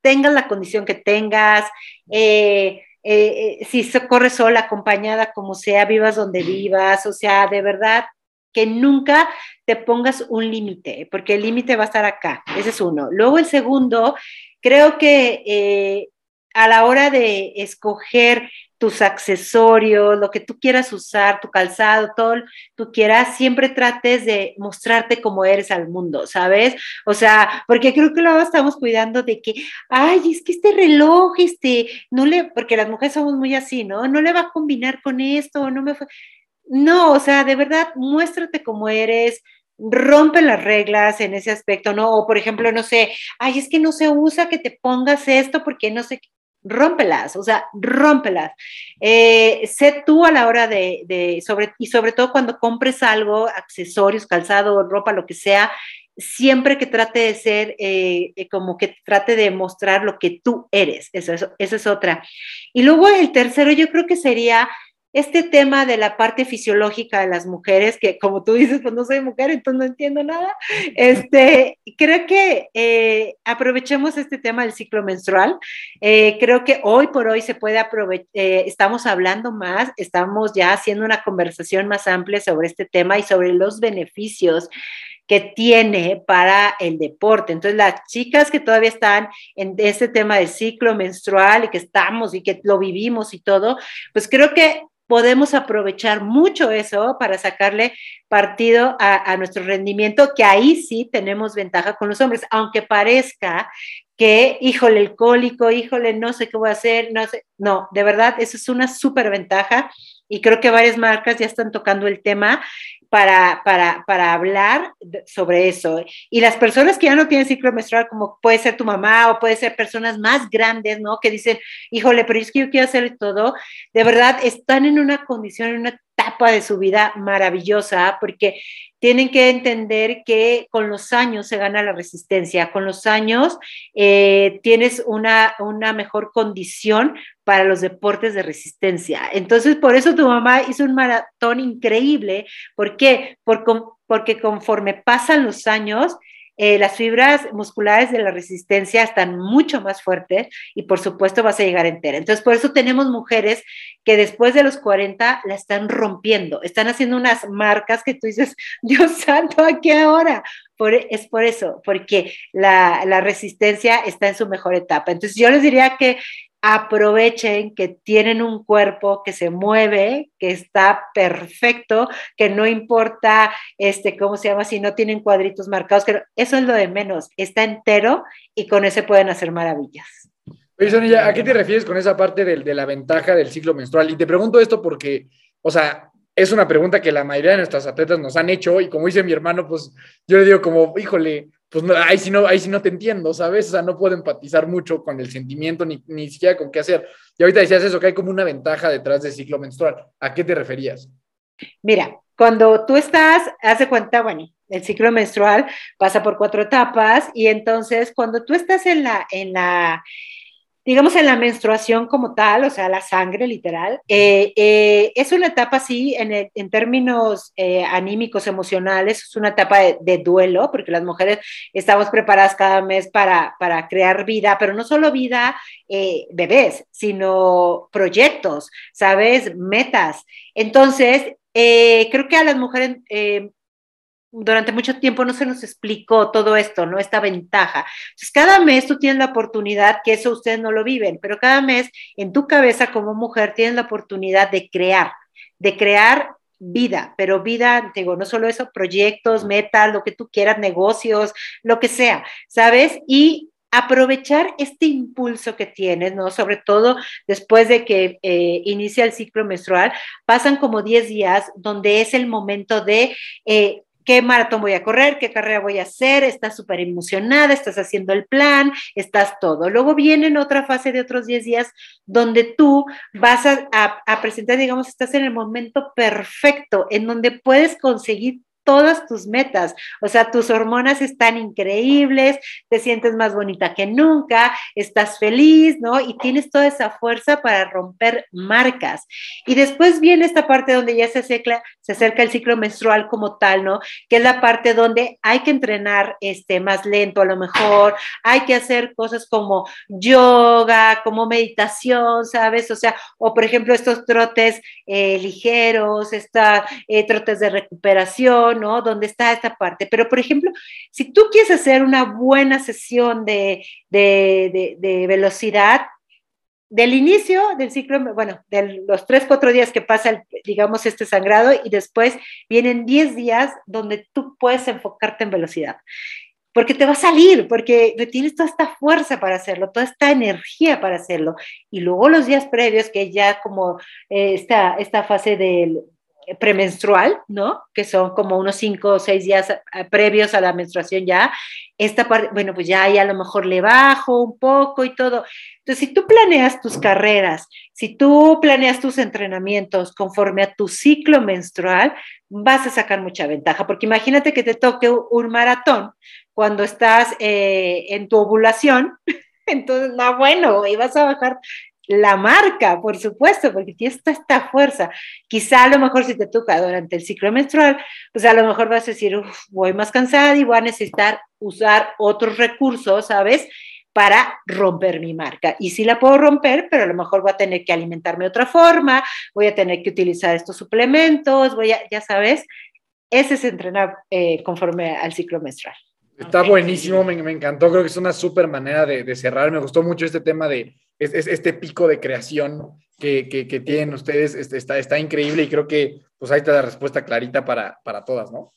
tengas 0.00 0.32
la 0.32 0.48
condición 0.48 0.84
que 0.84 0.94
tengas, 0.94 1.64
eh, 2.10 2.82
eh, 3.02 3.58
eh, 3.60 3.64
si 3.64 3.84
se 3.84 4.06
corre 4.08 4.30
sola, 4.30 4.60
acompañada, 4.60 5.32
como 5.32 5.54
sea, 5.54 5.84
vivas 5.84 6.16
donde 6.16 6.42
vivas, 6.42 7.06
o 7.06 7.12
sea, 7.12 7.46
de 7.46 7.62
verdad, 7.62 8.04
que 8.52 8.66
nunca 8.66 9.28
te 9.64 9.76
pongas 9.76 10.24
un 10.28 10.50
límite, 10.50 11.08
porque 11.10 11.34
el 11.34 11.42
límite 11.42 11.76
va 11.76 11.84
a 11.84 11.86
estar 11.86 12.04
acá, 12.04 12.42
ese 12.56 12.70
es 12.70 12.80
uno. 12.80 13.08
Luego 13.10 13.38
el 13.38 13.46
segundo, 13.46 14.16
creo 14.60 14.98
que 14.98 16.08
a 16.54 16.68
la 16.68 16.86
hora 16.86 17.10
de 17.10 17.52
escoger 17.56 18.50
tus 18.78 19.00
accesorios, 19.02 20.18
lo 20.18 20.30
que 20.30 20.40
tú 20.40 20.58
quieras 20.58 20.92
usar, 20.92 21.40
tu 21.40 21.50
calzado, 21.50 22.10
todo 22.16 22.34
tú 22.74 22.92
quieras, 22.92 23.36
siempre 23.36 23.68
trates 23.68 24.24
de 24.26 24.54
mostrarte 24.58 25.20
como 25.20 25.44
eres 25.44 25.70
al 25.70 25.88
mundo, 25.88 26.26
¿sabes? 26.26 26.74
O 27.06 27.14
sea, 27.14 27.64
porque 27.66 27.94
creo 27.94 28.12
que 28.12 28.22
luego 28.22 28.40
estamos 28.40 28.76
cuidando 28.76 29.22
de 29.22 29.40
que, 29.40 29.54
ay, 29.88 30.20
es 30.30 30.42
que 30.42 30.52
este 30.52 30.72
reloj, 30.72 31.32
este, 31.38 31.88
no 32.10 32.26
le, 32.26 32.44
porque 32.44 32.76
las 32.76 32.88
mujeres 32.88 33.14
somos 33.14 33.34
muy 33.34 33.54
así, 33.54 33.84
¿no? 33.84 34.06
No 34.08 34.20
le 34.20 34.32
va 34.32 34.40
a 34.40 34.50
combinar 34.50 35.00
con 35.02 35.20
esto, 35.20 35.70
no 35.70 35.82
me 35.82 35.94
fue. 35.94 36.06
No, 36.66 37.12
o 37.12 37.20
sea, 37.20 37.44
de 37.44 37.56
verdad, 37.56 37.88
muéstrate 37.96 38.62
como 38.62 38.88
eres, 38.88 39.42
rompe 39.78 40.42
las 40.42 40.62
reglas 40.62 41.20
en 41.20 41.34
ese 41.34 41.50
aspecto, 41.50 41.92
¿no? 41.92 42.10
O 42.12 42.26
por 42.26 42.38
ejemplo, 42.38 42.72
no 42.72 42.82
sé, 42.82 43.12
ay, 43.38 43.58
es 43.58 43.68
que 43.68 43.78
no 43.78 43.92
se 43.92 44.08
usa 44.08 44.48
que 44.48 44.58
te 44.58 44.78
pongas 44.82 45.28
esto 45.28 45.62
porque 45.64 45.90
no 45.90 46.02
sé, 46.02 46.20
rómpelas, 46.66 47.36
o 47.36 47.42
sea, 47.42 47.66
rómpelas. 47.72 48.52
Eh, 49.00 49.66
sé 49.66 50.02
tú 50.04 50.24
a 50.24 50.32
la 50.32 50.46
hora 50.48 50.66
de, 50.66 51.42
sobre, 51.46 51.74
y 51.78 51.86
sobre 51.86 52.12
todo 52.12 52.32
cuando 52.32 52.58
compres 52.58 53.02
algo, 53.02 53.48
accesorios, 53.48 54.26
calzado, 54.26 54.88
ropa, 54.88 55.12
lo 55.12 55.26
que 55.26 55.34
sea, 55.34 55.70
siempre 56.16 56.78
que 56.78 56.86
trate 56.86 57.20
de 57.20 57.34
ser, 57.34 57.76
eh, 57.78 58.32
eh, 58.36 58.48
como 58.48 58.76
que 58.78 58.96
trate 59.04 59.36
de 59.36 59.50
mostrar 59.50 60.02
lo 60.02 60.18
que 60.18 60.40
tú 60.42 60.66
eres, 60.72 61.10
eso, 61.12 61.54
es 61.58 61.86
otra. 61.86 62.22
Y 62.72 62.82
luego 62.82 63.08
el 63.08 63.32
tercero 63.32 63.70
yo 63.72 63.88
creo 63.88 64.06
que 64.06 64.16
sería 64.16 64.68
este 65.16 65.42
tema 65.42 65.86
de 65.86 65.96
la 65.96 66.18
parte 66.18 66.44
fisiológica 66.44 67.20
de 67.20 67.26
las 67.28 67.46
mujeres, 67.46 67.96
que 67.98 68.18
como 68.18 68.44
tú 68.44 68.52
dices, 68.52 68.80
pues 68.82 68.92
no 68.92 69.02
soy 69.02 69.22
mujer, 69.22 69.50
entonces 69.50 69.78
no 69.78 69.84
entiendo 69.86 70.22
nada, 70.22 70.54
este, 70.94 71.78
creo 71.96 72.26
que 72.26 72.68
eh, 72.74 73.36
aprovechemos 73.42 74.18
este 74.18 74.36
tema 74.36 74.62
del 74.62 74.74
ciclo 74.74 75.02
menstrual. 75.02 75.58
Eh, 76.02 76.36
creo 76.38 76.64
que 76.64 76.80
hoy 76.82 77.06
por 77.06 77.28
hoy 77.28 77.40
se 77.40 77.54
puede 77.54 77.78
aprovechar, 77.78 78.26
eh, 78.34 78.64
estamos 78.66 79.06
hablando 79.06 79.52
más, 79.52 79.90
estamos 79.96 80.52
ya 80.54 80.74
haciendo 80.74 81.06
una 81.06 81.22
conversación 81.22 81.88
más 81.88 82.06
amplia 82.06 82.42
sobre 82.42 82.68
este 82.68 82.84
tema 82.84 83.18
y 83.18 83.22
sobre 83.22 83.54
los 83.54 83.80
beneficios 83.80 84.68
que 85.26 85.40
tiene 85.40 86.22
para 86.26 86.74
el 86.78 86.98
deporte. 86.98 87.54
Entonces, 87.54 87.78
las 87.78 88.04
chicas 88.06 88.50
que 88.50 88.60
todavía 88.60 88.90
están 88.90 89.28
en 89.54 89.74
este 89.78 90.08
tema 90.08 90.36
del 90.36 90.48
ciclo 90.48 90.94
menstrual 90.94 91.64
y 91.64 91.68
que 91.68 91.78
estamos 91.78 92.34
y 92.34 92.42
que 92.42 92.60
lo 92.64 92.78
vivimos 92.78 93.32
y 93.32 93.40
todo, 93.40 93.78
pues 94.12 94.28
creo 94.28 94.52
que 94.52 94.82
podemos 95.06 95.54
aprovechar 95.54 96.22
mucho 96.22 96.70
eso 96.70 97.16
para 97.18 97.38
sacarle 97.38 97.94
partido 98.28 98.96
a, 98.98 99.36
nuestro 99.36 99.64
rendimiento, 99.64 100.30
que 100.34 100.44
ahí 100.44 100.76
sí 100.76 101.08
tenemos 101.12 101.54
ventaja 101.54 101.94
con 101.94 102.08
los 102.08 102.20
hombres, 102.20 102.42
aunque 102.50 102.82
parezca 102.82 103.70
que, 104.16 104.58
híjole, 104.60 105.00
el 105.00 105.14
cólico, 105.14 105.70
híjole, 105.70 106.14
no 106.14 106.32
sé 106.32 106.48
qué 106.48 106.56
voy 106.56 106.70
a 106.70 106.72
hacer, 106.72 107.10
no 107.12 107.26
sé, 107.26 107.44
no, 107.58 107.88
de 107.92 108.02
verdad, 108.02 108.34
eso 108.38 108.56
es 108.56 108.68
una 108.68 108.88
súper 108.88 109.30
ventaja 109.30 109.90
y 110.28 110.40
creo 110.40 110.60
que 110.60 110.70
varias 110.70 110.96
marcas 110.96 111.36
ya 111.36 111.46
están 111.46 111.70
tocando 111.70 112.06
el 112.06 112.22
tema 112.22 112.64
para, 113.10 113.62
para, 113.64 114.04
para, 114.06 114.32
hablar 114.32 114.92
sobre 115.26 115.68
eso. 115.68 116.04
Y 116.30 116.40
las 116.40 116.56
personas 116.56 116.98
que 116.98 117.06
ya 117.06 117.14
no 117.14 117.28
tienen 117.28 117.46
ciclo 117.46 117.72
menstrual, 117.72 118.08
como 118.08 118.38
puede 118.40 118.58
ser 118.58 118.76
tu 118.76 118.84
mamá 118.84 119.30
o 119.30 119.38
puede 119.38 119.56
ser 119.56 119.76
personas 119.76 120.18
más 120.18 120.48
grandes, 120.50 121.00
¿no? 121.00 121.18
Que 121.20 121.30
dicen, 121.30 121.58
híjole, 121.90 122.24
pero 122.24 122.38
es 122.38 122.50
que 122.52 122.60
yo 122.60 122.70
quiero 122.70 122.86
hacer 122.86 123.16
todo, 123.18 123.54
de 123.92 124.04
verdad 124.04 124.38
están 124.42 124.84
en 124.84 124.98
una 124.98 125.24
condición, 125.24 125.70
en 125.70 125.80
una 125.80 126.00
etapa 126.16 126.50
de 126.50 126.62
su 126.62 126.78
vida 126.78 127.12
maravillosa, 127.16 128.16
porque 128.20 128.60
tienen 128.98 129.28
que 129.28 129.50
entender 129.50 130.22
que 130.24 130.66
con 130.70 130.88
los 130.88 131.12
años 131.12 131.46
se 131.46 131.58
gana 131.58 131.82
la 131.82 131.92
resistencia, 131.92 132.72
con 132.72 132.84
los 132.84 133.06
años 133.06 133.58
eh, 133.94 134.58
tienes 134.62 135.02
una, 135.06 135.54
una 135.58 135.92
mejor 135.92 136.30
condición 136.32 137.16
para 137.44 137.64
los 137.64 137.82
deportes 137.82 138.34
de 138.34 138.42
resistencia. 138.42 139.20
Entonces, 139.32 139.76
por 139.76 139.94
eso 139.94 140.14
tu 140.14 140.26
mamá 140.26 140.62
hizo 140.62 140.84
un 140.84 140.94
maratón 140.94 141.60
increíble. 141.60 142.46
¿Por 142.74 142.96
qué? 142.96 143.38
porque 144.06 144.40
conforme 144.40 144.94
pasan 144.94 145.44
los 145.44 145.66
años, 145.66 146.16
eh, 146.56 146.78
las 146.78 146.96
fibras 146.96 147.52
musculares 147.52 148.10
de 148.10 148.18
la 148.18 148.30
resistencia 148.30 149.02
están 149.02 149.38
mucho 149.38 149.80
más 149.80 150.02
fuertes 150.02 150.48
y 150.74 150.82
por 150.82 150.98
supuesto 150.98 151.42
vas 151.42 151.60
a 151.60 151.64
llegar 151.64 151.86
entera. 151.86 152.18
Entonces, 152.18 152.42
por 152.42 152.54
eso 152.54 152.72
tenemos 152.72 153.10
mujeres 153.10 153.62
que 154.04 154.16
después 154.16 154.54
de 154.54 154.62
los 154.62 154.78
40 154.78 155.42
la 155.44 155.54
están 155.54 155.88
rompiendo, 155.88 156.62
están 156.62 156.88
haciendo 156.88 157.16
unas 157.16 157.48
marcas 157.48 158.02
que 158.02 158.14
tú 158.14 158.26
dices, 158.26 158.54
Dios 158.82 159.12
santo, 159.12 159.62
¿a 159.62 159.80
qué 159.80 160.06
hora? 160.06 160.42
es 161.10 161.26
por 161.28 161.42
eso, 161.42 161.80
porque 161.84 162.34
la, 162.52 163.04
la 163.06 163.22
resistencia 163.22 163.96
está 163.96 164.28
en 164.28 164.34
su 164.34 164.46
mejor 164.46 164.74
etapa. 164.74 165.10
Entonces, 165.10 165.36
yo 165.36 165.50
les 165.50 165.62
diría 165.62 165.96
que 165.98 166.18
aprovechen 166.62 167.74
que 167.74 167.88
tienen 167.88 168.42
un 168.42 168.64
cuerpo 168.64 169.22
que 169.24 169.32
se 169.32 169.50
mueve, 169.50 170.30
que 170.38 170.50
está 170.50 171.04
perfecto, 171.14 172.08
que 172.36 172.50
no 172.50 172.66
importa 172.66 173.52
este 173.78 174.16
cómo 174.16 174.36
se 174.36 174.48
llama 174.48 174.64
si 174.64 174.80
no 174.80 174.94
tienen 174.94 175.20
cuadritos 175.20 175.68
marcados, 175.68 176.04
que 176.04 176.22
eso 176.34 176.56
es 176.56 176.64
lo 176.64 176.72
de 176.72 176.88
menos, 176.88 177.28
está 177.36 177.64
entero 177.64 178.24
y 178.54 178.66
con 178.66 178.84
eso 178.84 179.04
pueden 179.06 179.28
hacer 179.28 179.52
maravillas. 179.52 180.06
Oye, 180.78 180.90
Sonia, 180.90 181.26
¿a 181.26 181.32
qué 181.32 181.42
te 181.42 181.54
refieres 181.54 181.84
con 181.84 181.96
esa 181.96 182.16
parte 182.16 182.44
de, 182.44 182.56
de 182.56 182.74
la 182.74 182.84
ventaja 182.84 183.34
del 183.34 183.48
ciclo 183.48 183.72
menstrual? 183.72 184.10
Y 184.10 184.16
te 184.16 184.26
pregunto 184.26 184.60
esto 184.60 184.82
porque, 184.82 185.28
o 185.62 185.70
sea, 185.70 186.10
es 186.36 186.52
una 186.52 186.68
pregunta 186.68 187.00
que 187.00 187.10
la 187.10 187.24
mayoría 187.24 187.52
de 187.52 187.56
nuestras 187.58 187.86
atletas 187.86 188.18
nos 188.18 188.36
han 188.36 188.50
hecho 188.50 188.78
y 188.80 188.90
como 188.90 189.06
dice 189.06 189.22
mi 189.22 189.32
hermano, 189.32 189.66
pues 189.66 189.90
yo 190.26 190.36
le 190.36 190.44
digo 190.44 190.60
como, 190.60 190.92
híjole, 190.98 191.48
pues 191.68 191.84
no, 191.84 191.94
ahí, 191.96 192.18
sí 192.18 192.30
no, 192.30 192.46
ahí 192.46 192.60
no 192.68 192.80
te 192.80 192.88
entiendo, 192.88 193.34
¿sabes? 193.34 193.68
O 193.68 193.70
sea, 193.72 193.82
no 193.82 193.98
puedo 193.98 194.14
empatizar 194.14 194.66
mucho 194.66 195.02
con 195.02 195.18
el 195.20 195.30
sentimiento 195.30 195.84
ni, 195.84 196.02
ni 196.06 196.30
siquiera 196.30 196.56
con 196.56 196.70
qué 196.70 196.80
hacer. 196.80 197.06
Y 197.36 197.42
ahorita 197.42 197.60
decías 197.60 197.82
eso, 197.82 197.98
que 197.98 198.06
hay 198.06 198.14
como 198.14 198.30
una 198.30 198.44
ventaja 198.44 198.88
detrás 198.88 199.22
del 199.22 199.32
ciclo 199.32 199.58
menstrual. 199.58 200.06
¿A 200.20 200.32
qué 200.32 200.44
te 200.44 200.54
referías? 200.54 201.08
Mira, 201.82 202.20
cuando 202.36 202.84
tú 202.86 202.96
estás, 202.96 203.42
haz 203.62 203.78
de 203.78 203.88
cuenta, 203.88 204.22
bueno, 204.22 204.48
el 204.68 204.84
ciclo 204.84 205.10
menstrual 205.10 205.66
pasa 205.98 206.22
por 206.22 206.36
cuatro 206.36 206.62
etapas 206.62 207.30
y 207.34 207.46
entonces 207.46 208.12
cuando 208.14 208.44
tú 208.44 208.54
estás 208.54 208.86
en 208.86 209.04
la, 209.04 209.26
en 209.30 209.52
la, 209.52 210.04
digamos, 210.86 211.16
en 211.16 211.26
la 211.26 211.34
menstruación 211.34 212.06
como 212.06 212.34
tal, 212.34 212.62
o 212.62 212.70
sea, 212.70 212.88
la 212.88 213.00
sangre 213.00 213.48
literal, 213.48 214.00
eh, 214.06 214.52
eh, 214.54 215.12
es 215.16 215.32
una 215.32 215.48
etapa, 215.48 215.80
sí, 215.80 216.14
en, 216.16 216.48
en 216.54 216.70
términos 216.70 217.52
eh, 217.56 217.84
anímicos, 217.84 218.46
emocionales, 218.46 219.24
es 219.24 219.34
una 219.34 219.48
etapa 219.48 219.80
de, 220.00 220.18
duelo, 220.18 220.70
porque 220.70 220.92
las 220.92 221.02
mujeres 221.02 221.40
estamos 221.72 222.08
preparadas 222.10 222.54
cada 222.54 222.82
mes 222.82 223.08
para, 223.08 223.56
para 223.58 223.88
crear 223.88 224.24
vida, 224.24 224.56
pero 224.60 224.74
no 224.74 224.84
solo 224.84 225.10
vida, 225.10 225.60
bebés, 226.30 226.84
sino 226.90 227.88
proyectos, 227.92 228.70
¿sabes? 228.92 229.54
Metas. 229.56 230.24
Entonces, 230.54 231.34
creo 231.52 232.28
que 232.28 232.36
a 232.36 232.44
las 232.44 232.56
mujeres 232.56 232.98
durante 234.38 234.72
mucho 234.72 234.98
tiempo 234.98 235.24
no 235.24 235.32
se 235.32 235.46
nos 235.46 235.62
explicó 235.62 236.30
todo 236.30 236.56
esto, 236.56 236.84
¿no? 236.84 236.98
Esta 236.98 237.20
ventaja. 237.20 237.86
Entonces, 238.10 238.30
cada 238.32 238.60
mes 238.60 238.86
tú 238.86 238.98
tienes 238.98 239.18
la 239.18 239.26
oportunidad, 239.26 239.98
que 240.04 240.12
eso 240.12 240.30
ustedes 240.30 240.60
no 240.60 240.72
lo 240.72 240.84
viven, 240.84 241.18
pero 241.20 241.38
cada 241.38 241.62
mes 241.62 241.90
en 242.16 242.32
tu 242.32 242.46
cabeza 242.46 242.92
como 242.92 243.14
mujer 243.14 243.54
tienes 243.54 243.74
la 243.74 243.82
oportunidad 243.82 244.50
de 244.50 244.68
crear, 244.70 245.12
de 245.58 245.76
crear 245.76 246.30
vida, 246.58 247.14
pero 247.16 247.42
vida, 247.42 247.92
digo, 247.94 248.16
no 248.16 248.24
solo 248.24 248.48
eso, 248.48 248.70
proyectos, 248.72 249.44
metas, 249.44 249.92
lo 249.92 250.02
que 250.02 250.12
tú 250.12 250.28
quieras, 250.28 250.58
negocios, 250.58 251.32
lo 251.62 251.80
que 251.80 251.88
sea, 251.88 252.24
¿sabes? 252.48 252.98
Y 253.06 253.50
aprovechar 253.70 254.54
este 254.58 254.86
impulso 254.86 255.56
que 255.56 255.66
tienes, 255.66 256.14
¿no? 256.14 256.30
Sobre 256.30 256.56
todo 256.56 256.96
después 257.26 257.68
de 257.68 257.84
que 257.84 258.18
eh, 258.22 258.62
inicia 258.64 259.04
el 259.04 259.12
ciclo 259.12 259.44
menstrual, 259.44 259.92
pasan 260.24 260.56
como 260.56 260.82
10 260.82 261.08
días 261.08 261.50
donde 261.56 262.00
es 262.00 262.14
el 262.14 262.26
momento 262.26 262.84
de 262.84 263.14
eh, 263.44 263.82
qué 264.06 264.22
maratón 264.22 264.62
voy 264.62 264.72
a 264.72 264.84
correr, 264.84 265.18
qué 265.18 265.32
carrera 265.32 265.60
voy 265.60 265.78
a 265.78 265.82
hacer, 265.82 266.22
estás 266.24 266.56
súper 266.56 266.80
emocionada, 266.80 267.52
estás 267.52 267.76
haciendo 267.76 268.12
el 268.12 268.24
plan, 268.26 268.72
estás 268.94 269.34
todo. 269.40 269.68
Luego 269.68 269.94
viene 269.94 270.36
otra 270.38 270.64
fase 270.64 270.92
de 270.92 271.00
otros 271.00 271.26
10 271.26 271.44
días 271.44 271.72
donde 272.06 272.54
tú 272.56 272.86
vas 273.12 273.44
a, 273.46 274.20
presentar, 274.22 274.58
digamos, 274.58 274.88
estás 274.88 275.12
en 275.14 275.24
el 275.24 275.32
momento 275.32 275.92
perfecto, 275.94 276.86
en 276.90 277.06
donde 277.06 277.32
puedes 277.32 277.76
conseguir 277.78 278.40
todas 278.66 279.06
tus 279.06 279.26
metas. 279.26 279.74
O 280.02 280.08
sea, 280.08 280.30
tus 280.30 280.50
hormonas 280.50 281.00
están 281.00 281.38
increíbles, 281.38 282.38
te 282.68 282.80
sientes 282.80 283.14
más 283.14 283.34
bonita 283.34 283.72
que 283.74 283.86
nunca, 283.86 284.54
estás 284.74 285.18
feliz, 285.18 285.76
¿no? 285.80 286.00
Y 286.00 286.18
tienes 286.18 286.50
toda 286.50 286.66
esa 286.66 286.90
fuerza 286.90 287.40
para 287.40 287.70
romper 287.70 288.26
marcas. 288.32 289.06
Y 289.46 289.54
después 289.54 290.00
viene 290.00 290.26
esta 290.26 290.46
parte 290.46 290.72
donde 290.72 290.96
ya 290.96 291.08
se 291.08 291.20
acerca, 291.20 291.62
el 292.22 292.30
ciclo 292.30 292.56
menstrual 292.56 293.08
como 293.08 293.38
tal, 293.38 293.64
¿no? 293.64 293.78
Que 294.08 294.16
es 294.16 294.22
la 294.22 294.40
parte 294.40 294.74
donde 294.74 295.18
hay 295.22 295.40
que 295.40 295.52
entrenar 295.52 296.16
este, 296.20 296.58
más 296.58 296.84
lento 296.84 297.20
a 297.20 297.24
lo 297.24 297.36
mejor, 297.36 297.94
hay 298.24 298.40
que 298.40 298.56
hacer 298.56 298.94
cosas 298.96 299.28
como 299.28 299.68
yoga, 299.88 301.02
como 301.04 301.26
meditación, 301.26 302.26
¿sabes? 302.26 302.70
O 302.72 302.76
sea, 302.76 302.96
o 303.18 303.32
por 303.32 303.44
ejemplo 303.44 303.72
estos 303.72 304.04
trotes 304.04 304.60
eh, 304.86 305.18
ligeros, 305.20 306.12
estos 306.12 306.42
eh, 306.88 307.06
trotes 307.06 307.38
de 307.38 307.50
recuperación, 307.50 308.55
¿no? 308.56 308.82
Donde 308.82 309.06
está 309.06 309.32
esta 309.32 309.54
parte. 309.56 309.86
Pero, 309.90 310.08
por 310.08 310.18
ejemplo, 310.18 310.50
si 310.90 311.12
tú 311.12 311.22
quieres 311.30 311.50
hacer 311.50 311.82
una 311.82 312.04
buena 312.04 312.58
sesión 312.58 313.24
de, 313.24 313.64
velocidad, 313.90 315.82
del 316.68 316.94
inicio 316.94 317.42
del 317.58 317.70
ciclo, 317.70 318.14
bueno, 318.14 318.40
de 318.48 318.82
los 318.86 319.06
tres, 319.06 319.24
cuatro 319.26 319.52
días 319.52 319.70
que 319.70 319.82
pasa, 319.82 320.24
digamos, 320.44 320.84
este 320.84 321.06
sangrado 321.06 321.52
y 321.64 321.70
después 321.70 322.16
vienen 322.48 322.86
10 322.86 323.14
días 323.14 323.52
donde 323.66 324.08
tú 324.12 324.36
puedes 324.38 324.66
enfocarte 324.66 325.24
en 325.24 325.30
velocidad. 325.30 325.76
Porque 326.52 326.74
te 326.74 326.86
va 326.86 326.92
a 326.92 326.96
salir, 326.96 327.48
porque 327.48 327.94
tienes 328.10 328.34
toda 328.34 328.48
esta 328.48 328.74
fuerza 328.76 329.20
para 329.20 329.36
hacerlo, 329.36 329.70
toda 329.70 329.84
esta 329.84 330.10
energía 330.10 330.80
para 330.80 330.96
hacerlo. 330.96 331.36
Y 331.70 331.80
luego 331.80 332.08
los 332.08 332.26
días 332.26 332.46
previos, 332.46 332.88
que 332.88 333.12
ya 333.12 333.40
como 333.42 333.78
eh, 334.08 334.34
esta, 334.34 334.76
esta 334.78 335.04
fase 335.04 335.36
del, 335.36 335.82
premenstrual, 336.34 337.18
¿no? 337.28 337.62
Que 337.72 337.84
son 337.84 338.10
como 338.14 338.38
unos 338.38 338.56
cinco 338.56 338.90
o 338.90 338.98
seis 338.98 339.24
días 339.24 339.50
eh, 339.50 339.84
previos 339.90 340.34
a 340.34 340.40
la 340.40 340.52
menstruación 340.52 341.06
ya. 341.06 341.32
Esta 341.78 342.08
parte, 342.08 342.30
bueno, 342.32 342.54
pues 342.54 342.66
ya 342.66 342.82
ahí 342.82 342.98
a 342.98 343.04
lo 343.04 343.14
mejor 343.14 343.46
le 343.46 343.60
bajo 343.60 344.22
un 344.22 344.38
poco 344.38 344.84
y 344.84 344.94
todo. 344.94 345.24
Entonces, 345.58 345.88
si 345.88 345.94
tú 345.94 346.06
planeas 346.06 346.60
tus 346.60 346.78
carreras, 346.78 347.48
si 347.72 347.96
tú 347.96 348.38
planeas 348.40 348.80
tus 348.80 348.98
entrenamientos 348.98 349.94
conforme 349.94 350.42
a 350.42 350.54
tu 350.54 350.68
ciclo 350.68 351.20
menstrual, 351.20 351.94
vas 352.28 352.66
a 352.66 352.70
sacar 352.70 353.02
mucha 353.02 353.26
ventaja, 353.26 353.66
porque 353.66 353.86
imagínate 353.86 354.32
que 354.32 354.42
te 354.42 354.54
toque 354.54 354.90
un 354.90 355.28
maratón 355.28 355.92
cuando 356.34 356.64
estás 356.64 357.14
eh, 357.18 357.86
en 357.90 358.08
tu 358.08 358.18
ovulación, 358.18 358.98
entonces, 359.46 359.92
no, 359.96 360.18
bueno, 360.18 360.66
y 360.66 360.76
vas 360.76 360.96
a 360.96 361.04
bajar 361.04 361.38
la 361.88 362.16
marca, 362.16 362.80
por 362.80 362.96
supuesto, 362.96 363.52
porque 363.52 363.74
tienes 363.74 364.00
esta 364.04 364.48
fuerza. 364.48 364.90
Quizá 365.28 365.64
a 365.64 365.68
lo 365.68 365.78
mejor 365.78 366.04
si 366.04 366.16
te 366.16 366.26
toca 366.26 366.60
durante 366.60 366.96
el 366.96 367.02
ciclo 367.02 367.30
menstrual, 367.32 367.78
pues 368.12 368.24
a 368.24 368.34
lo 368.34 368.46
mejor 368.46 368.68
vas 368.68 368.84
a 368.84 368.92
decir, 368.92 369.20
voy 369.50 369.72
más 369.72 369.90
cansada 369.90 370.36
y 370.36 370.44
voy 370.44 370.58
a 370.58 370.62
necesitar 370.62 371.20
usar 371.38 371.90
otros 371.98 372.36
recursos, 372.36 373.06
¿sabes? 373.06 373.48
Para 373.92 374.40
romper 374.46 375.00
mi 375.00 375.14
marca. 375.14 375.56
Y 375.58 375.70
sí 375.70 375.84
la 375.84 375.98
puedo 375.98 376.18
romper, 376.18 376.68
pero 376.70 376.84
a 376.84 376.86
lo 376.86 376.94
mejor 376.94 377.22
voy 377.22 377.30
a 377.30 377.36
tener 377.36 377.64
que 377.64 377.72
alimentarme 377.72 378.24
de 378.24 378.30
otra 378.30 378.46
forma, 378.46 379.02
voy 379.34 379.46
a 379.46 379.54
tener 379.54 379.82
que 379.82 379.90
utilizar 379.90 380.34
estos 380.34 380.56
suplementos, 380.56 381.54
voy 381.54 381.72
a, 381.72 381.80
ya 381.90 382.00
sabes, 382.00 382.44
ese 383.10 383.34
es 383.34 383.44
entrenar 383.44 383.96
eh, 384.10 384.42
conforme 384.42 384.96
al 384.96 385.12
ciclo 385.12 385.40
menstrual. 385.40 385.76
Está 386.18 386.42
buenísimo, 386.42 387.04
me, 387.04 387.12
encantó, 387.30 387.70
creo 387.70 387.82
que 387.82 387.88
es 387.88 387.96
una 387.98 388.12
súper 388.12 388.48
manera 388.48 388.86
de, 388.86 389.04
de 389.04 389.14
cerrar, 389.14 389.50
me 389.52 389.58
gustó 389.58 389.82
mucho 389.82 390.06
este 390.06 390.20
tema 390.20 390.48
de 390.48 390.74
es, 390.98 391.26
este 391.26 391.52
pico 391.52 391.88
de 391.88 392.00
creación 392.00 392.78
que, 392.98 393.28
que, 393.28 393.60
tienen 393.60 393.94
ustedes 393.94 394.34
este, 394.34 394.56
está, 394.56 394.78
está 394.78 394.98
increíble 394.98 395.42
y 395.42 395.48
creo 395.48 395.66
que 395.66 396.00
pues 396.18 396.30
ahí 396.30 396.38
está 396.38 396.52
la 396.52 396.62
respuesta 396.62 397.04
clarita 397.04 397.44
para, 397.44 397.78
para 397.84 398.04
todas, 398.04 398.32
¿no? 398.32 398.54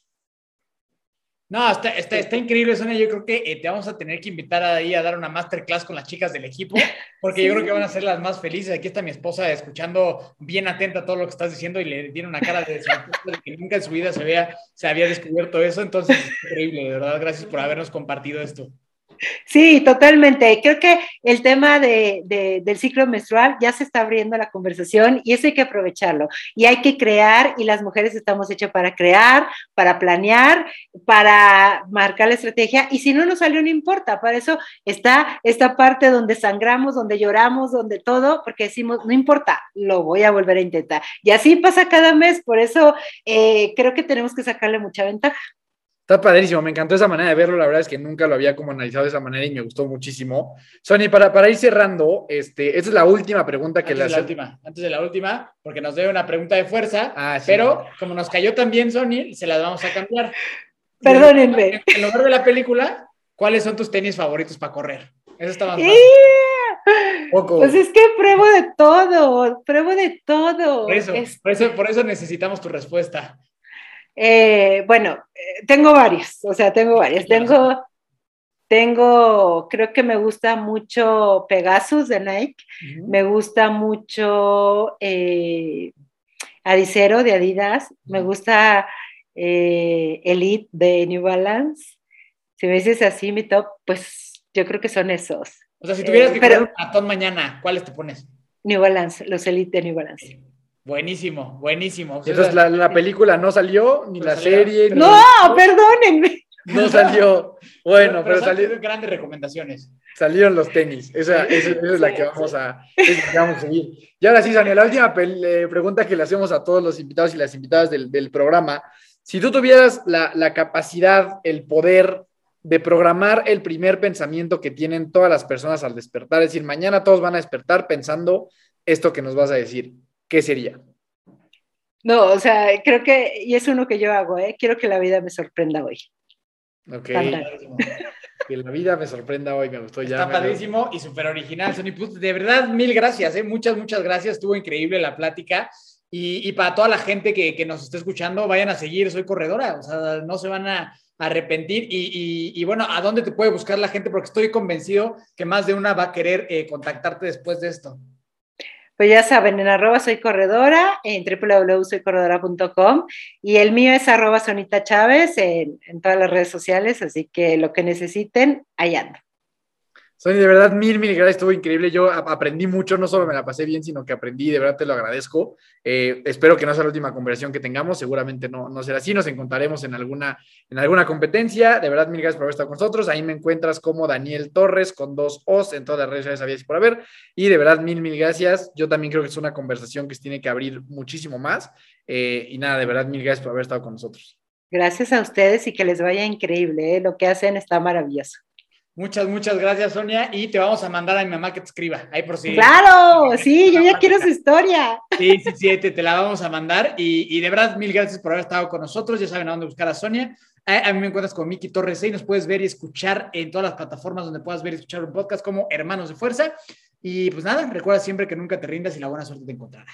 No, 1.52 1.72
está, 1.72 1.90
está, 1.90 2.20
está, 2.20 2.38
increíble, 2.38 2.76
Sonia. 2.76 2.96
Yo 2.96 3.10
creo 3.10 3.26
que 3.26 3.42
eh, 3.44 3.56
te 3.56 3.68
vamos 3.68 3.88
a 3.88 3.98
tener 3.98 4.22
que 4.22 4.30
invitar 4.30 4.62
ahí 4.62 4.94
a 4.94 5.02
dar 5.02 5.18
una 5.18 5.30
masterclass 5.30 5.84
con 5.84 5.96
las 5.96 6.08
chicas 6.08 6.32
del 6.32 6.46
equipo, 6.46 6.76
porque 7.22 7.44
yo 7.44 7.54
creo 7.54 7.66
que 7.66 7.72
van 7.72 7.82
a 7.82 7.88
ser 7.88 8.04
las 8.04 8.20
más 8.20 8.40
felices. 8.40 8.72
Aquí 8.72 8.88
está 8.88 9.02
mi 9.02 9.10
esposa 9.10 9.52
escuchando 9.52 10.36
bien 10.38 10.68
atenta 10.68 11.06
todo 11.06 11.16
lo 11.16 11.26
que 11.26 11.32
estás 11.32 11.50
diciendo 11.50 11.82
y 11.82 11.86
le 11.86 12.12
tiene 12.12 12.30
una 12.30 12.40
cara 12.40 12.62
de, 12.62 12.76
de 12.76 13.42
que 13.44 13.58
nunca 13.58 13.78
en 13.78 13.82
su 13.82 13.90
vida 13.90 14.14
se, 14.14 14.22
había, 14.22 14.56
se 14.76 14.88
había 14.88 15.08
descubierto 15.08 15.60
eso. 15.64 15.82
Entonces, 15.82 16.18
increíble, 16.44 16.84
de 16.84 16.90
verdad. 16.92 17.20
Gracias 17.20 17.46
por 17.46 17.60
habernos 17.60 17.90
compartido 17.90 18.44
esto. 18.44 18.72
Sí, 19.46 19.82
totalmente. 19.82 20.60
Creo 20.62 20.80
que 20.80 21.00
el 21.24 21.42
tema 21.42 21.80
de, 21.80 22.24
del 22.64 22.78
ciclo 22.78 23.06
menstrual 23.08 23.58
ya 23.60 23.72
se 23.72 23.84
está 23.84 24.02
abriendo 24.02 24.38
la 24.38 24.50
conversación 24.50 25.22
y 25.24 25.34
eso 25.34 25.48
hay 25.48 25.54
que 25.54 25.62
aprovecharlo. 25.62 26.28
Y 26.56 26.66
hay 26.66 26.82
que 26.82 26.98
crear, 26.98 27.56
y 27.58 27.64
las 27.64 27.82
mujeres 27.82 28.16
estamos 28.16 28.50
hechas 28.50 28.72
para 28.72 28.96
crear, 28.96 29.48
para 29.74 30.00
planear, 30.00 30.66
para 31.06 31.84
marcar 31.90 32.28
la 32.30 32.36
estrategia. 32.36 32.88
Y 32.92 33.00
si 33.00 33.14
no 33.14 33.26
nos 33.26 33.40
salió, 33.40 33.62
no 33.62 33.70
importa. 33.70 34.22
Para 34.22 34.38
eso 34.38 34.58
está 34.86 35.40
esta 35.44 35.76
parte 35.76 36.10
donde 36.10 36.36
sangramos, 36.36 36.96
donde 36.96 37.20
lloramos, 37.20 37.72
donde 37.72 38.00
todo, 38.00 38.42
porque 38.44 38.66
decimos, 38.66 39.06
no 39.06 39.14
importa, 39.14 39.62
lo 39.74 40.04
voy 40.04 40.24
a 40.24 40.32
volver 40.32 40.58
a 40.58 40.62
intentar. 40.62 41.02
Y 41.24 41.32
así 41.32 41.56
pasa 41.58 41.90
cada 41.90 42.14
mes. 42.14 42.42
Por 42.44 42.60
eso 42.60 42.96
eh, 43.26 43.74
creo 43.76 43.94
que 43.94 44.04
tenemos 44.04 44.34
que 44.34 44.44
sacarle 44.44 44.80
mucha 44.80 45.04
ventaja. 45.04 45.38
Está 46.10 46.20
padrísimo, 46.20 46.60
me 46.64 46.72
encantó 46.72 46.96
esa 46.96 47.08
manera 47.08 47.30
de 47.30 47.36
verlo, 47.36 47.56
la 47.56 47.68
verdad 47.68 47.82
es 47.82 47.88
que 47.88 48.00
nunca 48.00 48.26
lo 48.26 48.34
había 48.34 48.56
como 48.56 48.72
analizado 48.72 49.04
de 49.04 49.10
esa 49.10 49.20
manera 49.20 49.46
y 49.46 49.52
me 49.52 49.62
gustó 49.62 49.86
muchísimo. 49.86 50.58
Sony, 50.82 51.08
para, 51.08 51.32
para 51.32 51.48
ir 51.48 51.56
cerrando, 51.56 52.26
este, 52.30 52.80
esta 52.80 52.90
es 52.90 52.94
la 52.96 53.06
última 53.06 53.46
pregunta 53.46 53.84
que 53.84 53.92
antes 53.94 53.98
le 54.00 54.04
de 54.06 54.10
la 54.10 54.22
última, 54.22 54.60
Antes 54.66 54.84
de 54.84 54.90
la 54.90 55.02
última, 55.02 55.54
porque 55.62 55.82
nos 55.82 55.94
debe 55.94 56.10
una 56.10 56.26
pregunta 56.26 56.56
de 56.56 56.66
fuerza, 56.66 57.14
ah, 57.16 57.40
pero 57.46 57.86
como 58.00 58.16
nos 58.16 58.28
cayó 58.28 58.56
también 58.56 58.92
Sony, 58.92 59.36
se 59.36 59.46
la 59.46 59.60
vamos 59.60 59.86
a 59.86 59.94
cambiar. 59.94 60.34
Perdónenme. 61.00 61.84
En 61.86 62.02
lugar 62.02 62.24
de 62.24 62.30
la 62.32 62.44
película, 62.44 63.08
¿cuáles 63.36 63.64
son 63.64 63.76
tus 63.76 63.92
tenis 63.92 64.16
favoritos 64.16 64.58
para 64.58 64.72
correr? 64.72 65.12
Eso 65.38 65.52
está 65.52 65.68
más 65.68 65.80
Poco. 67.30 67.60
Pues 67.60 67.76
es 67.76 67.90
que 67.90 68.02
pruebo 68.18 68.46
de 68.46 68.72
todo, 68.76 69.62
pruebo 69.64 69.92
de 69.92 70.20
todo. 70.26 70.88
Por 70.88 70.96
eso, 70.96 71.14
por 71.44 71.52
eso, 71.52 71.72
por 71.76 71.88
eso 71.88 72.04
necesitamos 72.04 72.60
tu 72.60 72.68
respuesta. 72.68 73.38
Eh, 74.22 74.84
bueno, 74.86 75.24
tengo 75.68 75.94
varias, 75.94 76.40
o 76.44 76.54
sea, 76.54 76.74
tengo 76.74 76.98
varias. 76.98 77.26
Tengo, 77.26 77.84
tengo, 78.68 79.68
creo 79.70 79.94
que 79.94 80.04
me 80.04 80.16
gusta 80.16 80.56
mucho 80.56 81.46
Pegasus 81.50 82.08
de 82.08 82.20
Nike, 82.20 82.64
me 83.08 83.24
gusta 83.24 83.70
mucho 83.70 84.98
eh, 85.00 85.92
Adicero 86.64 87.24
de 87.24 87.34
Adidas, 87.34 87.88
me 88.06 88.22
gusta 88.22 88.88
Elite 89.34 90.68
de 90.72 91.08
New 91.08 91.22
Balance. 91.22 91.98
Si 92.56 92.68
me 92.68 92.74
dices 92.74 93.02
así 93.02 93.32
mi 93.32 93.44
top, 93.44 93.68
pues 93.86 94.44
yo 94.54 94.66
creo 94.66 94.82
que 94.82 94.90
son 94.90 95.10
esos. 95.10 95.50
O 95.80 95.88
sea, 95.88 95.96
si 95.96 96.04
tuvieras 96.04 96.32
que 96.32 96.40
pero, 96.40 96.70
un 96.96 97.08
mañana, 97.08 97.60
¿cuáles 97.62 97.86
te 97.86 97.92
pones? 97.92 98.28
New 98.64 98.82
Balance, 98.82 99.26
los 99.26 99.48
Elite 99.48 99.78
de 99.78 99.84
New 99.86 99.96
Balance. 99.96 100.40
Buenísimo, 100.84 101.58
buenísimo. 101.60 102.22
Entonces 102.26 102.54
la, 102.54 102.92
película 102.92 103.38
no 103.38 103.52
salió, 103.52 104.06
ni 104.10 104.22
la 104.22 104.36
serie. 104.36 104.90
No, 104.90 105.14
perdónenme. 105.56 106.46
No 106.66 106.88
salió. 106.90 107.58
Bueno, 107.84 108.24
pero, 108.24 108.40
salieron 108.40 108.80
grandes 108.80 109.10
recomendaciones. 109.10 109.90
Salieron 110.16 110.56
los 110.56 110.70
tenis. 110.70 111.14
Esa, 111.14 111.46
es 111.46 112.00
la 112.00 112.14
que 112.14 112.24
vamos 112.24 112.54
a, 112.54 112.82
seguir. 113.60 113.92
Y 114.20 114.28
ahora 114.28 114.42
sí, 114.42 114.54
Sonia, 114.54 114.76
la 114.76 114.86
última 114.86 115.14
eh, 115.18 115.68
pregunta 115.70 116.06
que 116.06 116.16
le 116.16 116.24
hacemos 116.24 116.52
a 116.52 116.64
todos 116.64 116.84
los 116.84 117.00
invitados 117.00 117.34
y 117.34 117.38
las 117.38 117.54
invitadas 117.56 117.90
del, 117.90 118.32
programa. 118.32 118.84
Si 119.24 119.40
tú 119.40 119.52
tuvieras 119.52 120.02
la, 120.06 120.32
la 120.36 120.54
capacidad, 120.54 121.40
el 121.44 121.64
poder 121.64 122.24
de 122.62 122.80
programar 122.80 123.44
el 123.48 123.62
primer 123.62 124.00
pensamiento 124.00 124.60
que 124.60 124.72
tienen 124.72 125.12
todas 125.12 125.30
las 125.30 125.46
personas 125.46 125.84
al 125.84 125.96
despertar, 125.96 126.42
es 126.42 126.50
decir, 126.50 126.64
mañana 126.64 127.04
todos 127.04 127.22
van 127.22 127.34
a 127.34 127.38
despertar 127.38 127.88
pensando 127.88 128.50
esto 128.86 129.14
que 129.14 129.22
nos 129.22 129.36
vas 129.36 129.52
a 129.52 129.56
decir. 129.56 129.94
¿Qué 130.30 130.42
sería? 130.42 130.80
No, 132.04 132.28
o 132.28 132.40
sea, 132.40 132.82
creo 132.84 133.04
que, 133.04 133.44
y 133.44 133.56
es 133.56 133.68
uno 133.68 133.86
que 133.88 134.00
yo 134.00 134.14
hago, 134.14 134.38
¿eh? 134.38 134.56
quiero 134.58 134.78
que 134.78 134.88
la 134.88 135.00
vida 135.00 135.20
me 135.20 135.30
sorprenda 135.30 135.84
hoy. 135.84 136.00
Ok. 136.92 137.10
Que 138.48 138.58
la 138.58 138.72
vida 138.72 138.96
me 138.96 139.06
sorprenda 139.06 139.56
hoy, 139.56 139.70
me 139.70 139.78
gustó 139.78 140.02
ya. 140.02 140.22
Está 140.22 140.32
padrísimo 140.32 140.90
y 140.92 141.00
súper 141.00 141.28
original, 141.28 141.76
Sony. 141.76 141.92
Pues, 141.96 142.16
de 142.16 142.34
verdad, 142.34 142.68
mil 142.68 142.96
gracias, 142.96 143.36
¿eh? 143.36 143.44
muchas, 143.44 143.78
muchas 143.78 144.02
gracias. 144.02 144.36
Estuvo 144.36 144.56
increíble 144.56 145.00
la 145.00 145.16
plática. 145.16 145.70
Y, 146.10 146.52
para 146.54 146.74
toda 146.74 146.88
la 146.88 146.98
gente 146.98 147.32
que, 147.32 147.64
nos 147.68 147.84
está 147.84 147.98
escuchando, 147.98 148.48
vayan 148.48 148.70
a 148.70 148.76
seguir, 148.76 149.12
soy 149.12 149.24
corredora, 149.24 149.78
o 149.78 149.84
sea, 149.84 150.24
no 150.26 150.40
se 150.40 150.48
van 150.48 150.68
a 150.68 151.00
arrepentir. 151.20 151.88
Y, 151.92 152.64
bueno, 152.64 152.88
¿a 152.90 153.00
dónde 153.02 153.22
te 153.22 153.32
puede 153.32 153.52
buscar 153.52 153.78
la 153.78 153.90
gente? 153.90 154.10
Porque 154.10 154.26
estoy 154.26 154.50
convencido 154.50 155.18
que 155.36 155.46
más 155.46 155.68
de 155.68 155.76
una 155.76 155.94
va 155.94 156.06
a 156.06 156.12
querer 156.12 156.48
eh, 156.50 156.66
contactarte 156.66 157.28
después 157.28 157.60
de 157.60 157.68
esto. 157.68 158.00
Pues 159.00 159.10
ya 159.10 159.24
saben, 159.24 159.62
en 159.62 159.70
arroba 159.70 160.02
soy 160.02 160.20
corredora, 160.20 161.00
en 161.06 161.24
www.soycorredora.com 161.24 163.06
y 163.42 163.56
el 163.56 163.72
mío 163.72 163.94
es 163.94 164.10
arroba 164.10 164.42
Sonita 164.42 164.84
Chávez 164.84 165.38
en, 165.38 165.80
todas 166.02 166.20
las 166.20 166.30
redes 166.30 166.50
sociales, 166.50 167.02
así 167.02 167.24
que 167.32 167.56
lo 167.56 167.72
que 167.72 167.82
necesiten, 167.82 168.66
ahí 168.76 168.98
ando. 168.98 169.18
Sonia, 170.22 170.42
de 170.42 170.48
verdad, 170.48 170.74
mil, 170.74 171.00
mil 171.00 171.16
gracias, 171.16 171.38
estuvo 171.38 171.54
increíble. 171.54 171.92
Yo 171.92 172.12
aprendí 172.12 172.68
mucho, 172.68 172.98
no 172.98 173.08
solo 173.08 173.26
me 173.26 173.34
la 173.34 173.46
pasé 173.46 173.64
bien, 173.64 173.82
sino 173.82 174.04
que 174.04 174.12
aprendí, 174.12 174.52
de 174.52 174.60
verdad 174.60 174.76
te 174.76 174.86
lo 174.86 174.92
agradezco. 174.92 175.56
Eh, 175.82 176.22
espero 176.26 176.58
que 176.58 176.66
no 176.66 176.74
sea 176.74 176.84
la 176.84 176.90
última 176.90 177.14
conversación 177.14 177.54
que 177.54 177.62
tengamos, 177.62 178.00
seguramente 178.00 178.50
no, 178.50 178.68
no 178.68 178.84
será 178.84 178.98
así, 178.98 179.14
nos 179.14 179.28
encontraremos 179.28 179.82
en 179.86 179.94
alguna, 179.94 180.38
en 180.70 180.78
alguna 180.78 181.06
competencia. 181.06 181.80
De 181.80 181.88
verdad, 181.88 182.10
mil 182.10 182.20
gracias 182.20 182.36
por 182.36 182.44
haber 182.44 182.52
estado 182.52 182.68
con 182.68 182.76
nosotros. 182.76 183.08
Ahí 183.08 183.24
me 183.24 183.32
encuentras 183.32 183.80
como 183.80 184.08
Daniel 184.08 184.52
Torres 184.52 184.92
con 184.92 185.16
dos 185.16 185.42
O's 185.46 185.72
en 185.72 185.86
todas 185.86 186.00
las 186.00 186.10
redes 186.10 186.26
sociales, 186.26 186.40
sabías 186.42 186.66
por 186.66 186.76
haber. 186.76 187.00
Y 187.34 187.48
de 187.48 187.58
verdad, 187.58 187.80
mil, 187.80 188.02
mil 188.02 188.18
gracias. 188.18 188.74
Yo 188.76 188.90
también 188.90 189.12
creo 189.12 189.24
que 189.24 189.30
es 189.30 189.38
una 189.38 189.54
conversación 189.54 190.10
que 190.10 190.16
se 190.16 190.22
tiene 190.22 190.42
que 190.42 190.50
abrir 190.50 190.82
muchísimo 190.90 191.40
más. 191.40 191.72
Eh, 192.08 192.46
y 192.50 192.58
nada, 192.58 192.78
de 192.78 192.86
verdad, 192.86 193.06
mil 193.06 193.24
gracias 193.24 193.42
por 193.42 193.52
haber 193.52 193.62
estado 193.62 193.82
con 193.82 193.94
nosotros. 193.94 194.38
Gracias 194.70 195.14
a 195.14 195.22
ustedes 195.22 195.66
y 195.66 195.72
que 195.72 195.86
les 195.86 196.02
vaya 196.02 196.26
increíble. 196.26 196.98
¿eh? 196.98 197.00
Lo 197.00 197.16
que 197.16 197.26
hacen 197.26 197.56
está 197.56 197.80
maravilloso. 197.80 198.38
Muchas, 199.00 199.30
muchas 199.30 199.58
gracias, 199.58 199.94
Sonia. 199.94 200.30
Y 200.34 200.50
te 200.50 200.60
vamos 200.60 200.84
a 200.84 200.90
mandar 200.90 201.18
a 201.18 201.24
mi 201.24 201.30
mamá 201.30 201.54
que 201.54 201.62
te 201.62 201.68
escriba. 201.68 202.10
Ahí 202.12 202.24
por 202.24 202.38
si. 202.38 202.54
¡Claro! 202.54 203.32
Sí, 203.38 203.72
yo 203.72 203.82
ya 203.82 203.98
quiero 203.98 204.20
su 204.20 204.28
historia. 204.28 205.00
Sí, 205.18 205.40
sí, 205.40 205.52
sí, 205.56 205.78
te, 205.78 206.04
la 206.04 206.20
vamos 206.20 206.42
a 206.42 206.50
mandar. 206.50 206.96
Y, 206.98 207.40
de 207.40 207.50
verdad, 207.50 207.78
mil 207.78 207.94
gracias 207.94 208.20
por 208.20 208.34
haber 208.34 208.44
estado 208.44 208.68
con 208.68 208.82
nosotros. 208.82 209.22
Ya 209.22 209.28
saben 209.30 209.48
a 209.48 209.52
dónde 209.52 209.68
buscar 209.68 209.88
a 209.88 209.94
Sonia. 209.94 210.36
A, 210.66 210.92
mí 210.92 211.00
me 211.00 211.08
encuentras 211.08 211.34
con 211.34 211.48
Miki 211.48 211.70
Torres 211.70 212.04
y 212.04 212.12
nos 212.12 212.24
puedes 212.24 212.46
ver 212.46 212.60
y 212.60 212.66
escuchar 212.66 213.30
en 213.32 213.52
todas 213.52 213.70
las 213.70 213.76
plataformas 213.76 214.26
donde 214.26 214.42
puedas 214.42 214.62
ver 214.64 214.74
y 214.74 214.76
escuchar 214.76 215.06
un 215.06 215.14
podcast 215.14 215.46
como 215.46 215.68
Hermanos 215.70 216.10
de 216.10 216.16
Fuerza. 216.16 216.52
Y 217.02 217.32
pues 217.32 217.46
nada, 217.46 217.66
recuerda 217.72 218.02
siempre 218.02 218.28
que 218.28 218.36
nunca 218.36 218.60
te 218.60 218.68
rindas 218.68 218.98
y 218.98 219.00
la 219.00 219.08
buena 219.08 219.24
suerte 219.24 219.46
te 219.46 219.54
encontrará. 219.54 219.94